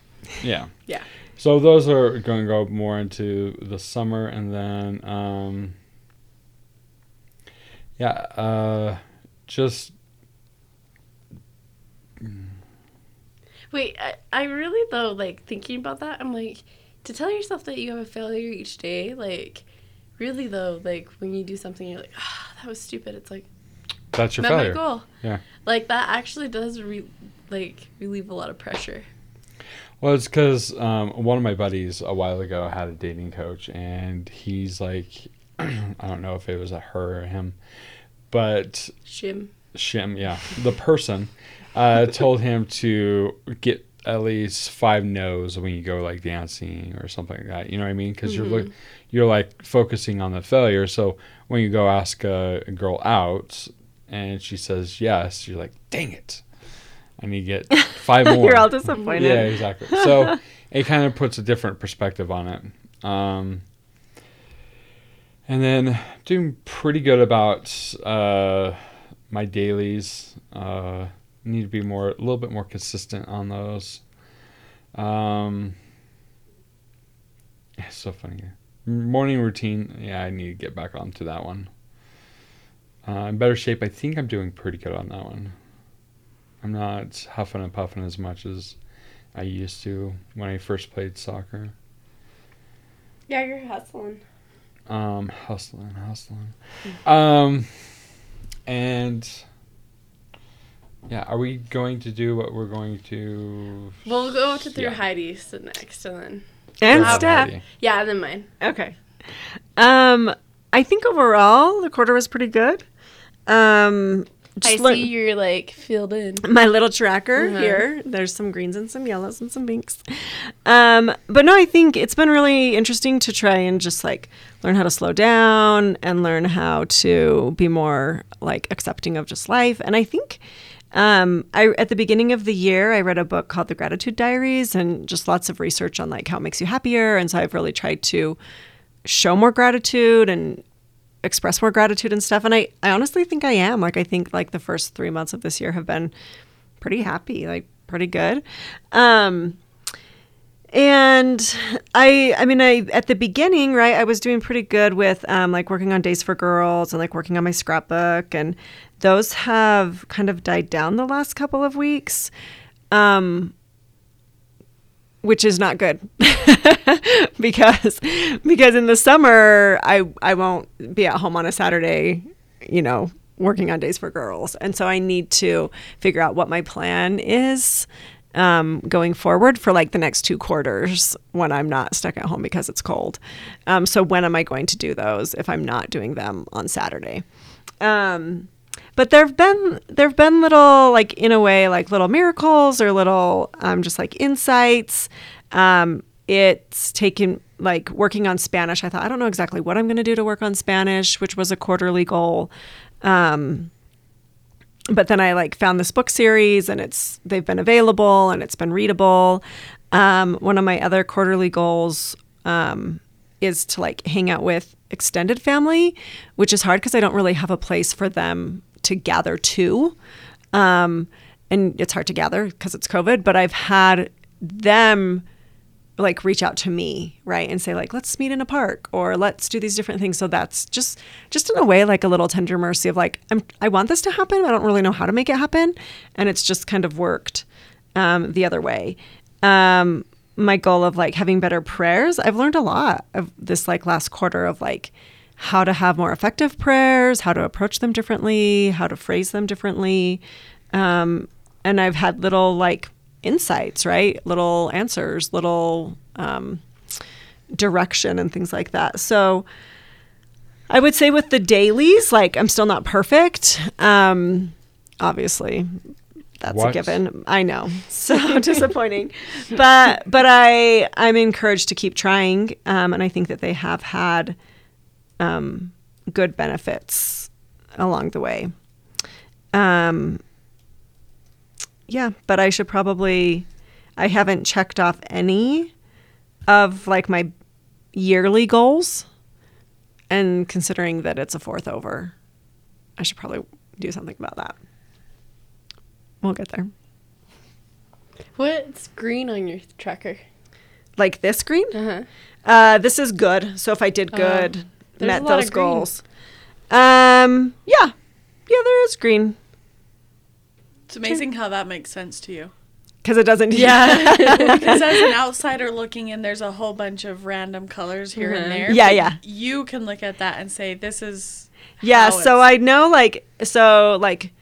Yeah. 0.42 0.66
Yeah. 0.86 1.02
So 1.36 1.60
those 1.60 1.88
are 1.88 2.18
going 2.18 2.40
to 2.40 2.46
go 2.46 2.66
more 2.66 2.98
into 2.98 3.56
the 3.62 3.78
summer, 3.78 4.26
and 4.26 4.52
then 4.52 5.04
um, 5.08 5.74
yeah, 7.98 8.10
uh, 8.10 8.98
just 9.46 9.92
Wait, 13.70 13.96
I, 14.00 14.14
I 14.32 14.44
really 14.44 14.86
though 14.90 15.12
like 15.12 15.44
thinking 15.44 15.78
about 15.78 16.00
that. 16.00 16.20
I'm 16.20 16.32
like, 16.32 16.62
to 17.04 17.12
tell 17.12 17.30
yourself 17.30 17.64
that 17.64 17.78
you 17.78 17.90
have 17.90 18.00
a 18.00 18.04
failure 18.04 18.50
each 18.50 18.78
day, 18.78 19.14
like, 19.14 19.64
really 20.18 20.46
though, 20.46 20.80
like 20.82 21.08
when 21.18 21.34
you 21.34 21.44
do 21.44 21.56
something, 21.56 21.86
you're 21.86 22.00
like, 22.00 22.12
ah, 22.18 22.52
that 22.56 22.68
was 22.68 22.80
stupid. 22.80 23.14
It's 23.14 23.30
like 23.30 23.44
that's 24.12 24.36
your 24.36 24.44
failure. 24.44 24.72
goal. 24.72 25.02
Yeah. 25.22 25.38
Like 25.66 25.88
that 25.88 26.08
actually 26.08 26.48
does 26.48 26.80
re- 26.80 27.08
like 27.50 27.88
relieve 27.98 28.30
a 28.30 28.34
lot 28.34 28.50
of 28.50 28.58
pressure. 28.58 29.04
Well, 30.00 30.14
it's 30.14 30.26
because 30.26 30.76
um, 30.78 31.10
one 31.10 31.36
of 31.36 31.42
my 31.42 31.54
buddies 31.54 32.00
a 32.00 32.14
while 32.14 32.40
ago 32.40 32.68
had 32.68 32.88
a 32.88 32.92
dating 32.92 33.32
coach, 33.32 33.68
and 33.68 34.28
he's 34.28 34.80
like, 34.80 35.28
I 35.58 35.94
don't 36.02 36.22
know 36.22 36.34
if 36.34 36.48
it 36.48 36.56
was 36.58 36.72
a 36.72 36.80
her 36.80 37.22
or 37.22 37.26
him, 37.26 37.54
but 38.30 38.90
Shim. 39.04 39.48
Shim, 39.74 40.18
yeah, 40.18 40.38
the 40.62 40.72
person, 40.72 41.28
uh, 41.74 42.06
told 42.12 42.40
him 42.40 42.66
to 42.66 43.34
get 43.60 43.84
at 44.06 44.22
least 44.22 44.70
five 44.70 45.04
no's 45.04 45.58
when 45.58 45.74
you 45.74 45.82
go 45.82 46.02
like 46.02 46.22
dancing 46.22 46.96
or 47.00 47.08
something 47.08 47.36
like 47.36 47.46
that. 47.46 47.70
You 47.70 47.78
know 47.78 47.84
what 47.84 47.90
I 47.90 47.94
mean? 47.94 48.14
Because 48.14 48.34
you're 48.34 48.46
look, 48.46 48.68
you're 49.10 49.26
like 49.26 49.64
focusing 49.64 50.20
on 50.22 50.32
the 50.32 50.40
failure. 50.40 50.86
So 50.86 51.18
when 51.48 51.60
you 51.60 51.68
go 51.68 51.88
ask 51.88 52.24
a, 52.24 52.62
a 52.66 52.72
girl 52.72 53.00
out 53.04 53.68
and 54.08 54.40
she 54.40 54.56
says 54.56 55.00
yes, 55.00 55.46
you're 55.46 55.58
like, 55.58 55.72
dang 55.90 56.12
it, 56.12 56.42
and 57.20 57.34
you 57.34 57.42
get 57.42 57.72
five 57.74 58.26
more. 58.34 58.46
You're 58.46 58.56
all 58.56 58.68
disappointed. 58.68 59.22
Yeah, 59.22 59.42
exactly. 59.42 59.88
So 59.88 60.38
it 60.70 60.86
kind 60.86 61.04
of 61.04 61.14
puts 61.14 61.38
a 61.38 61.42
different 61.42 61.78
perspective 61.80 62.30
on 62.30 62.48
it. 62.48 62.62
Um, 63.04 63.62
and 65.46 65.62
then 65.62 65.98
doing 66.24 66.56
pretty 66.64 67.00
good 67.00 67.20
about 67.20 67.94
uh, 68.04 68.74
my 69.30 69.44
dailies. 69.44 70.34
Uh, 70.52 71.06
need 71.44 71.62
to 71.62 71.68
be 71.68 71.82
more, 71.82 72.10
a 72.10 72.18
little 72.18 72.36
bit 72.36 72.50
more 72.50 72.64
consistent 72.64 73.26
on 73.28 73.48
those. 73.48 74.00
Um, 74.94 75.74
it's 77.78 77.96
so 77.96 78.12
funny. 78.12 78.42
Morning 78.86 79.40
routine. 79.40 79.98
Yeah, 80.00 80.22
I 80.22 80.30
need 80.30 80.46
to 80.48 80.54
get 80.54 80.74
back 80.74 80.94
onto 80.94 81.24
that 81.24 81.44
one. 81.44 81.70
Uh, 83.06 83.26
in 83.26 83.38
better 83.38 83.56
shape. 83.56 83.82
I 83.82 83.88
think 83.88 84.18
I'm 84.18 84.26
doing 84.26 84.52
pretty 84.52 84.78
good 84.78 84.92
on 84.92 85.08
that 85.08 85.24
one. 85.24 85.52
I'm 86.62 86.72
not 86.72 87.26
huffing 87.32 87.62
and 87.62 87.72
puffing 87.72 88.04
as 88.04 88.18
much 88.18 88.44
as 88.46 88.74
I 89.34 89.42
used 89.42 89.82
to 89.84 90.14
when 90.34 90.48
I 90.48 90.58
first 90.58 90.90
played 90.92 91.16
soccer. 91.18 91.70
Yeah, 93.28 93.44
you're 93.44 93.66
hustling. 93.66 94.20
Um, 94.88 95.28
hustling, 95.28 95.90
hustling. 95.90 96.48
Um, 97.06 97.66
and 98.66 99.28
yeah, 101.10 101.22
are 101.24 101.38
we 101.38 101.56
going 101.58 102.00
to 102.00 102.10
do 102.10 102.34
what 102.36 102.52
we're 102.52 102.66
going 102.66 102.98
to? 103.00 103.92
We'll 104.06 104.32
go 104.32 104.56
to 104.56 104.70
through 104.70 104.84
Yeah. 104.84 104.94
Heidi's 104.94 105.52
next, 105.52 106.04
and 106.06 106.16
then 106.16 106.42
And 106.80 107.04
Go 107.04 107.14
Steph. 107.14 107.48
Heidi. 107.50 107.62
yeah, 107.80 108.00
and 108.00 108.08
then 108.08 108.20
mine. 108.20 108.46
Okay. 108.62 108.96
Um, 109.76 110.34
I 110.72 110.82
think 110.82 111.04
overall 111.06 111.82
the 111.82 111.90
quarter 111.90 112.14
was 112.14 112.26
pretty 112.28 112.46
good. 112.48 112.82
Um, 113.46 114.26
I 114.66 114.76
see 114.76 115.04
you're 115.06 115.34
like 115.34 115.70
filled 115.70 116.12
in. 116.12 116.36
my 116.48 116.66
little 116.66 116.88
tracker 116.90 117.48
Mhm. 117.50 117.60
here. 117.60 118.02
There's 118.04 118.34
some 118.34 118.50
greens 118.50 118.76
and 118.76 118.90
some 118.90 119.06
yellows 119.06 119.40
and 119.40 119.50
some 119.50 119.66
pinks. 119.66 119.98
Um, 120.66 121.12
but 121.28 121.44
no, 121.44 121.56
I 121.56 121.64
think 121.64 121.96
it's 121.96 122.14
been 122.14 122.28
really 122.30 122.76
interesting 122.76 123.18
to 123.20 123.32
try 123.32 123.56
and 123.56 123.80
just 123.80 124.04
like 124.04 124.28
learn 124.62 124.74
how 124.74 124.82
to 124.82 124.90
slow 124.90 125.12
down 125.12 125.96
and 126.02 126.22
learn 126.22 126.44
how 126.46 126.84
to 126.88 127.52
be 127.56 127.68
more 127.68 128.24
like 128.40 128.66
accepting 128.70 129.16
of 129.16 129.26
just 129.26 129.48
life. 129.48 129.80
And 129.84 129.94
I 129.96 130.04
think 130.04 130.38
um, 130.94 131.44
I 131.52 131.68
at 131.78 131.90
the 131.90 131.96
beginning 131.96 132.32
of 132.32 132.44
the 132.44 132.54
year 132.54 132.92
I 132.92 133.02
read 133.02 133.18
a 133.18 133.24
book 133.24 133.48
called 133.48 133.68
The 133.68 133.74
Gratitude 133.74 134.16
Diaries 134.16 134.74
and 134.74 135.06
just 135.06 135.28
lots 135.28 135.48
of 135.50 135.60
research 135.60 136.00
on 136.00 136.08
like 136.08 136.28
how 136.28 136.38
it 136.38 136.40
makes 136.40 136.60
you 136.60 136.66
happier. 136.66 137.16
And 137.16 137.30
so 137.30 137.38
I've 137.38 137.52
really 137.54 137.72
tried 137.72 138.02
to 138.04 138.36
show 139.04 139.36
more 139.36 139.52
gratitude 139.52 140.28
and 140.28 140.62
express 141.24 141.60
more 141.60 141.70
gratitude 141.70 142.12
and 142.12 142.22
stuff. 142.22 142.44
And 142.44 142.54
I, 142.54 142.68
I 142.82 142.90
honestly 142.90 143.24
think 143.24 143.44
i 143.44 143.52
am. 143.52 143.80
Like 143.80 143.96
i 143.96 144.04
think 144.04 144.32
like 144.32 144.50
the 144.50 144.58
first 144.58 144.94
three 144.94 145.10
months 145.10 145.32
of 145.32 145.42
this 145.42 145.60
year 145.60 145.72
have 145.72 145.86
been 145.86 146.12
pretty 146.80 147.02
happy 147.02 147.46
like 147.46 147.66
pretty 147.86 148.06
good. 148.06 148.42
Um 148.92 149.58
and 150.70 151.56
i 151.94 152.34
i 152.36 152.44
mean 152.44 152.60
i 152.60 152.80
at 152.92 153.06
the 153.06 153.14
beginning 153.14 153.72
right 153.72 153.94
i 153.94 154.04
was 154.04 154.20
doing 154.20 154.38
pretty 154.38 154.60
good 154.60 154.92
with 154.92 155.26
um 155.30 155.50
like 155.50 155.70
working 155.70 155.94
on 155.94 156.02
days 156.02 156.22
for 156.22 156.34
girls 156.34 156.92
and 156.92 157.00
like 157.00 157.14
working 157.14 157.36
on 157.36 157.44
my 157.44 157.50
scrapbook. 157.50 158.34
And 158.34 158.54
those 159.00 159.32
have 159.32 160.06
kind 160.08 160.28
of 160.28 160.42
died 160.42 160.68
down 160.68 160.96
the 160.96 161.06
last 161.06 161.34
couple 161.34 161.64
of 161.64 161.76
weeks. 161.76 162.30
Um 162.92 163.54
which 165.22 165.44
is 165.44 165.58
not 165.58 165.78
good 165.78 166.00
because 167.40 168.00
because 168.44 168.74
in 168.74 168.86
the 168.86 168.96
summer 168.96 169.78
I 169.82 170.02
I 170.22 170.34
won't 170.34 170.94
be 170.94 171.06
at 171.06 171.14
home 171.14 171.36
on 171.36 171.46
a 171.46 171.52
Saturday, 171.52 172.22
you 172.68 172.82
know, 172.82 173.10
working 173.38 173.70
on 173.70 173.80
days 173.80 173.98
for 173.98 174.10
girls. 174.10 174.54
And 174.56 174.76
so 174.76 174.86
I 174.86 174.98
need 174.98 175.30
to 175.32 175.70
figure 175.98 176.20
out 176.20 176.34
what 176.34 176.48
my 176.48 176.62
plan 176.62 177.18
is 177.18 177.86
um, 178.34 178.80
going 178.80 179.14
forward 179.14 179.58
for 179.58 179.72
like 179.72 179.92
the 179.92 179.98
next 179.98 180.22
two 180.22 180.38
quarters 180.38 181.16
when 181.32 181.50
I'm 181.50 181.68
not 181.68 181.94
stuck 181.94 182.16
at 182.16 182.26
home 182.26 182.42
because 182.42 182.68
it's 182.68 182.82
cold. 182.82 183.18
Um, 183.66 183.86
so 183.86 184.02
when 184.02 184.24
am 184.24 184.36
I 184.36 184.42
going 184.42 184.66
to 184.66 184.76
do 184.76 184.94
those 184.94 185.34
if 185.34 185.48
I'm 185.48 185.64
not 185.64 185.90
doing 185.90 186.14
them 186.14 186.46
on 186.52 186.68
Saturday? 186.68 187.24
Um, 187.80 188.48
but 188.96 189.10
there've 189.10 189.36
been 189.36 189.80
there've 189.88 190.16
been 190.16 190.40
little 190.40 190.90
like 190.92 191.12
in 191.14 191.32
a 191.32 191.40
way 191.40 191.68
like 191.68 191.90
little 191.90 192.08
miracles 192.08 192.80
or 192.80 192.92
little 192.92 193.50
um, 193.60 193.82
just 193.82 193.98
like 193.98 194.20
insights. 194.20 195.08
Um, 195.52 196.02
it's 196.26 196.92
taken 196.92 197.40
like 197.58 197.90
working 197.90 198.26
on 198.26 198.38
Spanish. 198.38 198.84
I 198.84 198.88
thought 198.88 199.02
I 199.02 199.08
don't 199.08 199.18
know 199.18 199.26
exactly 199.26 199.60
what 199.60 199.78
I'm 199.78 199.86
going 199.86 199.96
to 199.96 200.02
do 200.02 200.14
to 200.14 200.24
work 200.24 200.42
on 200.42 200.54
Spanish, 200.54 201.20
which 201.20 201.36
was 201.36 201.50
a 201.50 201.56
quarterly 201.56 202.04
goal. 202.04 202.50
Um, 203.02 203.70
but 204.90 205.08
then 205.08 205.20
I 205.20 205.34
like 205.34 205.54
found 205.56 205.78
this 205.78 205.90
book 205.90 206.10
series 206.10 206.68
and 206.68 206.80
it's 206.80 207.20
they've 207.24 207.44
been 207.44 207.58
available 207.58 208.30
and 208.30 208.42
it's 208.42 208.54
been 208.54 208.72
readable. 208.72 209.42
Um, 209.92 210.34
one 210.40 210.58
of 210.58 210.64
my 210.64 210.80
other 210.80 211.04
quarterly 211.04 211.50
goals 211.50 212.16
um, 212.44 213.00
is 213.40 213.64
to 213.66 213.80
like 213.80 214.06
hang 214.06 214.30
out 214.30 214.42
with 214.42 214.74
extended 214.90 215.40
family, 215.40 215.94
which 216.36 216.52
is 216.52 216.62
hard 216.62 216.80
because 216.80 216.94
I 216.94 217.00
don't 217.00 217.14
really 217.14 217.34
have 217.34 217.50
a 217.50 217.56
place 217.56 217.92
for 217.92 218.08
them 218.08 218.62
to 218.82 218.94
gather 218.94 219.36
to. 219.36 219.96
Um, 220.52 221.08
and 221.50 221.80
it's 221.80 221.92
hard 221.92 222.06
to 222.08 222.12
gather 222.12 222.46
because 222.46 222.74
it's 222.74 222.86
COVID, 222.86 223.24
but 223.24 223.36
I've 223.36 223.52
had 223.52 224.10
them 224.40 225.22
like 225.98 226.22
reach 226.24 226.42
out 226.42 226.56
to 226.56 226.70
me 226.70 227.20
right 227.24 227.50
and 227.50 227.60
say 227.60 227.74
like 227.74 227.92
let's 227.92 228.18
meet 228.18 228.30
in 228.30 228.40
a 228.40 228.46
park 228.46 228.88
or 228.92 229.16
let's 229.16 229.48
do 229.48 229.58
these 229.58 229.74
different 229.74 230.00
things 230.00 230.16
so 230.16 230.28
that's 230.28 230.64
just 230.66 230.98
just 231.30 231.50
in 231.50 231.58
a 231.58 231.64
way 231.64 231.84
like 231.84 232.04
a 232.04 232.08
little 232.08 232.28
tender 232.28 232.56
mercy 232.56 232.88
of 232.88 232.96
like 232.96 233.20
I'm, 233.30 233.42
i 233.60 233.68
want 233.68 233.88
this 233.88 234.00
to 234.02 234.12
happen 234.12 234.44
i 234.44 234.50
don't 234.50 234.62
really 234.62 234.82
know 234.82 234.92
how 234.92 235.06
to 235.06 235.12
make 235.12 235.28
it 235.28 235.36
happen 235.36 235.74
and 236.14 236.28
it's 236.28 236.42
just 236.42 236.66
kind 236.66 236.84
of 236.84 236.98
worked 236.98 237.44
um, 237.96 238.32
the 238.32 238.44
other 238.44 238.60
way 238.60 238.96
um, 239.42 240.04
my 240.36 240.56
goal 240.56 240.84
of 240.84 240.96
like 240.96 241.14
having 241.14 241.40
better 241.40 241.60
prayers 241.60 242.20
i've 242.20 242.36
learned 242.36 242.54
a 242.54 242.60
lot 242.60 243.04
of 243.14 243.32
this 243.36 243.66
like 243.66 243.84
last 243.84 244.10
quarter 244.10 244.46
of 244.46 244.60
like 244.60 244.92
how 245.40 245.64
to 245.64 245.72
have 245.72 245.96
more 245.96 246.12
effective 246.12 246.58
prayers 246.58 247.20
how 247.20 247.32
to 247.32 247.42
approach 247.42 247.78
them 247.78 247.92
differently 247.92 248.70
how 248.70 248.86
to 248.86 248.96
phrase 248.96 249.30
them 249.30 249.46
differently 249.46 250.20
um, 250.72 251.28
and 251.64 251.80
i've 251.80 251.94
had 251.94 252.22
little 252.22 252.56
like 252.56 252.88
insights, 253.22 253.84
right? 253.86 254.18
Little 254.26 254.70
answers, 254.72 255.32
little 255.32 255.96
um, 256.16 256.60
direction, 257.54 258.18
and 258.18 258.32
things 258.32 258.52
like 258.52 258.72
that. 258.72 259.00
So 259.00 259.44
I 260.70 260.80
would 260.80 260.94
say 260.94 261.10
with 261.10 261.30
the 261.30 261.38
dailies, 261.38 262.12
like 262.12 262.36
I'm 262.36 262.48
still 262.48 262.66
not 262.66 262.84
perfect. 262.84 263.60
Um, 263.78 264.54
obviously, 265.00 265.66
that's 266.40 266.62
a 266.62 266.72
given. 266.72 267.24
I 267.26 267.42
know, 267.42 267.68
so 267.88 268.38
disappointing, 268.40 269.12
but 269.50 270.02
but 270.06 270.24
I 270.26 270.88
I'm 270.96 271.16
encouraged 271.16 271.68
to 271.68 271.74
keep 271.74 271.94
trying, 271.94 272.54
um, 272.66 272.92
and 272.92 273.02
I 273.02 273.08
think 273.08 273.28
that 273.28 273.40
they 273.40 273.52
have 273.52 273.82
had 273.82 274.36
um, 275.20 275.72
good 276.12 276.36
benefits 276.36 277.30
along 277.76 278.10
the 278.10 278.20
way. 278.20 278.50
Um, 279.52 280.20
yeah, 281.86 282.10
but 282.26 282.38
I 282.40 282.50
should 282.50 282.68
probably. 282.68 283.46
I 283.96 284.06
haven't 284.08 284.44
checked 284.44 284.78
off 284.78 284.98
any 285.10 285.74
of 286.46 286.86
like 286.86 287.08
my 287.08 287.32
yearly 287.92 288.46
goals, 288.46 289.06
and 290.08 290.48
considering 290.48 291.02
that 291.02 291.18
it's 291.18 291.34
a 291.34 291.38
fourth 291.40 291.66
over, 291.66 292.14
I 292.96 293.02
should 293.02 293.16
probably 293.16 293.44
do 293.78 293.90
something 293.90 294.14
about 294.18 294.36
that. 294.36 294.54
We'll 296.22 296.32
get 296.34 296.48
there. 296.48 296.68
What's 298.36 298.88
green 298.88 299.30
on 299.30 299.48
your 299.48 299.60
tracker? 299.78 300.18
Like 300.96 301.20
this 301.20 301.42
green, 301.42 301.66
Uh-huh. 301.74 302.02
uh, 302.44 302.78
this 302.78 302.98
is 302.98 303.12
good. 303.12 303.58
So 303.58 303.72
if 303.72 303.80
I 303.82 303.90
did 303.90 304.10
Oh, 304.12 304.16
good, 304.16 304.64
there's 304.98 305.08
met 305.08 305.22
a 305.22 305.24
lot 305.24 305.36
those 305.36 305.46
of 305.46 305.52
green. 305.52 305.66
goals. 305.66 306.02
Um, 306.70 307.54
yeah, 307.66 307.92
yeah, 308.50 308.56
there 308.64 308.84
is 308.84 308.96
green 308.96 309.36
It's 310.86 310.96
amazing 310.96 311.32
how 311.32 311.48
that 311.48 311.66
makes 311.66 311.90
sense 311.90 312.20
to 312.20 312.32
you. 312.32 312.50
because 313.02 313.16
it 313.16 313.24
doesn't. 313.24 313.52
Yeah. 313.54 314.14
Because 314.58 314.82
as 314.82 315.00
an 315.00 315.14
outsider 315.14 315.70
looking 315.70 316.08
in, 316.08 316.22
there's 316.22 316.40
a 316.42 316.52
whole 316.52 316.74
bunch 316.74 317.04
of 317.04 317.24
random 317.24 317.68
colors 317.68 318.12
here 318.14 318.32
Mhm. 318.32 318.42
and 318.42 318.52
there. 318.52 318.70
Yeah, 318.72 318.90
yeah. 318.90 319.14
You 319.22 319.64
can 319.64 319.86
look 319.86 320.02
at 320.02 320.18
that 320.18 320.38
and 320.38 320.50
say, 320.52 320.74
this 320.74 321.00
is. 321.02 321.48
Yeah, 321.80 322.04
how 322.04 322.10
so 322.10 322.36
it's- 322.42 322.52
I 322.54 322.56
know 322.58 322.88
like 322.90 323.26
so 323.42 323.96
like 324.00 324.32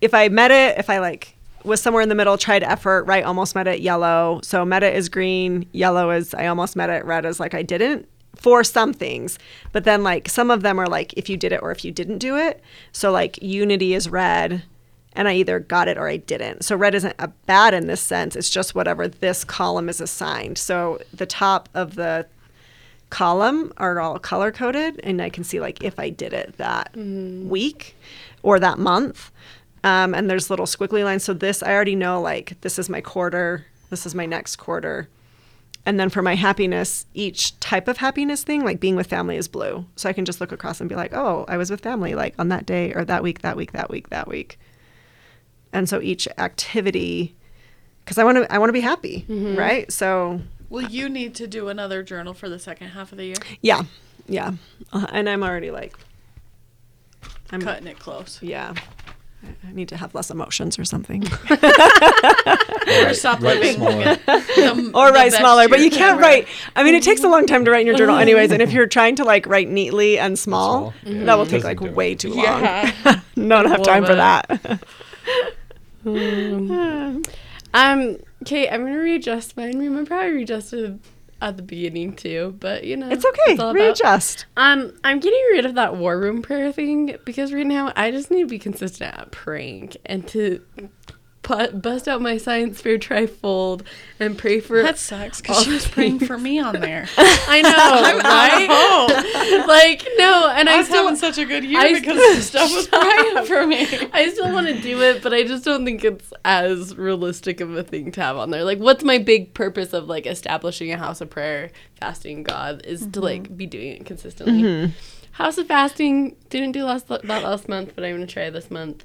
if 0.00 0.14
I 0.14 0.28
met 0.28 0.50
it, 0.50 0.78
if 0.78 0.88
I 0.90 0.98
like 0.98 1.34
was 1.64 1.80
somewhere 1.80 2.02
in 2.02 2.08
the 2.10 2.14
middle, 2.14 2.36
tried 2.36 2.62
effort, 2.62 3.04
right, 3.04 3.24
almost 3.24 3.54
met 3.54 3.66
it, 3.66 3.80
yellow. 3.80 4.40
So 4.44 4.64
met 4.64 4.82
it 4.82 4.94
is 4.94 5.08
green, 5.08 5.66
yellow 5.72 6.10
is 6.10 6.34
I 6.34 6.46
almost 6.46 6.76
met 6.76 6.90
it, 6.90 7.04
red 7.04 7.24
is 7.24 7.40
like 7.40 7.54
I 7.54 7.62
didn't 7.62 8.06
for 8.36 8.64
some 8.64 8.92
things. 8.92 9.38
But 9.72 9.84
then 9.84 10.02
like 10.02 10.28
some 10.28 10.50
of 10.50 10.62
them 10.62 10.78
are 10.78 10.86
like 10.86 11.12
if 11.14 11.28
you 11.28 11.36
did 11.36 11.52
it 11.52 11.62
or 11.62 11.70
if 11.70 11.84
you 11.84 11.92
didn't 11.92 12.18
do 12.18 12.36
it. 12.36 12.62
So 12.92 13.10
like 13.10 13.42
unity 13.42 13.94
is 13.94 14.08
red 14.08 14.64
and 15.14 15.28
I 15.28 15.34
either 15.34 15.60
got 15.60 15.88
it 15.88 15.96
or 15.96 16.08
I 16.08 16.16
didn't. 16.16 16.64
So 16.64 16.76
red 16.76 16.94
isn't 16.94 17.14
a 17.18 17.28
bad 17.28 17.74
in 17.74 17.86
this 17.86 18.00
sense. 18.00 18.36
It's 18.36 18.50
just 18.50 18.74
whatever 18.74 19.06
this 19.08 19.44
column 19.44 19.88
is 19.88 20.00
assigned. 20.00 20.58
So 20.58 21.00
the 21.12 21.26
top 21.26 21.68
of 21.74 21.94
the 21.94 22.26
column 23.10 23.72
are 23.76 24.00
all 24.00 24.18
color 24.18 24.50
coded 24.50 25.00
and 25.04 25.22
I 25.22 25.30
can 25.30 25.44
see 25.44 25.60
like 25.60 25.84
if 25.84 25.98
I 26.00 26.10
did 26.10 26.32
it 26.32 26.56
that 26.56 26.96
week 26.96 27.96
or 28.42 28.58
that 28.58 28.78
month. 28.78 29.30
Um, 29.84 30.14
and 30.14 30.28
there's 30.28 30.50
little 30.50 30.66
squiggly 30.66 31.04
lines. 31.04 31.24
So 31.24 31.34
this 31.34 31.62
I 31.62 31.72
already 31.72 31.94
know 31.94 32.20
like 32.20 32.60
this 32.62 32.78
is 32.78 32.88
my 32.88 33.00
quarter, 33.00 33.66
this 33.90 34.06
is 34.06 34.14
my 34.14 34.26
next 34.26 34.56
quarter. 34.56 35.08
And 35.86 36.00
then 36.00 36.08
for 36.08 36.22
my 36.22 36.34
happiness, 36.34 37.04
each 37.12 37.58
type 37.60 37.88
of 37.88 37.98
happiness 37.98 38.42
thing, 38.42 38.64
like 38.64 38.80
being 38.80 38.96
with 38.96 39.06
family, 39.06 39.36
is 39.36 39.48
blue. 39.48 39.84
So 39.96 40.08
I 40.08 40.14
can 40.14 40.24
just 40.24 40.40
look 40.40 40.50
across 40.50 40.80
and 40.80 40.88
be 40.88 40.94
like, 40.96 41.12
oh, 41.12 41.44
I 41.46 41.58
was 41.58 41.70
with 41.70 41.82
family 41.82 42.14
like 42.14 42.34
on 42.38 42.48
that 42.48 42.64
day 42.64 42.92
or 42.94 43.04
that 43.04 43.22
week, 43.22 43.42
that 43.42 43.56
week, 43.56 43.72
that 43.72 43.90
week, 43.90 44.08
that 44.08 44.26
week. 44.26 44.58
And 45.74 45.86
so 45.88 46.00
each 46.00 46.26
activity, 46.38 47.34
because 48.04 48.16
I 48.16 48.24
want 48.24 48.38
to, 48.38 48.50
I 48.52 48.56
want 48.58 48.68
to 48.70 48.72
be 48.72 48.80
happy, 48.80 49.26
right? 49.28 49.90
So 49.92 50.40
Will 50.70 50.82
you 50.88 51.08
need 51.10 51.34
to 51.36 51.46
do 51.46 51.68
another 51.68 52.02
journal 52.02 52.32
for 52.32 52.48
the 52.48 52.58
second 52.58 52.88
half 52.88 53.12
of 53.12 53.18
the 53.18 53.26
year? 53.26 53.36
yeah, 53.60 53.82
yeah. 54.26 54.52
Uh, 54.92 55.06
and 55.12 55.28
I'm 55.28 55.42
already 55.42 55.70
like, 55.70 55.96
I'm 57.52 57.60
Cutting 57.60 57.86
it 57.88 57.98
close. 57.98 58.38
yeah. 58.42 58.72
I- 59.44 59.68
I 59.68 59.72
need 59.72 59.88
to 59.88 59.96
have 59.96 60.14
less 60.14 60.30
emotions 60.30 60.78
or 60.78 60.84
something, 60.84 61.22
Or 62.86 63.14
stop 63.14 63.40
Write 63.40 63.60
living 63.60 63.76
smaller. 63.76 64.04
the- 64.26 64.90
or 64.94 65.10
write 65.10 65.32
smaller. 65.32 65.68
But 65.68 65.80
you 65.80 65.90
can't 65.90 66.12
ever. 66.12 66.20
write. 66.22 66.48
I 66.76 66.82
mean, 66.84 66.94
it 66.94 67.02
takes 67.02 67.24
a 67.24 67.28
long 67.28 67.46
time 67.46 67.64
to 67.64 67.70
write 67.70 67.80
in 67.80 67.86
your 67.86 67.96
journal, 67.96 68.14
mm-hmm. 68.14 68.22
anyways. 68.22 68.50
And 68.52 68.60
if 68.62 68.72
you're 68.72 68.86
trying 68.86 69.16
to 69.16 69.24
like 69.24 69.46
write 69.46 69.68
neatly 69.68 70.18
and 70.18 70.38
small, 70.38 70.90
Small, 70.90 70.94
mm-hmm. 71.04 71.20
yeah. 71.20 71.24
that 71.26 71.38
will 71.38 71.46
take 71.46 71.64
like 71.64 71.80
do 71.80 71.86
it. 71.86 71.94
way 71.94 72.14
too 72.14 72.30
long. 72.34 72.44
Yeah. 72.44 73.20
Don't 73.34 73.66
have 73.66 73.82
time 73.82 74.04
for 74.04 74.14
Love 74.14 74.46
that. 74.48 74.80
Um, 76.06 77.22
um 77.72 78.16
okay, 78.42 78.68
I'm 78.68 78.84
gonna 78.84 78.98
readjust 78.98 79.56
mine. 79.56 79.78
Remember, 79.78 80.14
I 80.14 80.26
readjusted 80.26 81.00
at 81.44 81.56
the 81.56 81.62
beginning 81.62 82.14
too, 82.16 82.56
but 82.58 82.84
you 82.84 82.96
know, 82.96 83.08
It's 83.10 83.24
okay. 83.24 83.54
about- 83.54 83.74
Readjust. 83.74 84.46
Um, 84.56 84.92
I'm 85.04 85.20
getting 85.20 85.42
rid 85.52 85.66
of 85.66 85.74
that 85.74 85.96
war 85.96 86.18
room 86.18 86.42
prayer 86.42 86.72
thing 86.72 87.16
because 87.24 87.52
right 87.52 87.66
now 87.66 87.92
I 87.96 88.10
just 88.10 88.30
need 88.30 88.40
to 88.42 88.46
be 88.46 88.58
consistent 88.58 89.14
at 89.16 89.30
praying 89.30 89.92
and 90.06 90.26
to 90.28 90.60
bust 91.46 92.08
out 92.08 92.20
my 92.20 92.36
science 92.36 92.80
fair 92.80 92.98
trifold 92.98 93.82
and 94.18 94.36
pray 94.36 94.60
for. 94.60 94.82
That 94.82 94.98
sucks 94.98 95.40
because 95.40 95.64
she 95.64 95.70
was 95.70 95.86
praying 95.86 96.20
for 96.20 96.38
me 96.38 96.58
on 96.58 96.80
there. 96.80 97.06
I 97.16 97.62
know, 97.62 98.18
right? 98.24 99.64
like 99.68 100.06
no, 100.16 100.50
and 100.50 100.68
I, 100.68 100.74
I 100.74 100.78
was 100.78 100.86
still 100.86 101.04
having 101.04 101.18
such 101.18 101.38
a 101.38 101.44
good 101.44 101.64
year 101.64 101.80
I 101.80 101.92
because 101.92 102.18
still- 102.18 102.34
the 102.34 102.42
stuff 102.42 102.74
was 102.74 102.88
praying 102.88 103.46
for 103.46 103.66
me. 103.66 104.08
I 104.12 104.30
still 104.30 104.52
want 104.52 104.66
to 104.66 104.80
do 104.80 105.02
it, 105.02 105.22
but 105.22 105.32
I 105.32 105.44
just 105.44 105.64
don't 105.64 105.84
think 105.84 106.04
it's 106.04 106.32
as 106.44 106.96
realistic 106.96 107.60
of 107.60 107.76
a 107.76 107.82
thing 107.82 108.12
to 108.12 108.20
have 108.20 108.36
on 108.36 108.50
there. 108.50 108.64
Like, 108.64 108.78
what's 108.78 109.04
my 109.04 109.18
big 109.18 109.54
purpose 109.54 109.92
of 109.92 110.06
like 110.06 110.26
establishing 110.26 110.92
a 110.92 110.98
house 110.98 111.20
of 111.20 111.30
prayer, 111.30 111.70
fasting 112.00 112.42
God 112.42 112.82
is 112.84 113.00
to 113.00 113.06
mm-hmm. 113.06 113.20
like 113.20 113.56
be 113.56 113.66
doing 113.66 113.92
it 113.92 114.06
consistently. 114.06 114.62
Mm-hmm. 114.62 114.92
House 115.32 115.58
of 115.58 115.66
fasting 115.66 116.36
didn't 116.48 116.72
do 116.72 116.84
last 116.84 117.08
that 117.08 117.24
last 117.24 117.68
month, 117.68 117.92
but 117.94 118.04
I'm 118.04 118.14
gonna 118.14 118.26
try 118.26 118.50
this 118.50 118.70
month. 118.70 119.04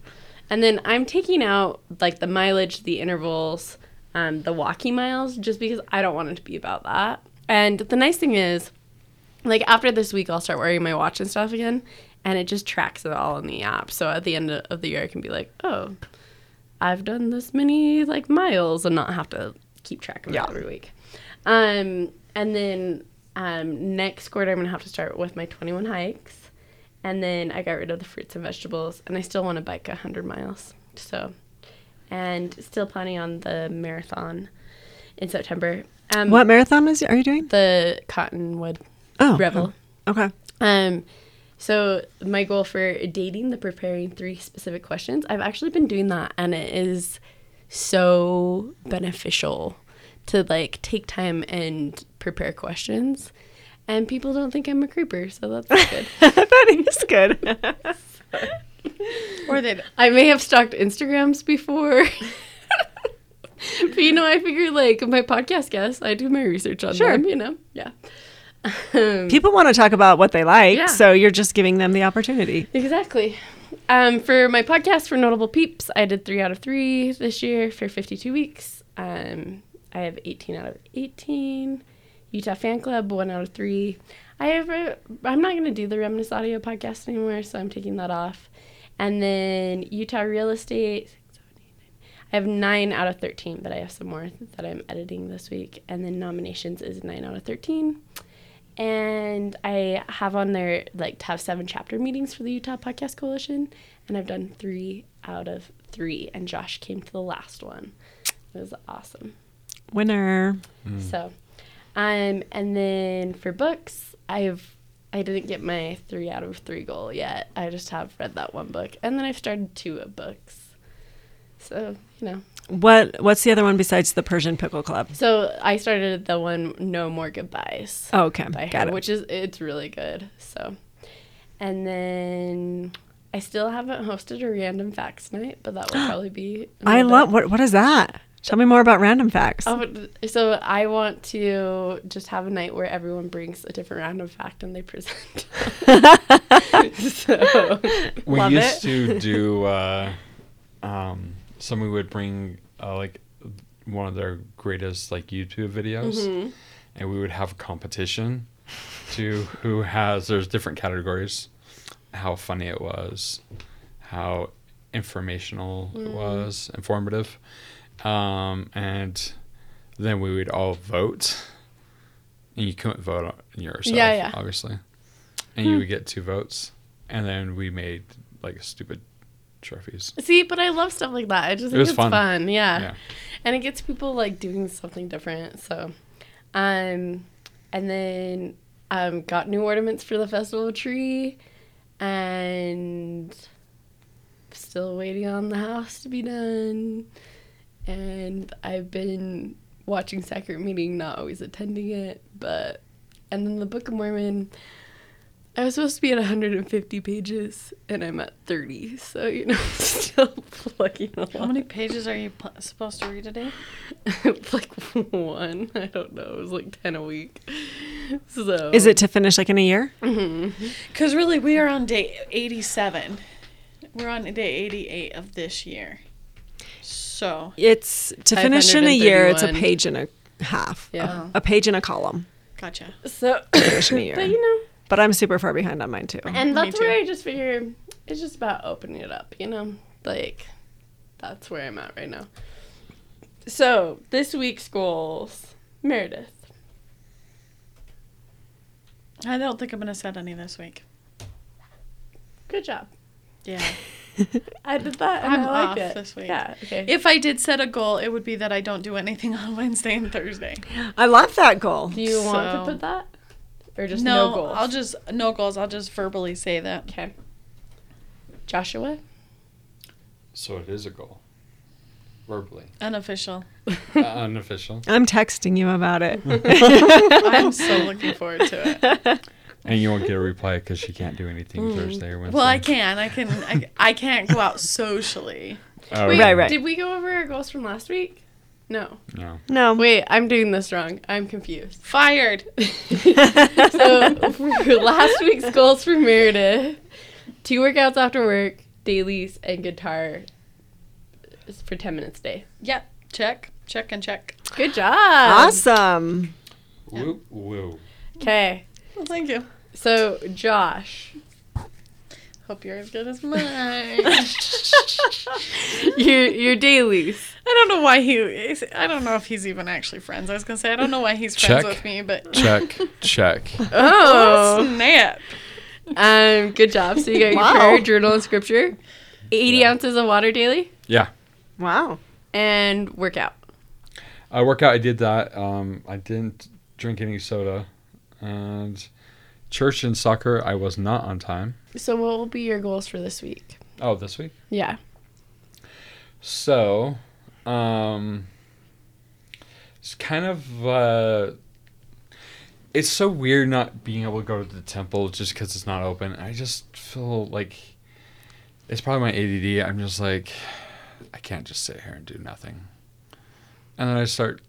And 0.49 0.63
then 0.63 0.81
I'm 0.85 1.05
taking 1.05 1.43
out 1.43 1.81
like 2.01 2.19
the 2.19 2.27
mileage, 2.27 2.83
the 2.83 2.99
intervals, 2.99 3.77
um, 4.15 4.41
the 4.41 4.53
walking 4.53 4.95
miles, 4.95 5.37
just 5.37 5.59
because 5.59 5.79
I 5.91 6.01
don't 6.01 6.15
want 6.15 6.29
it 6.29 6.35
to 6.35 6.41
be 6.43 6.55
about 6.55 6.83
that. 6.83 7.21
And 7.47 7.79
the 7.79 7.95
nice 7.95 8.17
thing 8.17 8.35
is, 8.35 8.71
like 9.45 9.63
after 9.67 9.89
this 9.89 10.11
week 10.11 10.29
i'll 10.29 10.41
start 10.41 10.59
wearing 10.59 10.83
my 10.83 10.93
watch 10.93 11.21
and 11.21 11.29
stuff 11.29 11.53
again 11.53 11.81
and 12.25 12.37
it 12.37 12.43
just 12.43 12.67
tracks 12.67 13.05
it 13.05 13.13
all 13.13 13.37
in 13.37 13.47
the 13.47 13.63
app 13.63 13.89
so 13.89 14.09
at 14.09 14.25
the 14.25 14.35
end 14.35 14.51
of 14.51 14.81
the 14.81 14.89
year 14.89 15.01
i 15.01 15.07
can 15.07 15.21
be 15.21 15.29
like 15.29 15.49
oh 15.63 15.95
i've 16.81 17.05
done 17.05 17.29
this 17.29 17.53
many 17.53 18.03
like 18.03 18.27
miles 18.29 18.85
and 18.85 18.93
not 18.93 19.13
have 19.13 19.29
to 19.29 19.55
keep 19.83 20.01
track 20.01 20.27
of 20.27 20.33
Yeah. 20.33 20.43
it 20.43 20.49
every 20.49 20.65
week 20.65 20.91
um 21.45 22.11
and 22.35 22.53
then 22.53 23.05
um 23.37 23.95
next 23.95 24.27
quarter 24.27 24.51
i'm 24.51 24.57
gonna 24.57 24.67
have 24.69 24.83
to 24.83 24.89
start 24.89 25.17
with 25.17 25.37
my 25.37 25.45
21 25.45 25.85
hikes 25.85 26.48
and 27.03 27.21
then 27.23 27.51
i 27.51 27.61
got 27.61 27.73
rid 27.73 27.91
of 27.91 27.99
the 27.99 28.05
fruits 28.05 28.35
and 28.35 28.43
vegetables 28.43 29.01
and 29.07 29.17
i 29.17 29.21
still 29.21 29.43
want 29.43 29.55
to 29.57 29.61
bike 29.61 29.87
100 29.87 30.25
miles 30.25 30.73
so 30.95 31.33
and 32.11 32.55
still 32.63 32.85
planning 32.85 33.17
on 33.17 33.39
the 33.41 33.69
marathon 33.71 34.49
in 35.17 35.29
september 35.29 35.83
um 36.15 36.29
What 36.29 36.47
marathon 36.47 36.87
is 36.87 37.03
are 37.03 37.15
you 37.15 37.23
doing? 37.23 37.47
the 37.47 37.99
cottonwood 38.07 38.79
Oh, 39.19 39.35
revel 39.37 39.73
Okay. 40.07 40.29
um, 40.61 41.03
so 41.57 42.05
my 42.25 42.45
goal 42.45 42.63
for 42.63 42.93
dating, 43.05 43.49
the 43.49 43.57
preparing 43.57 44.09
three 44.11 44.35
specific 44.37 44.81
questions, 44.81 45.25
I've 45.29 45.41
actually 45.41 45.71
been 45.71 45.87
doing 45.87 46.07
that, 46.07 46.33
and 46.37 46.55
it 46.55 46.73
is 46.73 47.19
so 47.67 48.73
beneficial 48.87 49.75
to 50.27 50.45
like 50.47 50.81
take 50.81 51.05
time 51.05 51.43
and 51.49 52.03
prepare 52.17 52.53
questions. 52.53 53.33
And 53.89 54.07
people 54.07 54.33
don't 54.33 54.51
think 54.51 54.67
I'm 54.69 54.83
a 54.83 54.87
creeper, 54.87 55.29
so 55.29 55.49
that's 55.61 55.67
good. 55.89 56.05
that 56.21 56.85
is 56.87 57.03
good. 57.09 57.95
Or 59.49 59.61
they 59.61 59.81
I 59.97 60.09
may 60.09 60.27
have 60.27 60.41
stalked 60.41 60.73
Instagrams 60.73 61.43
before. 61.43 62.03
but 63.81 63.97
you 63.97 64.11
know, 64.11 64.25
I 64.25 64.39
figure 64.39 64.71
like 64.71 65.01
my 65.07 65.21
podcast 65.21 65.69
guests, 65.69 66.01
I 66.01 66.13
do 66.13 66.29
my 66.29 66.43
research 66.43 66.83
on 66.83 66.93
Sure. 66.93 67.11
them, 67.11 67.25
you 67.25 67.35
know? 67.35 67.57
Yeah. 67.73 67.91
Um, 68.93 69.27
People 69.29 69.51
want 69.53 69.67
to 69.69 69.73
talk 69.73 69.91
about 69.91 70.17
what 70.17 70.31
they 70.33 70.43
like, 70.43 70.77
Yeah. 70.77 70.85
so 70.87 71.11
you're 71.11 71.31
just 71.31 71.53
giving 71.55 71.77
them 71.77 71.93
the 71.93 72.03
opportunity. 72.03 72.67
Exactly. 72.73 73.37
Um, 73.87 74.19
for 74.19 74.47
my 74.49 74.61
podcast 74.63 75.07
for 75.07 75.17
Notable 75.17 75.47
Peeps, 75.47 75.89
I 75.95 76.05
did 76.05 76.25
three 76.25 76.41
out 76.41 76.51
of 76.51 76.59
three 76.59 77.11
this 77.11 77.41
year 77.41 77.71
for 77.71 77.89
52 77.89 78.31
weeks. 78.33 78.83
Um, 78.97 79.63
I 79.93 79.99
have 80.01 80.19
18 80.25 80.55
out 80.55 80.67
of 80.67 80.77
18. 80.93 81.83
Utah 82.31 82.53
Fan 82.55 82.81
Club, 82.81 83.11
one 83.11 83.31
out 83.31 83.41
of 83.41 83.49
three. 83.49 83.97
I 84.39 84.47
have. 84.47 84.69
A, 84.69 84.97
I'm 85.23 85.41
not 85.41 85.51
going 85.51 85.65
to 85.65 85.71
do 85.71 85.87
the 85.87 85.99
Reminisce 85.99 86.31
Audio 86.31 86.59
podcast 86.59 87.07
anymore, 87.07 87.43
so 87.43 87.59
I'm 87.59 87.69
taking 87.69 87.97
that 87.97 88.11
off. 88.11 88.49
And 88.97 89.21
then 89.21 89.83
Utah 89.83 90.21
Real 90.21 90.49
Estate. 90.49 91.15
I 92.31 92.35
have 92.35 92.45
nine 92.45 92.93
out 92.93 93.07
of 93.07 93.19
13, 93.19 93.61
but 93.63 93.71
I 93.71 93.77
have 93.77 93.91
some 93.91 94.07
more 94.07 94.29
that 94.55 94.63
I'm 94.63 94.83
editing 94.87 95.29
this 95.29 95.49
week. 95.49 95.83
And 95.89 96.05
then 96.05 96.19
nominations 96.19 96.83
is 96.83 97.03
nine 97.03 97.25
out 97.25 97.35
of 97.35 97.41
13 97.41 97.99
and 98.79 99.57
I 99.65 100.03
have 100.07 100.37
on 100.37 100.53
there 100.53 100.85
like 100.95 101.19
to 101.19 101.25
have 101.25 101.41
seven 101.41 101.67
chapter 101.67 101.99
meetings 101.99 102.33
for 102.33 102.43
the 102.43 102.51
Utah 102.53 102.77
Podcast 102.77 103.17
Coalition, 103.17 103.71
and 104.07 104.17
I've 104.17 104.25
done 104.25 104.55
three 104.57 105.05
out 105.25 105.49
of 105.49 105.69
three, 105.91 106.31
and 106.33 106.47
Josh 106.47 106.79
came 106.79 107.01
to 107.01 107.11
the 107.11 107.21
last 107.21 107.61
one. 107.61 107.91
It 108.53 108.59
was 108.59 108.73
awesome. 108.87 109.33
Winner. 109.91 110.57
Hmm. 110.87 110.99
So, 111.01 111.33
um, 111.95 112.43
and 112.51 112.75
then 112.75 113.33
for 113.33 113.51
books, 113.51 114.15
I've 114.27 114.75
I 115.11 115.23
didn't 115.23 115.47
get 115.47 115.63
my 115.63 115.97
three 116.07 116.29
out 116.29 116.43
of 116.43 116.57
three 116.57 116.83
goal 116.83 117.11
yet. 117.11 117.49
I 117.55 117.69
just 117.71 117.89
have 117.89 118.13
read 118.19 118.35
that 118.35 118.53
one 118.53 118.67
book, 118.67 118.95
and 119.01 119.17
then 119.17 119.25
I've 119.25 119.37
started 119.37 119.75
two 119.75 119.97
of 119.97 120.15
books. 120.15 120.67
So 121.57 121.95
you 122.21 122.27
know, 122.27 122.41
What 122.69 123.21
What's 123.21 123.43
the 123.43 123.51
other 123.51 123.63
one 123.63 123.75
besides 123.75 124.13
the 124.13 124.23
Persian 124.23 124.55
Pickle 124.55 124.83
Club? 124.83 125.09
so 125.13 125.57
I 125.61 125.77
started 125.77 126.25
the 126.25 126.39
one 126.39 126.75
No 126.79 127.09
More 127.09 127.29
Goodbyes. 127.31 128.09
Oh, 128.13 128.25
okay, 128.25 128.45
got 128.49 128.73
her, 128.83 128.87
it. 128.89 128.93
which 128.93 129.09
is 129.09 129.25
it's 129.29 129.59
really 129.59 129.89
good. 129.89 130.29
So, 130.37 130.75
and 131.59 131.85
then 131.87 132.91
I 133.33 133.39
still 133.39 133.69
haven't 133.69 134.05
hosted 134.05 134.41
a 134.43 134.49
random 134.49 134.91
facts 134.91 135.33
night, 135.33 135.59
but 135.63 135.73
that 135.73 135.91
will 135.91 136.05
probably 136.07 136.29
be. 136.29 136.67
I 136.85 137.01
love 137.01 137.31
what 137.33 137.49
What 137.49 137.59
is 137.59 137.71
that? 137.71 138.21
Tell 138.41 138.57
me 138.57 138.65
more 138.65 138.79
about 138.79 138.99
random 139.01 139.29
facts. 139.29 139.65
Oh, 139.67 139.85
so 140.25 140.53
I 140.53 140.87
want 140.87 141.21
to 141.23 141.99
just 142.07 142.27
have 142.27 142.47
a 142.47 142.49
night 142.49 142.73
where 142.73 142.85
everyone 142.85 143.27
brings 143.27 143.65
a 143.65 143.73
different 143.73 144.01
random 144.01 144.27
fact 144.29 144.63
and 144.63 144.73
they 144.75 144.81
present. 144.81 145.45
so, 146.97 147.79
We 148.25 148.41
used 148.47 148.85
it. 148.85 148.87
to 148.87 149.19
do. 149.19 149.63
Uh, 149.65 150.13
um, 150.83 151.33
somebody 151.57 151.91
would 151.91 152.09
bring 152.09 152.57
uh, 152.81 152.95
like 152.95 153.19
one 153.85 154.07
of 154.07 154.15
their 154.15 154.39
greatest 154.57 155.11
like 155.11 155.27
YouTube 155.27 155.69
videos, 155.71 156.15
Mm-hmm. 156.15 156.49
and 156.95 157.09
we 157.11 157.19
would 157.19 157.31
have 157.31 157.51
a 157.51 157.55
competition 157.55 158.47
to 159.11 159.43
who 159.61 159.81
has. 159.81 160.27
There's 160.27 160.47
different 160.47 160.77
categories. 160.79 161.49
How 162.13 162.35
funny 162.35 162.67
it 162.67 162.81
was, 162.81 163.41
how 163.99 164.51
informational 164.93 165.91
Mm. 165.93 166.05
it 166.07 166.11
was, 166.13 166.71
informative, 166.73 167.37
um, 168.03 168.69
and 168.73 169.33
then 169.97 170.19
we 170.19 170.33
would 170.35 170.49
all 170.49 170.73
vote. 170.75 171.41
And 172.57 172.65
you 172.67 172.73
couldn't 172.73 173.01
vote 173.01 173.25
on 173.25 173.61
yourself, 173.61 173.95
Yeah, 173.95 174.13
yeah. 174.13 174.31
obviously. 174.33 174.77
And 175.55 175.65
you 175.65 175.77
would 175.77 175.87
get 175.87 176.05
two 176.05 176.21
votes, 176.21 176.71
and 177.09 177.25
then 177.25 177.55
we 177.55 177.69
made 177.69 178.03
like 178.43 178.61
stupid 178.63 179.01
trophies. 179.61 180.13
see, 180.19 180.43
but 180.43 180.59
I 180.59 180.69
love 180.69 180.91
stuff 180.93 181.11
like 181.13 181.27
that. 181.29 181.43
I 181.51 181.55
just 181.55 181.67
It 181.67 181.69
think 181.71 181.79
was 181.79 181.89
it's 181.89 181.95
fun. 181.95 182.11
fun. 182.11 182.47
Yeah. 182.49 182.79
Yeah. 182.81 182.93
and 183.45 183.55
it 183.55 183.59
gets 183.59 183.81
people 183.81 184.13
like 184.13 184.39
doing 184.39 184.67
something 184.67 185.07
different. 185.07 185.59
So, 185.59 185.91
um, 186.53 187.25
and 187.73 187.89
then 187.89 188.57
um, 188.91 189.21
got 189.23 189.47
new 189.49 189.61
ornaments 189.63 190.03
for 190.03 190.17
the 190.17 190.27
festival 190.27 190.71
tree, 190.73 191.37
and 191.99 193.35
still 194.51 194.97
waiting 194.97 195.27
on 195.27 195.49
the 195.49 195.57
house 195.57 196.01
to 196.03 196.09
be 196.09 196.21
done. 196.21 197.05
And 197.89 198.53
I've 198.63 198.91
been 198.91 199.55
watching 199.87 200.21
Sacrament 200.21 200.63
Meeting, 200.63 200.95
not 200.95 201.17
always 201.17 201.41
attending 201.41 201.89
it, 201.89 202.23
but 202.37 202.83
and 203.31 203.47
then 203.47 203.57
the 203.57 203.65
Book 203.65 203.87
of 203.87 203.95
Mormon. 203.95 204.51
I 205.57 205.63
was 205.65 205.75
supposed 205.75 205.95
to 205.95 206.01
be 206.01 206.11
at 206.11 206.17
150 206.19 207.01
pages, 207.01 207.73
and 207.89 208.03
I'm 208.03 208.19
at 208.19 208.33
30. 208.45 208.97
So 208.97 209.25
you 209.25 209.47
know, 209.47 209.55
still 209.73 210.27
plugging 210.51 211.11
along. 211.17 211.31
How 211.31 211.45
many 211.47 211.63
pages 211.63 212.07
are 212.07 212.15
you 212.15 212.29
pl- 212.29 212.53
supposed 212.59 213.01
to 213.01 213.09
read 213.09 213.25
a 213.25 213.31
day? 213.31 213.51
like 214.53 214.71
one. 215.11 215.71
I 215.73 215.87
don't 215.87 216.13
know. 216.13 216.21
It 216.21 216.37
was 216.37 216.51
like 216.51 216.79
10 216.83 216.95
a 216.95 217.01
week. 217.01 217.41
So 218.27 218.69
Is 218.71 218.85
it 218.85 218.97
to 218.97 219.07
finish 219.07 219.39
like 219.39 219.49
in 219.49 219.57
a 219.57 219.65
year? 219.65 219.93
Mm-hmm. 220.03 220.65
Because 220.89 221.15
really, 221.15 221.39
we 221.39 221.57
are 221.57 221.67
on 221.67 221.87
day 221.87 222.19
87. 222.31 223.17
We're 223.93 224.09
on 224.09 224.31
day 224.31 224.55
88 224.55 225.13
of 225.13 225.33
this 225.33 225.65
year. 225.65 226.01
So, 227.19 227.51
It's 227.57 228.13
to 228.23 228.37
finish 228.37 228.73
in 228.73 228.85
a 228.85 228.95
year. 228.95 229.27
It's 229.27 229.43
a 229.43 229.51
page 229.51 229.85
and 229.85 229.97
a 229.97 230.07
half. 230.39 230.89
Yeah. 230.93 231.27
A, 231.33 231.39
a 231.39 231.41
page 231.41 231.67
and 231.67 231.75
a 231.75 231.81
column. 231.81 232.27
gotcha. 232.55 232.93
So 233.05 233.41
Finish 233.53 233.91
in 233.91 233.97
a 233.97 234.01
year. 234.01 234.15
but 234.15 234.29
you 234.29 234.41
know, 234.41 234.65
But 234.87 235.01
I'm 235.01 235.11
super 235.11 235.37
far 235.37 235.53
behind 235.53 235.83
on 235.83 235.91
mine 235.91 236.07
too. 236.07 236.21
and 236.23 236.55
that's 236.55 236.79
too. 236.79 236.85
where 236.85 236.97
I 236.97 237.03
just 237.03 237.25
figure 237.25 237.73
it's 238.07 238.21
just 238.21 238.37
about 238.37 238.63
opening 238.63 239.01
it 239.01 239.11
up. 239.11 239.35
You 239.37 239.47
know, 239.47 239.75
like 240.05 240.47
that's 241.17 241.51
where 241.51 241.67
I'm 241.67 241.77
at 241.77 241.91
right 241.97 242.09
now. 242.09 242.27
So 243.47 243.99
this 244.11 244.33
week's 244.33 244.69
goals, 244.69 245.55
Meredith. 245.83 246.31
I 249.25 249.37
don't 249.37 249.59
think 249.59 249.73
I'm 249.73 249.79
going 249.79 249.87
to 249.87 249.93
set 249.93 250.15
any 250.15 250.33
this 250.35 250.57
week. 250.57 250.83
Good 252.47 252.63
job. 252.63 252.87
Yeah. 253.43 253.61
I 254.65 254.77
did 254.77 254.95
that 254.95 255.23
and 255.23 255.33
I'm 255.33 255.39
I 255.41 255.51
liked 255.51 255.71
off 255.71 255.77
it. 255.77 255.93
this 255.95 256.15
week. 256.15 256.27
Yeah. 256.27 256.55
Okay. 256.63 256.85
if 256.87 257.05
I 257.05 257.17
did 257.17 257.39
set 257.39 257.59
a 257.61 257.67
goal, 257.67 257.97
it 257.97 258.09
would 258.09 258.23
be 258.23 258.35
that 258.35 258.51
I 258.51 258.61
don't 258.61 258.81
do 258.81 258.95
anything 258.97 259.33
on 259.35 259.55
Wednesday 259.55 259.95
and 259.95 260.11
Thursday. 260.11 260.55
I 260.97 261.05
love 261.05 261.35
that 261.35 261.59
goal. 261.59 261.89
Do 261.89 262.01
you 262.01 262.21
want 262.23 262.45
to 262.51 262.51
So- 262.59 262.65
put 262.71 262.81
that, 262.81 263.07
or 263.77 263.87
just 263.87 264.03
no, 264.03 264.29
no, 264.29 264.35
goals? 264.35 264.57
I'll 264.57 264.67
just, 264.67 264.95
no 265.11 265.31
goals. 265.31 265.57
I'll 265.57 265.67
just 265.67 265.91
verbally 265.91 266.35
say 266.35 266.59
that. 266.59 266.83
Okay. 266.89 267.13
Joshua. 268.45 268.97
So 270.33 270.57
it 270.57 270.69
is 270.69 270.85
a 270.85 270.89
goal. 270.89 271.19
Verbally. 272.27 272.65
Unofficial. 272.79 273.43
Uh, 273.95 273.99
unofficial. 273.99 274.81
I'm 274.87 275.05
texting 275.05 275.57
you 275.57 275.69
about 275.69 276.01
it. 276.03 276.21
I'm 276.25 277.51
so 277.51 277.77
looking 277.77 278.13
forward 278.13 278.41
to 278.47 278.77
it. 279.05 279.27
And 279.65 279.79
you 279.79 279.89
won't 279.89 280.07
get 280.07 280.15
a 280.15 280.19
reply 280.19 280.57
because 280.57 280.79
she 280.79 280.93
can't 280.93 281.17
do 281.17 281.27
anything 281.27 281.61
hmm. 281.61 281.75
Thursday 281.75 282.11
or 282.11 282.19
Wednesday. 282.19 282.37
Well, 282.37 282.45
I 282.45 282.59
can. 282.59 282.97
I 282.97 283.09
can. 283.09 283.29
I, 283.29 283.69
I 283.77 283.93
can't 283.93 284.27
go 284.29 284.39
out 284.39 284.59
socially. 284.59 285.57
Oh, 285.91 286.07
Wait, 286.07 286.19
Right, 286.19 286.33
right. 286.33 286.49
Did 286.49 286.63
we 286.63 286.75
go 286.75 286.93
over 286.95 287.11
our 287.11 287.25
goals 287.25 287.49
from 287.49 287.63
last 287.63 287.89
week? 287.89 288.23
No. 288.69 288.97
No. 289.15 289.39
no. 289.49 289.73
Wait, 289.73 290.05
I'm 290.07 290.27
doing 290.27 290.51
this 290.51 290.71
wrong. 290.71 290.99
I'm 291.09 291.27
confused. 291.27 291.81
Fired. 291.81 292.43
so 292.59 294.17
last 294.81 295.19
week's 295.21 295.49
goals 295.49 295.83
for 295.83 295.99
Meredith: 295.99 296.77
two 297.43 297.59
workouts 297.61 297.97
after 297.97 298.23
work, 298.23 298.63
dailies, 298.83 299.39
and 299.43 299.63
guitar 299.63 300.21
for 301.65 301.75
ten 301.75 301.95
minutes 301.95 302.19
a 302.19 302.23
day. 302.23 302.45
Yep. 302.61 302.85
Check. 303.11 303.51
Check 303.65 303.91
and 303.91 304.03
check. 304.03 304.35
Good 304.55 304.73
job. 304.73 304.93
Awesome. 304.93 306.33
Woo 306.91 307.21
woo. 307.29 307.79
Okay, 308.17 308.65
Well, 308.99 309.05
thank 309.05 309.29
you. 309.29 309.45
so 309.73 310.19
Josh, 310.33 311.13
Hope 312.47 312.65
you're 312.65 312.77
as 312.77 312.89
good 312.89 313.07
as 313.07 313.21
mine. 313.23 314.01
your 315.97 316.25
your 316.27 316.55
dailies. 316.55 317.21
I 317.45 317.53
don't 317.53 317.67
know 317.77 317.81
why 317.83 318.01
he. 318.01 318.15
Is, 318.17 318.65
I 318.75 318.87
don't 318.87 319.03
know 319.03 319.13
if 319.15 319.27
he's 319.27 319.45
even 319.47 319.67
actually 319.67 319.99
friends. 319.99 320.29
I 320.29 320.33
was 320.33 320.43
gonna 320.43 320.57
say 320.57 320.73
I 320.73 320.75
don't 320.75 320.89
know 320.91 320.99
why 321.01 321.13
he's 321.15 321.35
friends 321.35 321.63
with 321.65 321.83
me, 321.83 322.01
but 322.01 322.33
Check. 322.33 322.77
Check. 323.01 323.51
Oh, 323.71 324.65
snap. 324.75 325.19
um, 325.95 326.51
good 326.53 326.71
job. 326.71 326.97
So 326.99 327.11
you 327.11 327.19
got 327.19 327.27
your 327.33 327.35
Wow. 327.35 327.53
prayer, 327.53 327.81
journal, 327.81 328.13
and 328.13 328.23
scripture. 328.23 328.75
Eighty 329.31 329.57
Yeah. 329.57 329.69
ounces 329.71 329.95
of 329.95 330.07
water 330.07 330.31
daily 330.31 330.71
Yeah. 330.87 331.09
Wow. 331.59 331.99
and 332.33 332.89
workout. 332.95 333.33
I 334.31 334.41
workout. 334.41 334.73
I 334.73 334.79
did 334.79 334.97
that. 334.99 335.37
Um, 335.37 335.83
I 335.87 335.97
didn't 335.97 336.47
drink 336.77 336.99
any 336.99 337.19
soda, 337.19 337.67
and 338.21 338.87
church 339.49 339.83
and 339.83 339.97
soccer. 339.97 340.43
I 340.45 340.55
was 340.55 340.77
not 340.77 341.03
on 341.03 341.19
time. 341.19 341.55
So 341.75 341.95
what 341.95 342.17
will 342.17 342.25
be 342.25 342.41
your 342.41 342.59
goals 342.59 342.87
for 342.87 342.99
this 342.99 343.21
week? 343.21 343.57
Oh, 343.81 343.95
this 343.95 344.17
week. 344.17 344.33
Yeah. 344.49 344.77
So, 346.21 346.95
um, 347.45 348.27
it's 349.79 349.95
kind 349.95 350.25
of 350.25 350.67
uh, 350.67 351.31
it's 352.73 352.89
so 352.89 353.09
weird 353.09 353.49
not 353.49 353.83
being 353.83 354.03
able 354.03 354.19
to 354.19 354.25
go 354.25 354.43
to 354.43 354.55
the 354.55 354.61
temple 354.61 355.09
just 355.09 355.33
because 355.33 355.55
it's 355.55 355.65
not 355.65 355.83
open. 355.83 356.15
I 356.15 356.33
just 356.33 356.75
feel 356.75 357.27
like 357.27 357.55
it's 358.67 358.81
probably 358.81 359.11
my 359.11 359.17
ADD. 359.17 359.67
I'm 359.67 359.79
just 359.79 359.99
like, 359.99 360.31
I 361.13 361.17
can't 361.17 361.45
just 361.45 361.63
sit 361.63 361.81
here 361.81 361.93
and 361.93 362.05
do 362.05 362.19
nothing. 362.19 362.67
And 363.77 363.89
then 363.89 363.97
I 363.97 364.03
start, 364.05 364.41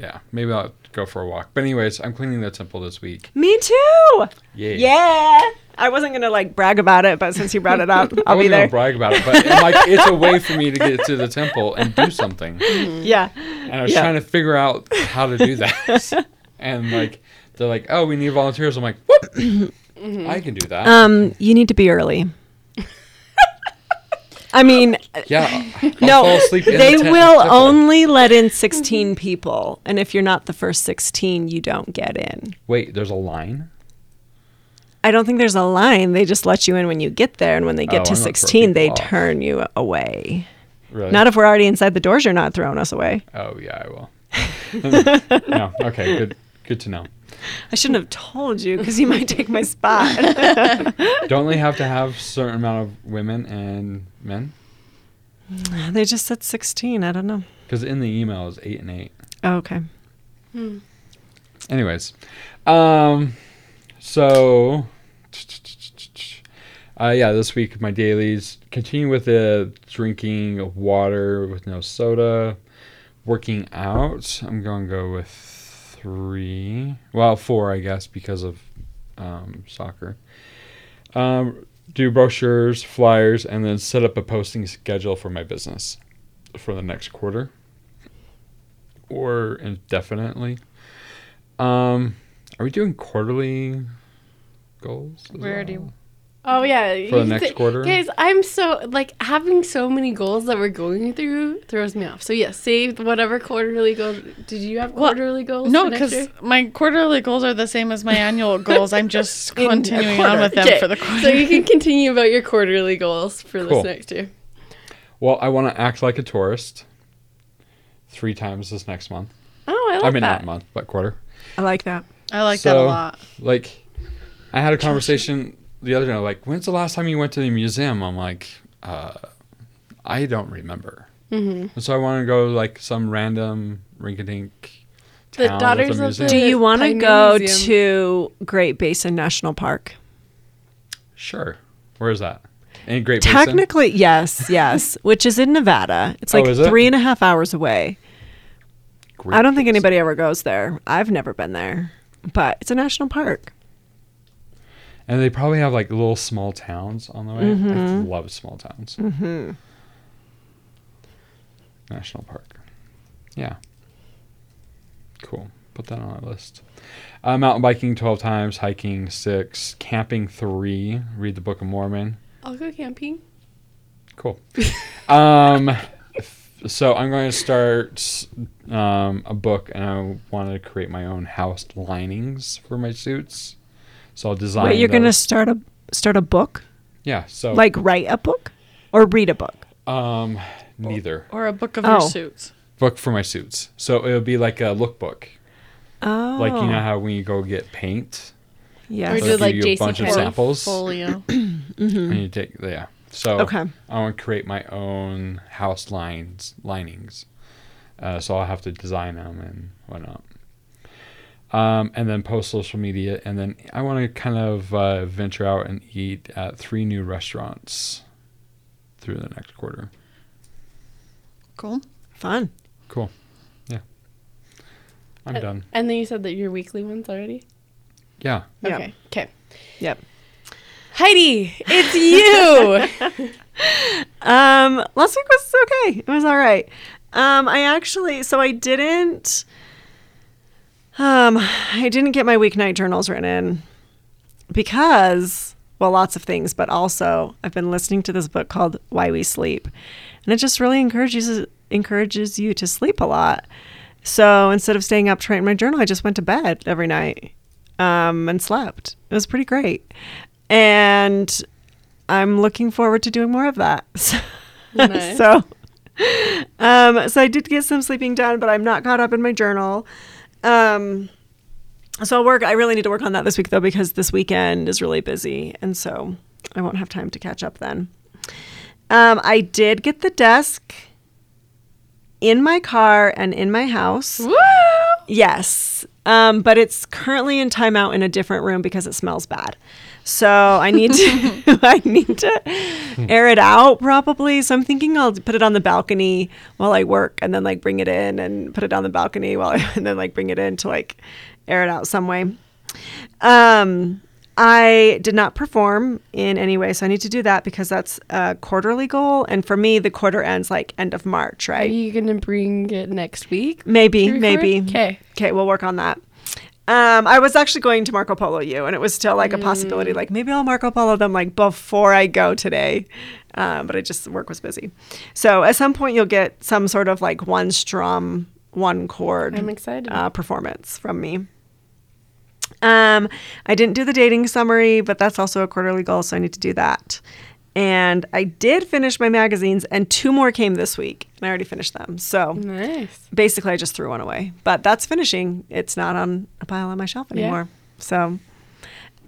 yeah, 0.00 0.18
maybe 0.32 0.52
I'll 0.52 0.72
go 0.92 1.04
for 1.06 1.22
a 1.22 1.28
walk. 1.28 1.50
But 1.54 1.60
anyways, 1.62 2.00
I'm 2.00 2.12
cleaning 2.14 2.40
the 2.40 2.50
temple 2.50 2.80
this 2.80 3.02
week. 3.02 3.30
Me 3.34 3.58
too. 3.60 4.24
Yay. 4.54 4.76
Yeah. 4.78 5.50
I 5.78 5.88
wasn't 5.88 6.12
gonna 6.12 6.30
like 6.30 6.54
brag 6.56 6.78
about 6.78 7.04
it, 7.04 7.18
but 7.18 7.34
since 7.34 7.54
you 7.54 7.60
brought 7.60 7.80
it 7.80 7.88
up, 7.90 8.12
I 8.26 8.32
I'll 8.32 8.38
be 8.38 8.48
there. 8.48 8.62
I 8.62 8.66
wasn't 8.66 8.70
gonna 8.70 8.70
brag 8.70 8.96
about 8.96 9.12
it, 9.14 9.24
but 9.24 9.50
I'm 9.50 9.62
like 9.62 9.74
it's 9.88 10.06
a 10.08 10.14
way 10.14 10.38
for 10.38 10.56
me 10.56 10.70
to 10.70 10.78
get 10.78 11.04
to 11.06 11.16
the 11.16 11.28
temple 11.28 11.74
and 11.74 11.94
do 11.94 12.10
something. 12.22 12.58
Yeah. 12.60 13.28
And 13.36 13.74
I 13.74 13.82
was 13.82 13.92
Yeah. 13.92 14.00
trying 14.02 14.14
to 14.14 14.20
figure 14.20 14.56
out 14.56 14.92
how 14.94 15.26
to 15.26 15.38
do 15.38 15.56
that. 15.56 16.26
and 16.58 16.90
like 16.90 17.22
they're 17.54 17.68
like, 17.68 17.86
"Oh, 17.90 18.04
we 18.06 18.16
need 18.16 18.30
volunteers." 18.30 18.76
I'm 18.76 18.82
like, 18.82 18.96
"Whoop, 19.06 19.72
I 20.28 20.40
can 20.40 20.54
do 20.54 20.66
that." 20.68 20.86
Um, 20.86 21.34
you 21.38 21.54
need 21.54 21.68
to 21.68 21.74
be 21.74 21.90
early. 21.90 22.26
I 24.52 24.62
mean, 24.62 24.96
yeah, 25.28 25.64
I'll 25.82 25.90
no, 26.00 26.22
fall 26.22 26.36
asleep 26.38 26.66
in 26.66 26.72
the 26.74 26.78
they 26.78 26.96
tent- 26.96 27.10
will 27.12 27.40
only 27.52 28.06
let 28.06 28.32
in 28.32 28.50
16 28.50 29.14
people, 29.14 29.80
and 29.84 29.98
if 29.98 30.12
you're 30.12 30.22
not 30.24 30.46
the 30.46 30.52
first 30.52 30.82
16, 30.84 31.48
you 31.48 31.60
don't 31.60 31.92
get 31.92 32.16
in. 32.16 32.54
Wait, 32.66 32.94
there's 32.94 33.10
a 33.10 33.14
line. 33.14 33.70
I 35.02 35.10
don't 35.12 35.24
think 35.24 35.38
there's 35.38 35.54
a 35.54 35.62
line. 35.62 36.12
They 36.12 36.24
just 36.24 36.44
let 36.46 36.68
you 36.68 36.76
in 36.76 36.86
when 36.86 37.00
you 37.00 37.10
get 37.10 37.34
there, 37.34 37.56
and 37.56 37.64
when 37.64 37.76
they 37.76 37.84
Oh, 37.84 37.90
get 37.92 38.04
to 38.06 38.10
I'm 38.12 38.16
16, 38.16 38.72
they 38.74 38.90
off. 38.90 38.96
turn 38.98 39.40
you 39.40 39.64
away. 39.76 40.46
Really? 40.90 41.12
Not 41.12 41.26
if 41.28 41.36
we're 41.36 41.46
already 41.46 41.66
inside 41.66 41.94
the 41.94 42.00
doors. 42.00 42.24
You're 42.24 42.34
not 42.34 42.52
throwing 42.52 42.76
us 42.76 42.90
away. 42.92 43.22
oh 43.34 43.56
yeah, 43.58 43.84
I 43.84 43.88
will. 43.88 44.10
no, 45.48 45.72
okay, 45.82 46.18
good, 46.18 46.36
good 46.64 46.80
to 46.80 46.88
know. 46.88 47.06
I 47.72 47.74
shouldn't 47.74 47.96
have 47.96 48.10
told 48.10 48.60
you 48.60 48.76
because 48.76 48.98
you 48.98 49.06
might 49.06 49.28
take 49.28 49.48
my 49.48 49.62
spot. 49.62 50.16
Don't 51.28 51.46
they 51.46 51.56
have 51.56 51.76
to 51.78 51.84
have 51.84 52.18
certain 52.20 52.56
amount 52.56 52.82
of 52.88 53.04
women 53.04 53.46
and 53.46 54.06
men? 54.22 54.52
they 55.90 56.04
just 56.04 56.26
said 56.26 56.42
16. 56.42 57.02
I 57.02 57.10
don't 57.10 57.26
know. 57.26 57.42
Because 57.66 57.82
in 57.82 57.98
the 58.00 58.08
email 58.08 58.46
is 58.46 58.58
eight 58.62 58.80
and 58.80 58.90
eight. 58.90 59.12
Oh, 59.42 59.56
okay. 59.56 59.82
Anyways, 61.68 62.14
um, 62.66 63.34
so 63.98 64.86
uh, 67.00 67.10
yeah, 67.10 67.32
this 67.32 67.54
week 67.54 67.80
my 67.80 67.90
dailies 67.90 68.58
continue 68.70 69.08
with 69.08 69.24
the 69.24 69.72
drinking 69.86 70.58
of 70.58 70.76
water 70.76 71.46
with 71.46 71.66
no 71.66 71.80
soda, 71.80 72.56
working 73.24 73.68
out. 73.72 74.42
I'm 74.44 74.62
gonna 74.62 74.86
go 74.86 75.12
with 75.12 75.49
three, 76.00 76.96
well, 77.12 77.36
four, 77.36 77.72
I 77.72 77.78
guess, 77.78 78.06
because 78.06 78.42
of 78.42 78.60
um, 79.18 79.64
soccer. 79.66 80.16
Um, 81.14 81.66
do 81.92 82.10
brochures, 82.10 82.82
flyers, 82.82 83.44
and 83.44 83.64
then 83.64 83.78
set 83.78 84.04
up 84.04 84.16
a 84.16 84.22
posting 84.22 84.66
schedule 84.66 85.16
for 85.16 85.30
my 85.30 85.42
business 85.42 85.96
for 86.56 86.74
the 86.74 86.82
next 86.82 87.08
quarter 87.08 87.50
or 89.10 89.56
indefinitely. 89.56 90.58
Um, 91.58 92.16
are 92.58 92.64
we 92.64 92.70
doing 92.70 92.94
quarterly 92.94 93.84
goals? 94.80 95.26
Where 95.36 95.64
do 95.64 95.80
well? 95.80 95.92
You- 96.44 96.50
Oh 96.50 96.62
yeah. 96.62 97.10
For 97.10 97.18
the 97.18 97.24
next 97.26 97.48
thi- 97.48 97.54
quarter? 97.54 97.82
Guys, 97.82 98.08
I'm 98.16 98.42
so 98.42 98.80
like 98.88 99.12
having 99.22 99.62
so 99.62 99.90
many 99.90 100.10
goals 100.12 100.46
that 100.46 100.56
we're 100.58 100.68
going 100.70 101.12
through 101.12 101.60
throws 101.68 101.94
me 101.94 102.06
off. 102.06 102.22
So 102.22 102.32
yes, 102.32 102.56
save 102.56 102.98
whatever 102.98 103.38
quarterly 103.38 103.94
goals. 103.94 104.18
Did 104.46 104.62
you 104.62 104.80
have 104.80 104.92
Well, 104.92 105.12
quarterly 105.12 105.44
goals? 105.44 105.70
No, 105.70 105.90
because 105.90 106.28
my 106.40 106.64
quarterly 106.66 107.20
goals 107.20 107.44
are 107.44 107.52
the 107.52 107.66
same 107.66 107.92
as 107.92 108.04
my 108.04 108.14
annual 108.14 108.58
goals. 108.70 108.92
I'm 108.94 109.08
just 109.08 109.54
continuing 109.54 110.18
on 110.20 110.40
with 110.40 110.54
them 110.54 110.66
Okay, 110.66 110.80
for 110.80 110.88
the 110.88 110.96
quarter. 110.96 111.20
So 111.20 111.28
you 111.28 111.46
can 111.46 111.64
continue 111.64 112.10
about 112.10 112.30
your 112.30 112.42
quarterly 112.42 112.96
goals 112.96 113.42
for 113.42 113.58
Cool. 113.66 113.82
this 113.82 113.84
next 113.84 114.10
year. 114.10 114.30
Well, 115.20 115.38
I 115.42 115.50
want 115.50 115.68
to 115.74 115.78
act 115.78 116.02
like 116.02 116.18
a 116.18 116.22
tourist 116.22 116.84
three 118.08 118.34
times 118.34 118.70
this 118.70 118.88
next 118.88 119.10
month. 119.10 119.28
Oh, 119.68 119.74
I 119.92 119.94
like 119.96 120.00
that. 120.02 120.06
I 120.06 120.10
mean, 120.10 120.20
that. 120.22 120.28
not 120.40 120.44
month, 120.44 120.64
but 120.72 120.86
quarter. 120.86 121.16
I 121.58 121.62
like 121.62 121.82
that. 121.84 122.04
I 122.32 122.42
like 122.44 122.62
that 122.62 122.76
a 122.76 122.82
lot. 122.82 123.18
Like, 123.38 123.84
I 124.54 124.60
had 124.62 124.72
a 124.72 124.78
conversation 124.78 125.56
the 125.82 125.94
other 125.94 126.06
day. 126.06 126.14
Like, 126.16 126.46
when's 126.46 126.64
the 126.64 126.72
last 126.72 126.94
time 126.94 127.08
you 127.08 127.18
went 127.18 127.32
to 127.32 127.40
the 127.40 127.50
museum? 127.50 128.02
I'm 128.02 128.16
like, 128.16 128.48
uh, 128.82 129.14
I 130.04 130.26
don't 130.26 130.50
remember. 130.50 131.06
Mm-hmm. 131.30 131.66
And 131.74 131.82
so 131.84 131.94
I 131.94 131.96
want 131.98 132.22
to 132.22 132.26
go 132.26 132.46
like 132.48 132.78
some 132.78 133.08
random 133.10 133.82
rinky-dink 134.00 134.86
The 135.32 135.48
town 135.48 135.60
Daughters 135.60 135.90
with 135.90 136.00
a 136.00 136.06
of 136.06 136.16
the- 136.16 136.26
Do 136.26 136.36
you 136.36 136.58
want 136.58 136.82
to 136.82 136.94
go 136.94 137.36
Museum. 137.38 137.66
to 137.68 138.44
Great 138.44 138.78
Basin 138.78 139.14
National 139.14 139.54
Park? 139.54 139.94
Sure. 141.14 141.56
Where 141.98 142.10
is 142.10 142.18
that? 142.20 142.42
In 142.86 143.04
Great 143.04 143.22
Basin? 143.22 143.36
Technically, 143.46 143.88
yes, 143.92 144.48
yes, 144.50 144.96
which 145.02 145.24
is 145.26 145.38
in 145.38 145.52
Nevada. 145.52 146.16
It's 146.20 146.34
Oh, 146.34 146.40
like 146.40 146.48
is 146.50 146.58
it? 146.58 146.68
three 146.68 146.86
and 146.86 146.94
a 146.94 146.98
half 146.98 147.22
hours 147.22 147.54
away. 147.54 147.98
Great 149.18 149.36
I 149.38 149.42
don't 149.42 149.54
think 149.54 149.68
anybody 149.68 149.96
ever 149.98 150.14
goes 150.14 150.42
there. 150.42 150.80
I've 150.86 151.10
never 151.10 151.34
been 151.34 151.52
there, 151.52 151.92
but 152.32 152.56
it's 152.62 152.70
a 152.70 152.74
national 152.74 153.08
park. 153.10 153.52
And 155.10 155.20
they 155.20 155.28
probably 155.28 155.58
have 155.58 155.72
like 155.72 155.90
little 155.90 156.14
small 156.14 156.52
towns 156.52 157.10
on 157.10 157.26
the 157.26 157.34
way. 157.34 157.50
I 157.50 157.96
love 157.96 158.30
small 158.30 158.56
towns. 158.56 158.94
Mm-hmm. 158.94 159.50
National 161.90 162.22
Park. 162.22 162.60
Yeah. 163.34 163.56
Cool. 165.20 165.50
Put 165.74 165.88
that 165.88 165.98
on 165.98 166.10
our 166.10 166.20
list. 166.20 166.62
Uh, 167.24 167.36
mountain 167.36 167.60
biking 167.60 167.96
12 167.96 168.20
times, 168.20 168.58
hiking 168.58 169.10
6, 169.10 169.74
camping 169.80 170.28
3, 170.28 171.02
read 171.16 171.34
the 171.34 171.40
Book 171.40 171.60
of 171.60 171.66
Mormon. 171.66 172.16
I'll 172.44 172.56
go 172.56 172.70
camping. 172.70 173.20
Cool. 174.14 174.38
um, 175.08 175.70
f- 175.70 176.52
so 176.68 176.94
I'm 176.94 177.10
going 177.10 177.28
to 177.28 177.36
start 177.36 178.28
um, 178.70 179.24
a 179.26 179.34
book, 179.34 179.72
and 179.74 179.82
I 179.82 180.18
want 180.30 180.52
to 180.52 180.60
create 180.60 180.88
my 180.88 181.04
own 181.04 181.24
house 181.24 181.66
linings 181.74 182.58
for 182.68 182.78
my 182.78 182.92
suits. 182.92 183.56
So 184.20 184.28
I'll 184.28 184.34
design. 184.36 184.66
Wait, 184.66 184.78
you're 184.78 184.90
going 184.90 185.04
to 185.04 185.14
start 185.14 185.48
a 185.48 185.56
start 185.92 186.14
a 186.14 186.20
book? 186.20 186.62
Yeah. 187.04 187.24
So 187.26 187.54
Like 187.54 187.74
write 187.78 188.04
a 188.06 188.18
book 188.18 188.52
or 188.92 189.06
read 189.06 189.30
a 189.30 189.34
book? 189.34 189.66
um, 189.86 190.38
neither 190.76 191.24
Or 191.30 191.46
a 191.46 191.54
book 191.54 191.78
of 191.78 191.86
Oh. 191.86 191.92
your 191.92 192.00
suits. 192.02 192.52
book 192.78 192.98
for 192.98 193.12
my 193.12 193.22
suits. 193.22 193.70
So 193.78 194.04
it'll 194.06 194.20
be 194.20 194.36
like 194.36 194.60
a 194.60 194.74
lookbook, 194.74 195.24
Oh, 196.02 196.36
like 196.38 196.52
you 196.52 196.68
know 196.68 196.80
how 196.80 196.98
when 196.98 197.14
you 197.14 197.22
go 197.24 197.40
get 197.42 197.72
paint, 197.72 198.32
Yeah. 198.90 199.12
Or 199.12 199.20
they'll 199.20 199.24
did, 199.24 199.30
give 199.38 199.40
like, 199.40 199.54
you 199.54 199.72
a 199.72 199.76
bunch 199.76 200.00
of 200.00 200.06
Horner 200.08 200.22
samples, 200.22 200.64
Folio. 200.64 201.22
and 201.30 202.14
you 202.14 202.28
take 202.28 202.56
yeah. 202.62 202.86
So 203.10 203.40
Okay. 203.40 203.64
I 203.88 203.94
want 204.00 204.18
to 204.18 204.22
create 204.22 204.46
my 204.46 204.64
own 204.64 205.40
house 205.48 205.90
lines 205.90 206.54
linings. 206.62 207.24
Uh, 207.98 208.20
so 208.20 208.36
I'll 208.36 208.46
have 208.46 208.60
to 208.62 208.72
design 208.72 209.14
them 209.14 209.40
and 209.40 209.70
whatnot. 209.86 210.22
Um, 211.52 211.90
and 211.94 212.08
then 212.08 212.22
post 212.22 212.50
social 212.50 212.78
media, 212.78 213.20
and 213.24 213.36
then 213.36 213.56
I 213.72 213.82
want 213.82 213.98
to 213.98 214.08
kind 214.08 214.38
of 214.38 214.72
uh, 214.72 215.04
venture 215.06 215.44
out 215.44 215.66
and 215.66 215.80
eat 215.92 216.30
at 216.36 216.56
three 216.56 216.84
new 216.84 217.02
restaurants 217.02 218.02
through 218.98 219.16
the 219.16 219.28
next 219.30 219.56
quarter. 219.56 219.90
Cool. 221.56 221.80
Fun. 222.14 222.50
Cool. 222.86 223.10
Yeah. 223.68 223.78
I'm 225.26 225.36
Uh, 225.36 225.40
done. 225.40 225.64
And 225.72 225.90
then 225.90 225.96
you 225.96 226.06
said 226.06 226.22
that 226.22 226.34
your 226.34 226.52
weekly 226.52 226.84
ones 226.84 227.08
already? 227.08 227.42
Yeah. 228.20 228.42
Okay. 228.64 228.94
Okay. 229.06 229.28
Yep. 229.80 229.98
Heidi, 230.94 231.52
it's 231.66 231.94
you. 233.10 233.30
Um, 234.22 234.82
last 234.94 235.16
week 235.16 235.28
was 235.28 235.54
okay. 235.64 235.98
It 235.98 236.08
was 236.08 236.24
all 236.24 236.36
right. 236.36 236.66
Um, 237.12 237.46
I 237.48 237.60
actually, 237.62 238.22
so 238.22 238.40
I 238.40 238.52
didn't, 238.52 239.44
um, 241.00 241.38
I 241.72 241.88
didn't 241.88 242.12
get 242.12 242.26
my 242.26 242.36
weeknight 242.36 242.74
journals 242.74 243.08
written 243.08 243.62
because, 244.52 245.56
well, 245.78 245.92
lots 245.92 246.14
of 246.14 246.22
things, 246.22 246.52
but 246.52 246.68
also 246.68 247.34
I've 247.42 247.54
been 247.54 247.70
listening 247.70 248.02
to 248.02 248.12
this 248.12 248.28
book 248.28 248.50
called 248.50 248.76
Why 248.90 249.10
We 249.10 249.22
Sleep, 249.22 249.66
and 250.24 250.34
it 250.34 250.36
just 250.36 250.60
really 250.60 250.78
encourages 250.78 251.46
encourages 251.70 252.38
you 252.38 252.52
to 252.52 252.66
sleep 252.66 253.00
a 253.00 253.06
lot. 253.06 253.46
So 254.02 254.50
instead 254.50 254.76
of 254.76 254.84
staying 254.84 255.08
up 255.08 255.20
to 255.20 255.32
write 255.32 255.42
my 255.42 255.54
journal, 255.54 255.80
I 255.80 255.86
just 255.86 256.04
went 256.04 256.16
to 256.16 256.22
bed 256.22 256.62
every 256.66 256.86
night 256.86 257.32
um, 257.78 258.28
and 258.28 258.42
slept. 258.42 258.96
It 259.08 259.14
was 259.14 259.26
pretty 259.26 259.46
great, 259.46 259.94
and 260.50 261.42
I'm 262.10 262.42
looking 262.42 262.70
forward 262.70 263.02
to 263.04 263.10
doing 263.10 263.30
more 263.30 263.46
of 263.46 263.54
that. 263.56 263.84
Nice. 264.72 265.16
so, 265.16 265.42
um, 266.60 267.08
so 267.08 267.20
I 267.20 267.26
did 267.26 267.48
get 267.48 267.64
some 267.64 267.82
sleeping 267.82 268.14
done, 268.14 268.38
but 268.38 268.48
I'm 268.48 268.62
not 268.62 268.84
caught 268.84 269.00
up 269.00 269.12
in 269.12 269.20
my 269.20 269.32
journal. 269.32 269.84
Um, 270.42 271.08
so 272.02 272.16
I'll 272.16 272.24
work. 272.24 272.42
I 272.42 272.52
really 272.52 272.74
need 272.74 272.82
to 272.82 272.90
work 272.90 273.02
on 273.02 273.12
that 273.12 273.24
this 273.24 273.36
week 273.36 273.50
though, 273.50 273.60
because 273.60 273.92
this 273.92 274.12
weekend 274.12 274.68
is 274.68 274.80
really 274.80 275.00
busy, 275.00 275.54
and 275.60 275.76
so 275.76 276.16
I 276.54 276.62
won't 276.62 276.76
have 276.76 276.88
time 276.88 277.10
to 277.10 277.18
catch 277.18 277.42
up 277.42 277.58
then. 277.58 277.88
Um, 278.88 279.20
I 279.22 279.40
did 279.40 279.82
get 279.82 280.00
the 280.00 280.10
desk 280.10 280.74
in 282.20 282.42
my 282.42 282.60
car 282.60 283.14
and 283.16 283.32
in 283.32 283.50
my 283.50 283.66
house. 283.66 284.18
Woo! 284.18 284.34
Yes. 285.06 285.86
Um, 286.06 286.40
but 286.40 286.56
it's 286.56 286.86
currently 286.86 287.40
in 287.40 287.50
timeout 287.50 287.94
in 287.94 288.02
a 288.02 288.08
different 288.08 288.44
room 288.44 288.62
because 288.62 288.86
it 288.86 288.94
smells 288.94 289.26
bad. 289.26 289.56
So 290.04 290.28
I 290.28 290.70
need 290.70 290.92
to 290.94 291.58
I 291.62 291.82
need 291.84 292.18
to 292.18 292.42
air 293.08 293.28
it 293.28 293.38
out 293.38 293.80
probably. 293.80 294.42
So 294.42 294.54
I'm 294.54 294.64
thinking 294.64 294.96
I'll 294.96 295.12
put 295.12 295.34
it 295.34 295.42
on 295.42 295.52
the 295.52 295.60
balcony 295.60 296.30
while 296.56 296.72
I 296.72 296.84
work 296.84 297.18
and 297.22 297.34
then 297.34 297.44
like 297.44 297.60
bring 297.60 297.80
it 297.80 297.88
in 297.88 298.18
and 298.18 298.54
put 298.54 298.64
it 298.64 298.72
on 298.72 298.82
the 298.82 298.88
balcony 298.88 299.36
while 299.36 299.50
I, 299.50 299.56
and 299.76 299.86
then 299.86 299.96
like 299.96 300.14
bring 300.14 300.30
it 300.30 300.38
in 300.38 300.56
to 300.58 300.68
like 300.68 300.96
air 301.48 301.62
it 301.62 301.68
out 301.68 301.86
some 301.86 302.06
way. 302.06 302.34
Um 303.20 304.00
I 304.42 305.00
did 305.02 305.14
not 305.14 305.34
perform 305.34 306.00
in 306.14 306.38
any 306.38 306.56
way, 306.56 306.72
so 306.72 306.86
I 306.86 306.88
need 306.88 307.02
to 307.02 307.10
do 307.10 307.22
that 307.22 307.44
because 307.44 307.68
that's 307.68 308.00
a 308.08 308.36
quarterly 308.40 308.86
goal. 308.86 309.26
And 309.28 309.44
for 309.44 309.54
me, 309.54 309.78
the 309.78 309.90
quarter 309.90 310.22
ends 310.22 310.50
like 310.50 310.72
end 310.78 310.94
of 310.94 311.04
March, 311.04 311.46
right? 311.46 311.68
Are 311.70 311.72
you 311.74 311.92
gonna 311.92 312.14
bring 312.14 312.70
it 312.70 312.88
next 312.88 313.28
week? 313.28 313.66
Maybe, 313.66 314.10
maybe. 314.10 314.62
Okay. 314.62 314.98
Okay, 315.12 315.32
we'll 315.32 315.46
work 315.46 315.62
on 315.62 315.76
that. 315.76 316.00
Um, 316.68 317.06
I 317.06 317.18
was 317.18 317.36
actually 317.36 317.60
going 317.60 317.84
to 317.84 317.92
Marco 317.92 318.14
Polo 318.14 318.38
you, 318.38 318.64
and 318.64 318.74
it 318.74 318.78
was 318.78 318.94
still 318.94 319.14
like 319.14 319.34
a 319.34 319.38
possibility. 319.38 319.92
Like 319.92 320.10
maybe 320.10 320.32
I'll 320.32 320.42
Marco 320.42 320.70
Polo 320.70 320.96
them 320.96 321.12
like 321.12 321.36
before 321.36 321.92
I 321.92 322.06
go 322.06 322.34
today, 322.34 322.86
um, 323.34 323.66
but 323.66 323.76
I 323.76 323.82
just 323.82 324.08
work 324.08 324.30
was 324.30 324.40
busy. 324.40 324.70
So 325.12 325.44
at 325.44 325.54
some 325.54 325.74
point 325.74 325.94
you'll 325.94 326.06
get 326.06 326.42
some 326.42 326.66
sort 326.66 326.88
of 326.88 327.02
like 327.02 327.26
one 327.26 327.50
strum, 327.50 328.26
one 328.52 328.88
chord. 328.88 329.38
I'm 329.38 329.50
excited. 329.50 329.92
Uh, 329.92 330.08
performance 330.08 330.78
from 330.78 330.98
me. 330.98 331.26
Um, 332.62 333.08
I 333.46 333.54
didn't 333.54 333.74
do 333.74 333.84
the 333.84 333.92
dating 333.92 334.26
summary, 334.26 334.80
but 334.80 334.98
that's 334.98 335.18
also 335.18 335.42
a 335.42 335.48
quarterly 335.48 335.82
goal, 335.82 336.02
so 336.02 336.16
I 336.16 336.20
need 336.20 336.32
to 336.34 336.40
do 336.40 336.52
that. 336.54 337.00
And 337.56 338.06
I 338.12 338.24
did 338.24 338.64
finish 338.64 339.00
my 339.00 339.08
magazines, 339.08 339.64
and 339.66 339.88
two 339.90 340.12
more 340.12 340.30
came 340.30 340.54
this 340.54 340.78
week, 340.78 341.08
and 341.18 341.26
I 341.26 341.28
already 341.30 341.44
finished 341.44 341.72
them. 341.74 341.98
So 341.98 342.34
Nice. 342.34 343.08
basically 343.12 343.52
I 343.52 343.56
just 343.56 343.74
threw 343.74 343.88
one 343.88 344.00
away. 344.00 344.32
But 344.44 344.62
that's 344.62 344.86
finishing. 344.86 345.44
It's 345.50 345.76
not 345.76 345.96
on 345.96 346.28
a 346.40 346.46
pile 346.46 346.68
on 346.68 346.78
my 346.78 346.86
shelf 346.86 347.08
Yeah. 347.12 347.22
anymore. 347.22 347.48
So 347.78 348.18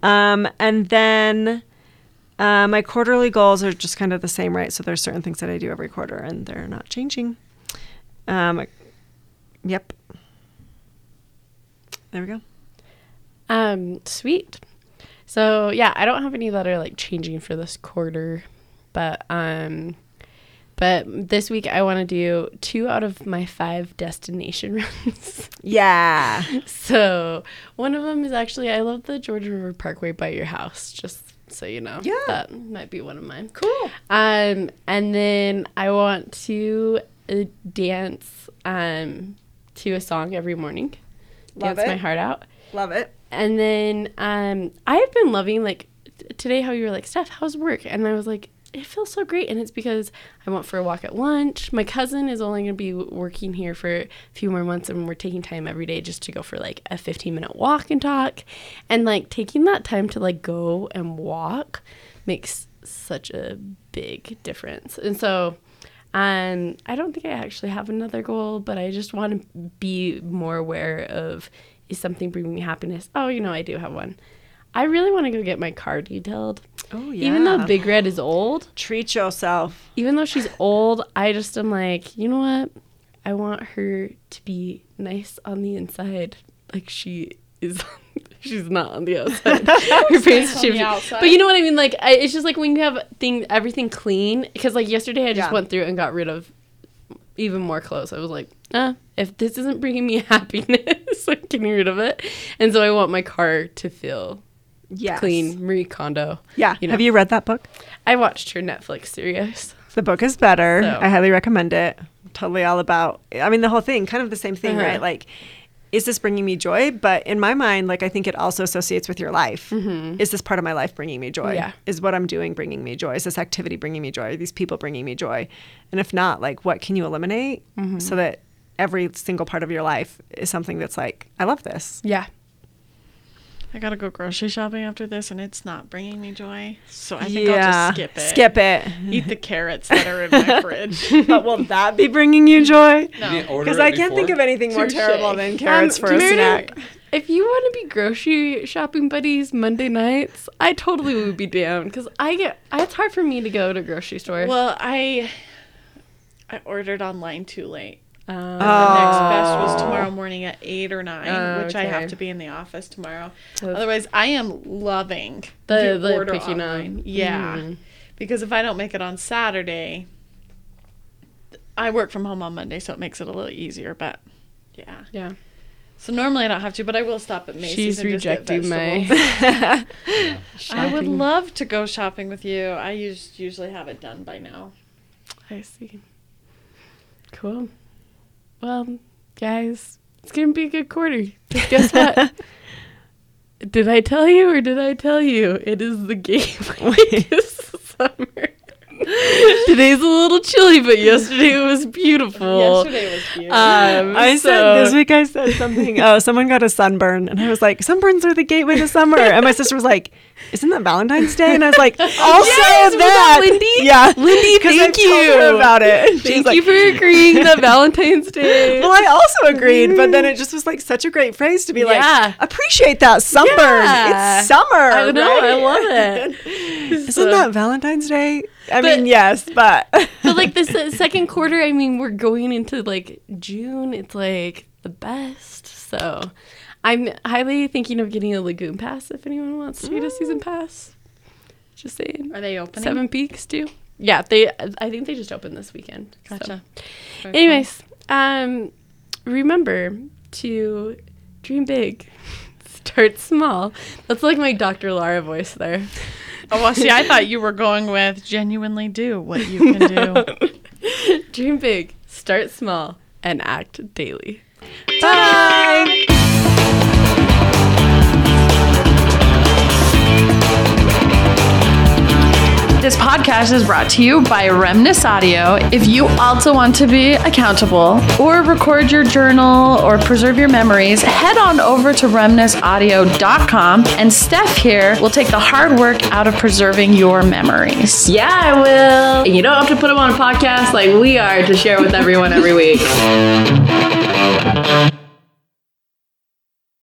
um 0.01 0.47
and 0.59 0.89
then 0.89 1.63
uh, 2.39 2.67
my 2.67 2.81
quarterly 2.81 3.29
goals 3.29 3.63
are 3.63 3.71
just 3.71 3.95
kind 3.95 4.11
of 4.11 4.19
the 4.21 4.27
same, 4.27 4.57
right? 4.57 4.73
So 4.73 4.83
there's 4.83 5.01
certain 5.01 5.21
things 5.21 5.39
that 5.39 5.49
I 5.49 5.57
do 5.57 5.71
every 5.71 5.87
quarter 5.87 6.15
and 6.17 6.45
they're 6.45 6.67
not 6.67 6.89
changing. 6.89 7.37
Um 8.27 8.65
yep. 9.63 9.93
There 12.11 12.21
we 12.21 12.27
go. 12.27 12.41
Um, 13.49 14.01
sweet. 14.05 14.59
So 15.25 15.69
yeah, 15.69 15.93
I 15.95 16.05
don't 16.05 16.23
have 16.23 16.33
any 16.33 16.49
that 16.49 16.67
are 16.67 16.77
like 16.77 16.97
changing 16.97 17.39
for 17.39 17.55
this 17.55 17.77
quarter, 17.77 18.43
but 18.93 19.25
um, 19.29 19.95
but 20.75 21.05
this 21.07 21.49
week 21.49 21.65
I 21.67 21.81
want 21.81 21.99
to 21.99 22.05
do 22.05 22.49
two 22.61 22.87
out 22.87 23.03
of 23.03 23.25
my 23.25 23.45
five 23.45 23.95
destination 23.97 24.75
runs. 25.05 25.49
Yeah. 25.61 26.43
so 26.65 27.43
one 27.75 27.95
of 27.95 28.03
them 28.03 28.25
is 28.25 28.31
actually 28.31 28.69
I 28.71 28.81
love 28.81 29.03
the 29.03 29.17
Jordan 29.19 29.53
River 29.53 29.73
Parkway 29.73 30.11
by 30.11 30.29
your 30.29 30.45
house. 30.45 30.91
Just 30.91 31.23
so 31.47 31.65
you 31.65 31.81
know, 31.81 31.99
Yeah. 32.03 32.13
that 32.27 32.51
might 32.51 32.89
be 32.89 33.01
one 33.01 33.17
of 33.17 33.23
mine. 33.23 33.49
Cool. 33.53 33.91
Um, 34.09 34.69
and 34.87 35.13
then 35.15 35.67
I 35.77 35.91
want 35.91 36.31
to 36.45 36.99
uh, 37.29 37.43
dance 37.71 38.49
um 38.65 39.35
to 39.75 39.93
a 39.93 40.01
song 40.01 40.35
every 40.35 40.55
morning. 40.55 40.93
Love 41.55 41.77
dance 41.77 41.87
my 41.87 41.95
heart 41.95 42.17
out. 42.17 42.43
Love 42.73 42.91
it. 42.91 43.13
And 43.33 43.59
then 43.59 44.13
um, 44.17 44.71
I 44.87 44.95
have 44.97 45.11
been 45.11 45.31
loving 45.31 45.63
like 45.63 45.87
today 46.37 46.61
how 46.61 46.71
you 46.71 46.85
were 46.85 46.91
like 46.91 47.07
Steph, 47.07 47.29
how's 47.29 47.57
work? 47.57 47.85
And 47.85 48.07
I 48.07 48.13
was 48.13 48.27
like, 48.27 48.49
it 48.73 48.87
feels 48.87 49.11
so 49.11 49.23
great, 49.23 49.49
and 49.49 49.59
it's 49.59 49.71
because 49.71 50.11
I 50.47 50.49
went 50.49 50.65
for 50.65 50.79
a 50.79 50.83
walk 50.83 51.03
at 51.03 51.15
lunch. 51.15 51.71
My 51.71 51.83
cousin 51.83 52.27
is 52.27 52.41
only 52.41 52.61
going 52.61 52.73
to 52.73 52.73
be 52.73 52.93
working 52.93 53.53
here 53.53 53.75
for 53.75 53.87
a 53.87 54.07
few 54.33 54.49
more 54.49 54.63
months, 54.63 54.89
and 54.89 55.07
we're 55.07 55.13
taking 55.13 55.43
time 55.43 55.67
every 55.67 55.85
day 55.85 56.01
just 56.01 56.23
to 56.23 56.31
go 56.31 56.41
for 56.41 56.57
like 56.57 56.81
a 56.89 56.97
15 56.97 57.35
minute 57.35 57.55
walk 57.55 57.91
and 57.91 58.01
talk. 58.01 58.43
And 58.89 59.05
like 59.05 59.29
taking 59.29 59.65
that 59.65 59.83
time 59.83 60.09
to 60.09 60.19
like 60.19 60.41
go 60.41 60.89
and 60.91 61.19
walk 61.19 61.83
makes 62.25 62.67
such 62.83 63.29
a 63.29 63.59
big 63.91 64.41
difference. 64.41 64.97
And 64.97 65.19
so 65.19 65.55
um, 66.15 66.77
I 66.85 66.95
don't 66.95 67.13
think 67.13 67.25
I 67.25 67.31
actually 67.31 67.69
have 67.69 67.89
another 67.89 68.21
goal, 68.23 68.59
but 68.59 68.79
I 68.79 68.89
just 68.91 69.13
want 69.13 69.41
to 69.41 69.47
be 69.79 70.19
more 70.21 70.57
aware 70.57 70.99
of 70.99 71.49
is 71.89 71.97
something 71.99 72.29
bringing 72.29 72.53
me 72.55 72.61
happiness? 72.61 73.09
Oh, 73.15 73.27
you 73.27 73.39
know, 73.41 73.51
I 73.51 73.61
do 73.61 73.77
have 73.77 73.93
one. 73.93 74.17
I 74.75 74.83
really 74.83 75.11
want 75.11 75.25
to 75.25 75.31
go 75.31 75.43
get 75.43 75.59
my 75.59 75.71
car 75.71 76.01
detailed. 76.01 76.61
Oh 76.91 77.11
yeah. 77.11 77.27
Even 77.27 77.43
though 77.43 77.65
Big 77.65 77.85
Red 77.85 78.07
is 78.07 78.17
old, 78.19 78.67
treat 78.75 79.13
yourself. 79.15 79.89
even 79.95 80.15
though 80.15 80.25
she's 80.25 80.47
old, 80.59 81.03
I 81.15 81.31
just 81.33 81.57
am 81.57 81.69
like, 81.69 82.17
you 82.17 82.27
know 82.27 82.39
what? 82.39 82.71
I 83.25 83.33
want 83.33 83.61
her 83.63 84.09
to 84.31 84.45
be 84.45 84.83
nice 84.97 85.39
on 85.45 85.61
the 85.61 85.75
inside, 85.75 86.37
like 86.73 86.89
she 86.89 87.37
is. 87.61 87.81
she's 88.41 88.69
not 88.69 88.91
on 88.91 89.05
the 89.05 89.19
outside. 89.19 89.67
her 90.09 90.19
face 90.19 90.55
on 90.57 90.61
should. 90.61 91.09
But 91.19 91.29
you 91.29 91.37
know 91.37 91.45
what 91.45 91.55
I 91.55 91.61
mean? 91.61 91.75
Like, 91.75 91.95
I, 92.01 92.13
it's 92.15 92.33
just 92.33 92.43
like 92.43 92.57
when 92.57 92.75
you 92.75 92.81
have 92.81 92.97
thing 93.19 93.45
everything 93.49 93.89
clean. 93.89 94.49
Because 94.53 94.75
like 94.75 94.89
yesterday, 94.89 95.25
I 95.29 95.33
just 95.33 95.47
Yeah. 95.49 95.53
went 95.53 95.69
through 95.69 95.83
and 95.83 95.95
got 95.95 96.13
rid 96.13 96.27
of 96.27 96.51
even 97.37 97.61
more 97.61 97.79
clothes. 97.79 98.11
I 98.11 98.19
was 98.19 98.29
like, 98.29 98.49
ah, 98.73 98.95
if 99.17 99.37
this 99.37 99.57
isn't 99.57 99.79
bringing 99.79 100.05
me 100.05 100.17
happiness, 100.29 100.97
I'm 101.27 101.39
getting 101.41 101.63
rid 101.69 101.87
of 101.87 101.99
it. 101.99 102.23
And 102.59 102.71
so 102.73 102.81
I 102.81 102.91
want 102.91 103.11
my 103.11 103.21
car 103.21 103.67
to 103.67 103.89
feel 103.89 104.41
Yes. 104.95 105.19
clean, 105.19 105.65
Marie 105.65 105.85
Kondo. 105.85 106.39
Yeah. 106.55 106.75
You 106.79 106.87
know. 106.87 106.91
Have 106.93 107.01
you 107.01 107.11
read 107.13 107.29
that 107.29 107.45
book? 107.45 107.67
I 108.05 108.15
watched 108.15 108.51
her 108.51 108.61
Netflix 108.61 109.07
series. 109.07 109.73
The 109.95 110.03
book 110.03 110.21
is 110.21 110.37
better. 110.37 110.81
So- 110.83 110.99
I 111.01 111.09
highly 111.09 111.31
recommend 111.31 111.73
it. 111.73 111.97
Totally 112.33 112.63
all 112.63 112.79
about. 112.79 113.21
I 113.33 113.49
mean, 113.49 113.61
the 113.61 113.69
whole 113.69 113.81
thing, 113.81 114.05
kind 114.05 114.23
of 114.23 114.29
the 114.29 114.35
same 114.35 114.55
thing, 114.55 114.77
Uh-huh. 114.77 114.85
right? 114.87 115.01
Like, 115.01 115.25
is 115.91 116.05
this 116.05 116.17
bringing 116.17 116.45
me 116.45 116.55
joy? 116.55 116.89
But 116.89 117.25
in 117.27 117.39
my 117.39 117.53
mind, 117.53 117.87
like, 117.87 118.01
I 118.01 118.09
think 118.09 118.25
it 118.25 118.35
also 118.35 118.63
associates 118.63 119.07
with 119.07 119.19
your 119.19 119.31
life. 119.31 119.71
Is 119.71 120.31
this 120.31 120.41
part 120.41 120.57
of 120.57 120.63
my 120.63 120.73
life 120.73 120.95
bringing 120.95 121.19
me 121.19 121.29
joy? 121.29 121.49
Mm-hmm. 121.49 121.53
Yeah. 121.55 121.71
Is 121.85 122.01
what 122.01 122.15
I'm 122.15 122.25
doing 122.25 122.53
bringing 122.55 122.83
me 122.83 122.95
joy? 122.95 123.13
Is 123.15 123.23
this 123.25 123.37
activity 123.37 123.75
bringing 123.75 124.01
me 124.01 124.09
joy? 124.09 124.33
Are 124.33 124.35
these 124.35 124.51
people 124.51 124.77
bringing 124.77 125.05
me 125.05 125.13
joy? 125.13 125.47
And 125.91 125.99
if 125.99 126.11
not, 126.11 126.41
like, 126.41 126.65
what 126.65 126.81
can 126.81 126.95
you 126.95 127.05
eliminate 127.05 127.61
Mm-hmm. 127.77 127.99
so 127.99 128.15
that 128.15 128.39
every 128.79 129.09
single 129.13 129.45
part 129.45 129.63
of 129.63 129.71
your 129.71 129.81
life 129.83 130.19
is 130.37 130.49
something 130.49 130.79
that's 130.79 130.97
like, 130.97 131.27
I 131.39 131.43
love 131.45 131.63
this. 131.63 132.01
Yeah. 132.03 132.25
I 133.75 133.79
gotta 133.79 133.95
go 133.95 134.11
grocery 134.11 134.49
shopping 134.49 134.83
after 134.83 135.07
this, 135.07 135.31
and 135.31 135.41
it's 135.41 135.65
not 135.65 135.89
bringing 135.89 136.21
me 136.21 136.31
joy. 136.31 136.77
So 136.87 137.17
I 137.17 137.25
think 137.25 137.49
I'll 137.49 137.55
just 137.55 137.95
skip 137.95 138.11
it. 138.15 138.21
Skip 138.21 138.57
it. 138.57 138.87
Eat 139.09 139.27
the 139.27 139.35
carrots 139.35 139.87
that 139.87 140.05
are 140.05 140.23
in 140.25 140.29
my 140.29 140.61
fridge. 140.61 141.09
but 141.27 141.43
will 141.43 141.63
that 141.63 141.97
be 141.97 142.07
bringing 142.07 142.45
you 142.45 142.63
joy? 142.63 143.07
No. 143.19 143.59
Because 143.59 143.79
I 143.79 143.91
can't 143.91 144.13
think 144.13 144.29
of 144.29 144.37
anything 144.37 144.73
more 144.73 144.85
Touche. 144.85 144.93
terrible 144.93 145.35
than 145.35 145.57
carrots 145.57 145.97
Um, 145.97 146.05
for 146.07 146.13
a 146.13 146.17
Meredith, 146.19 146.75
snack. 146.75 146.85
If 147.11 147.31
you 147.31 147.43
want 147.43 147.73
to 147.73 147.79
be 147.81 147.87
grocery 147.89 148.63
shopping 148.67 149.09
buddies 149.09 149.51
Monday 149.53 149.89
nights, 149.89 150.47
I 150.59 150.73
totally 150.73 151.15
would 151.15 151.37
be 151.37 151.47
down 151.47 151.85
because 151.85 152.07
I 152.19 152.35
get. 152.35 152.59
It's 152.73 152.93
hard 152.93 153.11
for 153.11 153.23
me 153.23 153.41
to 153.41 153.49
go 153.49 153.73
to 153.73 153.81
grocery 153.81 154.19
store. 154.19 154.45
Well, 154.45 154.77
I 154.79 155.31
I 156.47 156.61
ordered 156.63 157.01
online 157.01 157.45
too 157.45 157.65
late. 157.65 158.01
Um, 158.27 158.35
Oh. 158.37 158.57
The 158.59 158.99
next 159.03 159.19
best 159.19 159.59
was 159.59 159.81
tomorrow 159.81 160.09
morning 160.09 160.45
at 160.45 160.57
eight 160.61 160.91
or 160.93 161.03
nine, 161.03 161.27
Oh, 161.27 161.63
which 161.65 161.75
I 161.75 161.83
have 161.83 162.07
to 162.09 162.15
be 162.15 162.29
in 162.29 162.37
the 162.37 162.47
office 162.47 162.87
tomorrow. 162.87 163.31
So- 163.55 163.71
Otherwise, 163.73 164.07
I 164.13 164.27
am 164.27 164.61
loving 164.63 165.43
The- 165.67 165.97
the 166.01 166.13
order 166.13 166.31
picking 166.33 166.61
up. 166.61 166.67
online. 166.75 167.01
Yeah, 167.03 167.57
Mhm. 167.57 167.77
because 168.15 168.41
if 168.41 168.53
I 168.53 168.61
don't 168.61 168.77
make 168.77 168.93
it 168.93 169.01
on 169.01 169.17
Saturday, 169.17 170.07
I 171.77 171.89
work 171.89 172.11
from 172.11 172.23
home 172.23 172.41
on 172.41 172.55
Monday, 172.55 172.79
so 172.79 172.93
it 172.93 172.99
makes 172.99 173.19
it 173.19 173.27
a 173.27 173.31
little 173.31 173.49
easier. 173.49 173.93
But 173.93 174.19
yeah, 174.75 175.03
yeah, 175.11 175.31
so 175.97 176.13
normally 176.13 176.45
I 176.45 176.47
don't 176.47 176.61
have 176.61 176.73
to, 176.75 176.83
but 176.85 176.95
I 176.95 177.01
will 177.01 177.19
stop 177.19 177.49
at 177.49 177.55
Macey's. 177.55 177.75
she's 177.75 177.99
and 177.99 178.09
just 178.11 178.23
get 178.23 178.39
rejecting 178.39 178.69
my. 178.69 179.85
I 180.71 180.93
would 180.93 181.07
love 181.07 181.53
to 181.55 181.65
go 181.65 181.85
shopping 181.85 182.29
with 182.29 182.45
you. 182.45 182.67
I 182.69 182.93
us- 183.09 183.37
usually 183.37 183.71
have 183.71 183.89
it 183.89 183.99
done 183.99 184.23
by 184.23 184.37
now. 184.37 184.71
I 185.49 185.59
see. 185.61 185.99
Cool. 187.33 187.67
Well, 188.63 188.97
guys, 189.35 189.99
it's 190.23 190.31
gonna 190.31 190.53
be 190.53 190.63
a 190.63 190.69
good 190.69 190.87
quarter. 190.87 191.23
Just 191.49 191.69
guess 191.69 191.91
what? 191.91 192.31
did 193.71 193.89
I 193.89 193.99
tell 193.99 194.25
you 194.25 194.49
or 194.49 194.61
did 194.61 194.79
I 194.79 194.93
tell 194.93 195.19
you? 195.21 195.59
It 195.65 195.81
is 195.81 196.07
the 196.07 196.15
game 196.15 196.47
week 196.81 197.29
this 197.29 197.57
summer. 197.97 198.47
Today's 199.65 199.99
a 199.99 200.05
little 200.05 200.39
chilly, 200.39 200.79
but 200.79 200.97
yesterday 200.97 201.61
it 201.61 201.65
was 201.65 201.85
beautiful. 201.85 202.57
Yesterday 202.85 203.13
was 203.13 203.23
beautiful. 203.33 203.53
Um, 203.57 204.15
I 204.15 204.37
so- 204.37 204.47
said 204.49 204.85
this 204.85 204.93
week 204.93 205.11
I 205.11 205.25
said 205.25 205.53
something. 205.55 205.99
Oh, 205.99 206.19
someone 206.19 206.47
got 206.47 206.63
a 206.63 206.69
sunburn, 206.69 207.27
and 207.27 207.41
I 207.41 207.49
was 207.49 207.61
like, 207.61 207.79
sunburns 207.79 208.23
are 208.23 208.33
the 208.33 208.45
gateway 208.45 208.77
to 208.77 208.87
summer. 208.87 209.17
And 209.17 209.43
my 209.43 209.51
sister 209.51 209.75
was 209.75 209.83
like, 209.83 210.11
"Isn't 210.51 210.69
that 210.69 210.81
Valentine's 210.81 211.35
Day?" 211.35 211.55
And 211.55 211.63
I 211.63 211.67
was 211.67 211.77
like, 211.77 211.95
"Also 211.99 212.15
Yes, 212.19 212.93
that, 212.95 213.37
Lindy? 213.41 213.65
Yeah, 213.79 214.13
Lindy, 214.17 214.59
thank 214.61 214.95
told 214.95 215.07
her 215.07 215.49
you. 215.51 215.55
about 215.55 215.81
it. 215.81 216.21
Thank 216.21 216.45
like, 216.45 216.55
you 216.55 216.61
for 216.61 216.71
agreeing 216.95 217.35
that 217.43 217.59
Valentine's 217.59 218.31
Day. 218.31 218.79
Well, 218.83 218.91
I 218.91 219.05
also 219.07 219.55
agreed, 219.55 219.95
but 219.95 220.11
then 220.11 220.25
it 220.25 220.35
just 220.37 220.51
was 220.53 220.65
like 220.65 220.81
such 220.81 221.05
a 221.05 221.09
great 221.09 221.35
phrase 221.35 221.65
to 221.65 221.73
be 221.73 221.81
Yeah. 221.81 221.87
like, 222.27 222.35
appreciate 222.39 222.99
that 222.99 223.23
sunburn. 223.23 223.55
Yeah. 223.57 224.39
It's 224.39 224.47
summer. 224.47 224.65
I 224.75 225.11
know, 225.11 225.39
I 225.41 225.53
love 225.55 225.83
it. 225.85 226.91
Isn't 226.91 227.11
So- 227.11 227.25
that 227.25 227.51
Valentine's 227.51 228.07
Day? 228.09 228.43
I 228.71 228.81
But- 228.81 228.97
mean, 228.97 229.05
yes, 229.05 229.45
but 229.53 229.87
but 229.91 230.35
like 230.37 230.53
this 230.53 230.73
uh, 230.73 230.89
second 230.91 231.27
quarter, 231.27 231.61
I 231.61 231.71
mean, 231.71 231.97
we're 231.97 232.09
going 232.09 232.51
into 232.51 232.81
like 232.83 233.21
June. 233.39 233.93
It's 233.93 234.15
like 234.15 234.65
the 234.83 234.89
best. 234.89 235.67
So 235.89 236.31
I'm 236.83 237.09
highly 237.25 237.67
thinking 237.67 237.99
of 237.99 238.09
getting 238.11 238.35
a 238.35 238.41
lagoon 238.41 238.77
pass 238.77 239.09
if 239.09 239.25
anyone 239.25 239.57
wants 239.57 239.81
to 239.81 239.89
get 239.89 240.03
a 240.03 240.11
season 240.11 240.39
pass. 240.39 240.93
Just 241.75 241.97
saying. 241.97 242.31
Are 242.33 242.41
they 242.41 242.57
opening? 242.57 242.83
Seven 242.83 243.07
Peaks 243.07 243.45
too. 243.45 243.67
Yeah, 243.97 244.21
they. 244.21 244.49
I 244.79 244.89
think 244.89 245.07
they 245.07 245.15
just 245.15 245.31
opened 245.31 245.55
this 245.55 245.73
weekend. 245.73 246.17
Gotcha. 246.27 246.61
Very 247.21 247.35
Anyways, 247.37 247.83
um, 248.09 248.71
remember 249.25 249.97
to 250.31 250.97
dream 251.41 251.65
big, 251.65 252.07
start 252.65 253.19
small. 253.19 253.71
That's 254.07 254.23
like 254.23 254.37
my 254.37 254.53
Dr. 254.53 254.93
Lara 254.93 255.21
voice 255.21 255.53
there. 255.53 255.85
Oh 256.51 256.61
well, 256.61 256.75
see, 256.75 256.89
I 256.89 257.03
thought 257.07 257.27
you 257.27 257.39
were 257.39 257.51
going 257.53 257.87
with 257.87 258.23
genuinely 258.25 258.89
do 258.89 259.21
what 259.21 259.47
you 259.47 259.59
can 259.73 260.25
do. 260.35 260.49
Dream 261.31 261.57
big, 261.57 261.95
start 262.07 262.51
small, 262.51 262.97
and 263.23 263.41
act 263.41 263.93
daily. 263.93 264.41
bye. 265.01 266.05
This 272.83 272.97
podcast 272.97 273.53
is 273.53 273.63
brought 273.63 273.89
to 273.91 274.03
you 274.03 274.19
by 274.23 274.49
Remnus 274.49 275.05
Audio. 275.05 275.55
If 275.71 275.87
you 275.87 276.05
also 276.05 276.53
want 276.53 276.75
to 276.75 276.85
be 276.85 277.13
accountable 277.13 278.01
or 278.19 278.41
record 278.41 278.91
your 278.91 279.05
journal 279.05 279.79
or 279.79 279.97
preserve 279.97 280.37
your 280.37 280.49
memories, 280.49 281.01
head 281.01 281.37
on 281.37 281.61
over 281.61 281.93
to 281.93 282.07
remnusaudio.com 282.07 283.85
and 283.87 284.11
Steph 284.11 284.57
here 284.57 284.97
will 284.99 285.09
take 285.09 285.27
the 285.29 285.39
hard 285.39 285.79
work 285.79 286.03
out 286.11 286.27
of 286.27 286.35
preserving 286.35 286.91
your 286.91 287.23
memories. 287.23 288.09
Yeah, 288.09 288.27
I 288.29 289.23
will. 289.23 289.33
You 289.33 289.41
don't 289.41 289.55
have 289.55 289.69
to 289.69 289.77
put 289.77 289.87
them 289.87 289.97
on 289.97 290.09
a 290.09 290.15
podcast 290.15 290.73
like 290.73 290.89
we 290.89 291.17
are 291.17 291.41
to 291.41 291.55
share 291.55 291.79
with 291.79 291.93
everyone 291.93 292.33
every 292.33 292.51
week. 292.51 292.81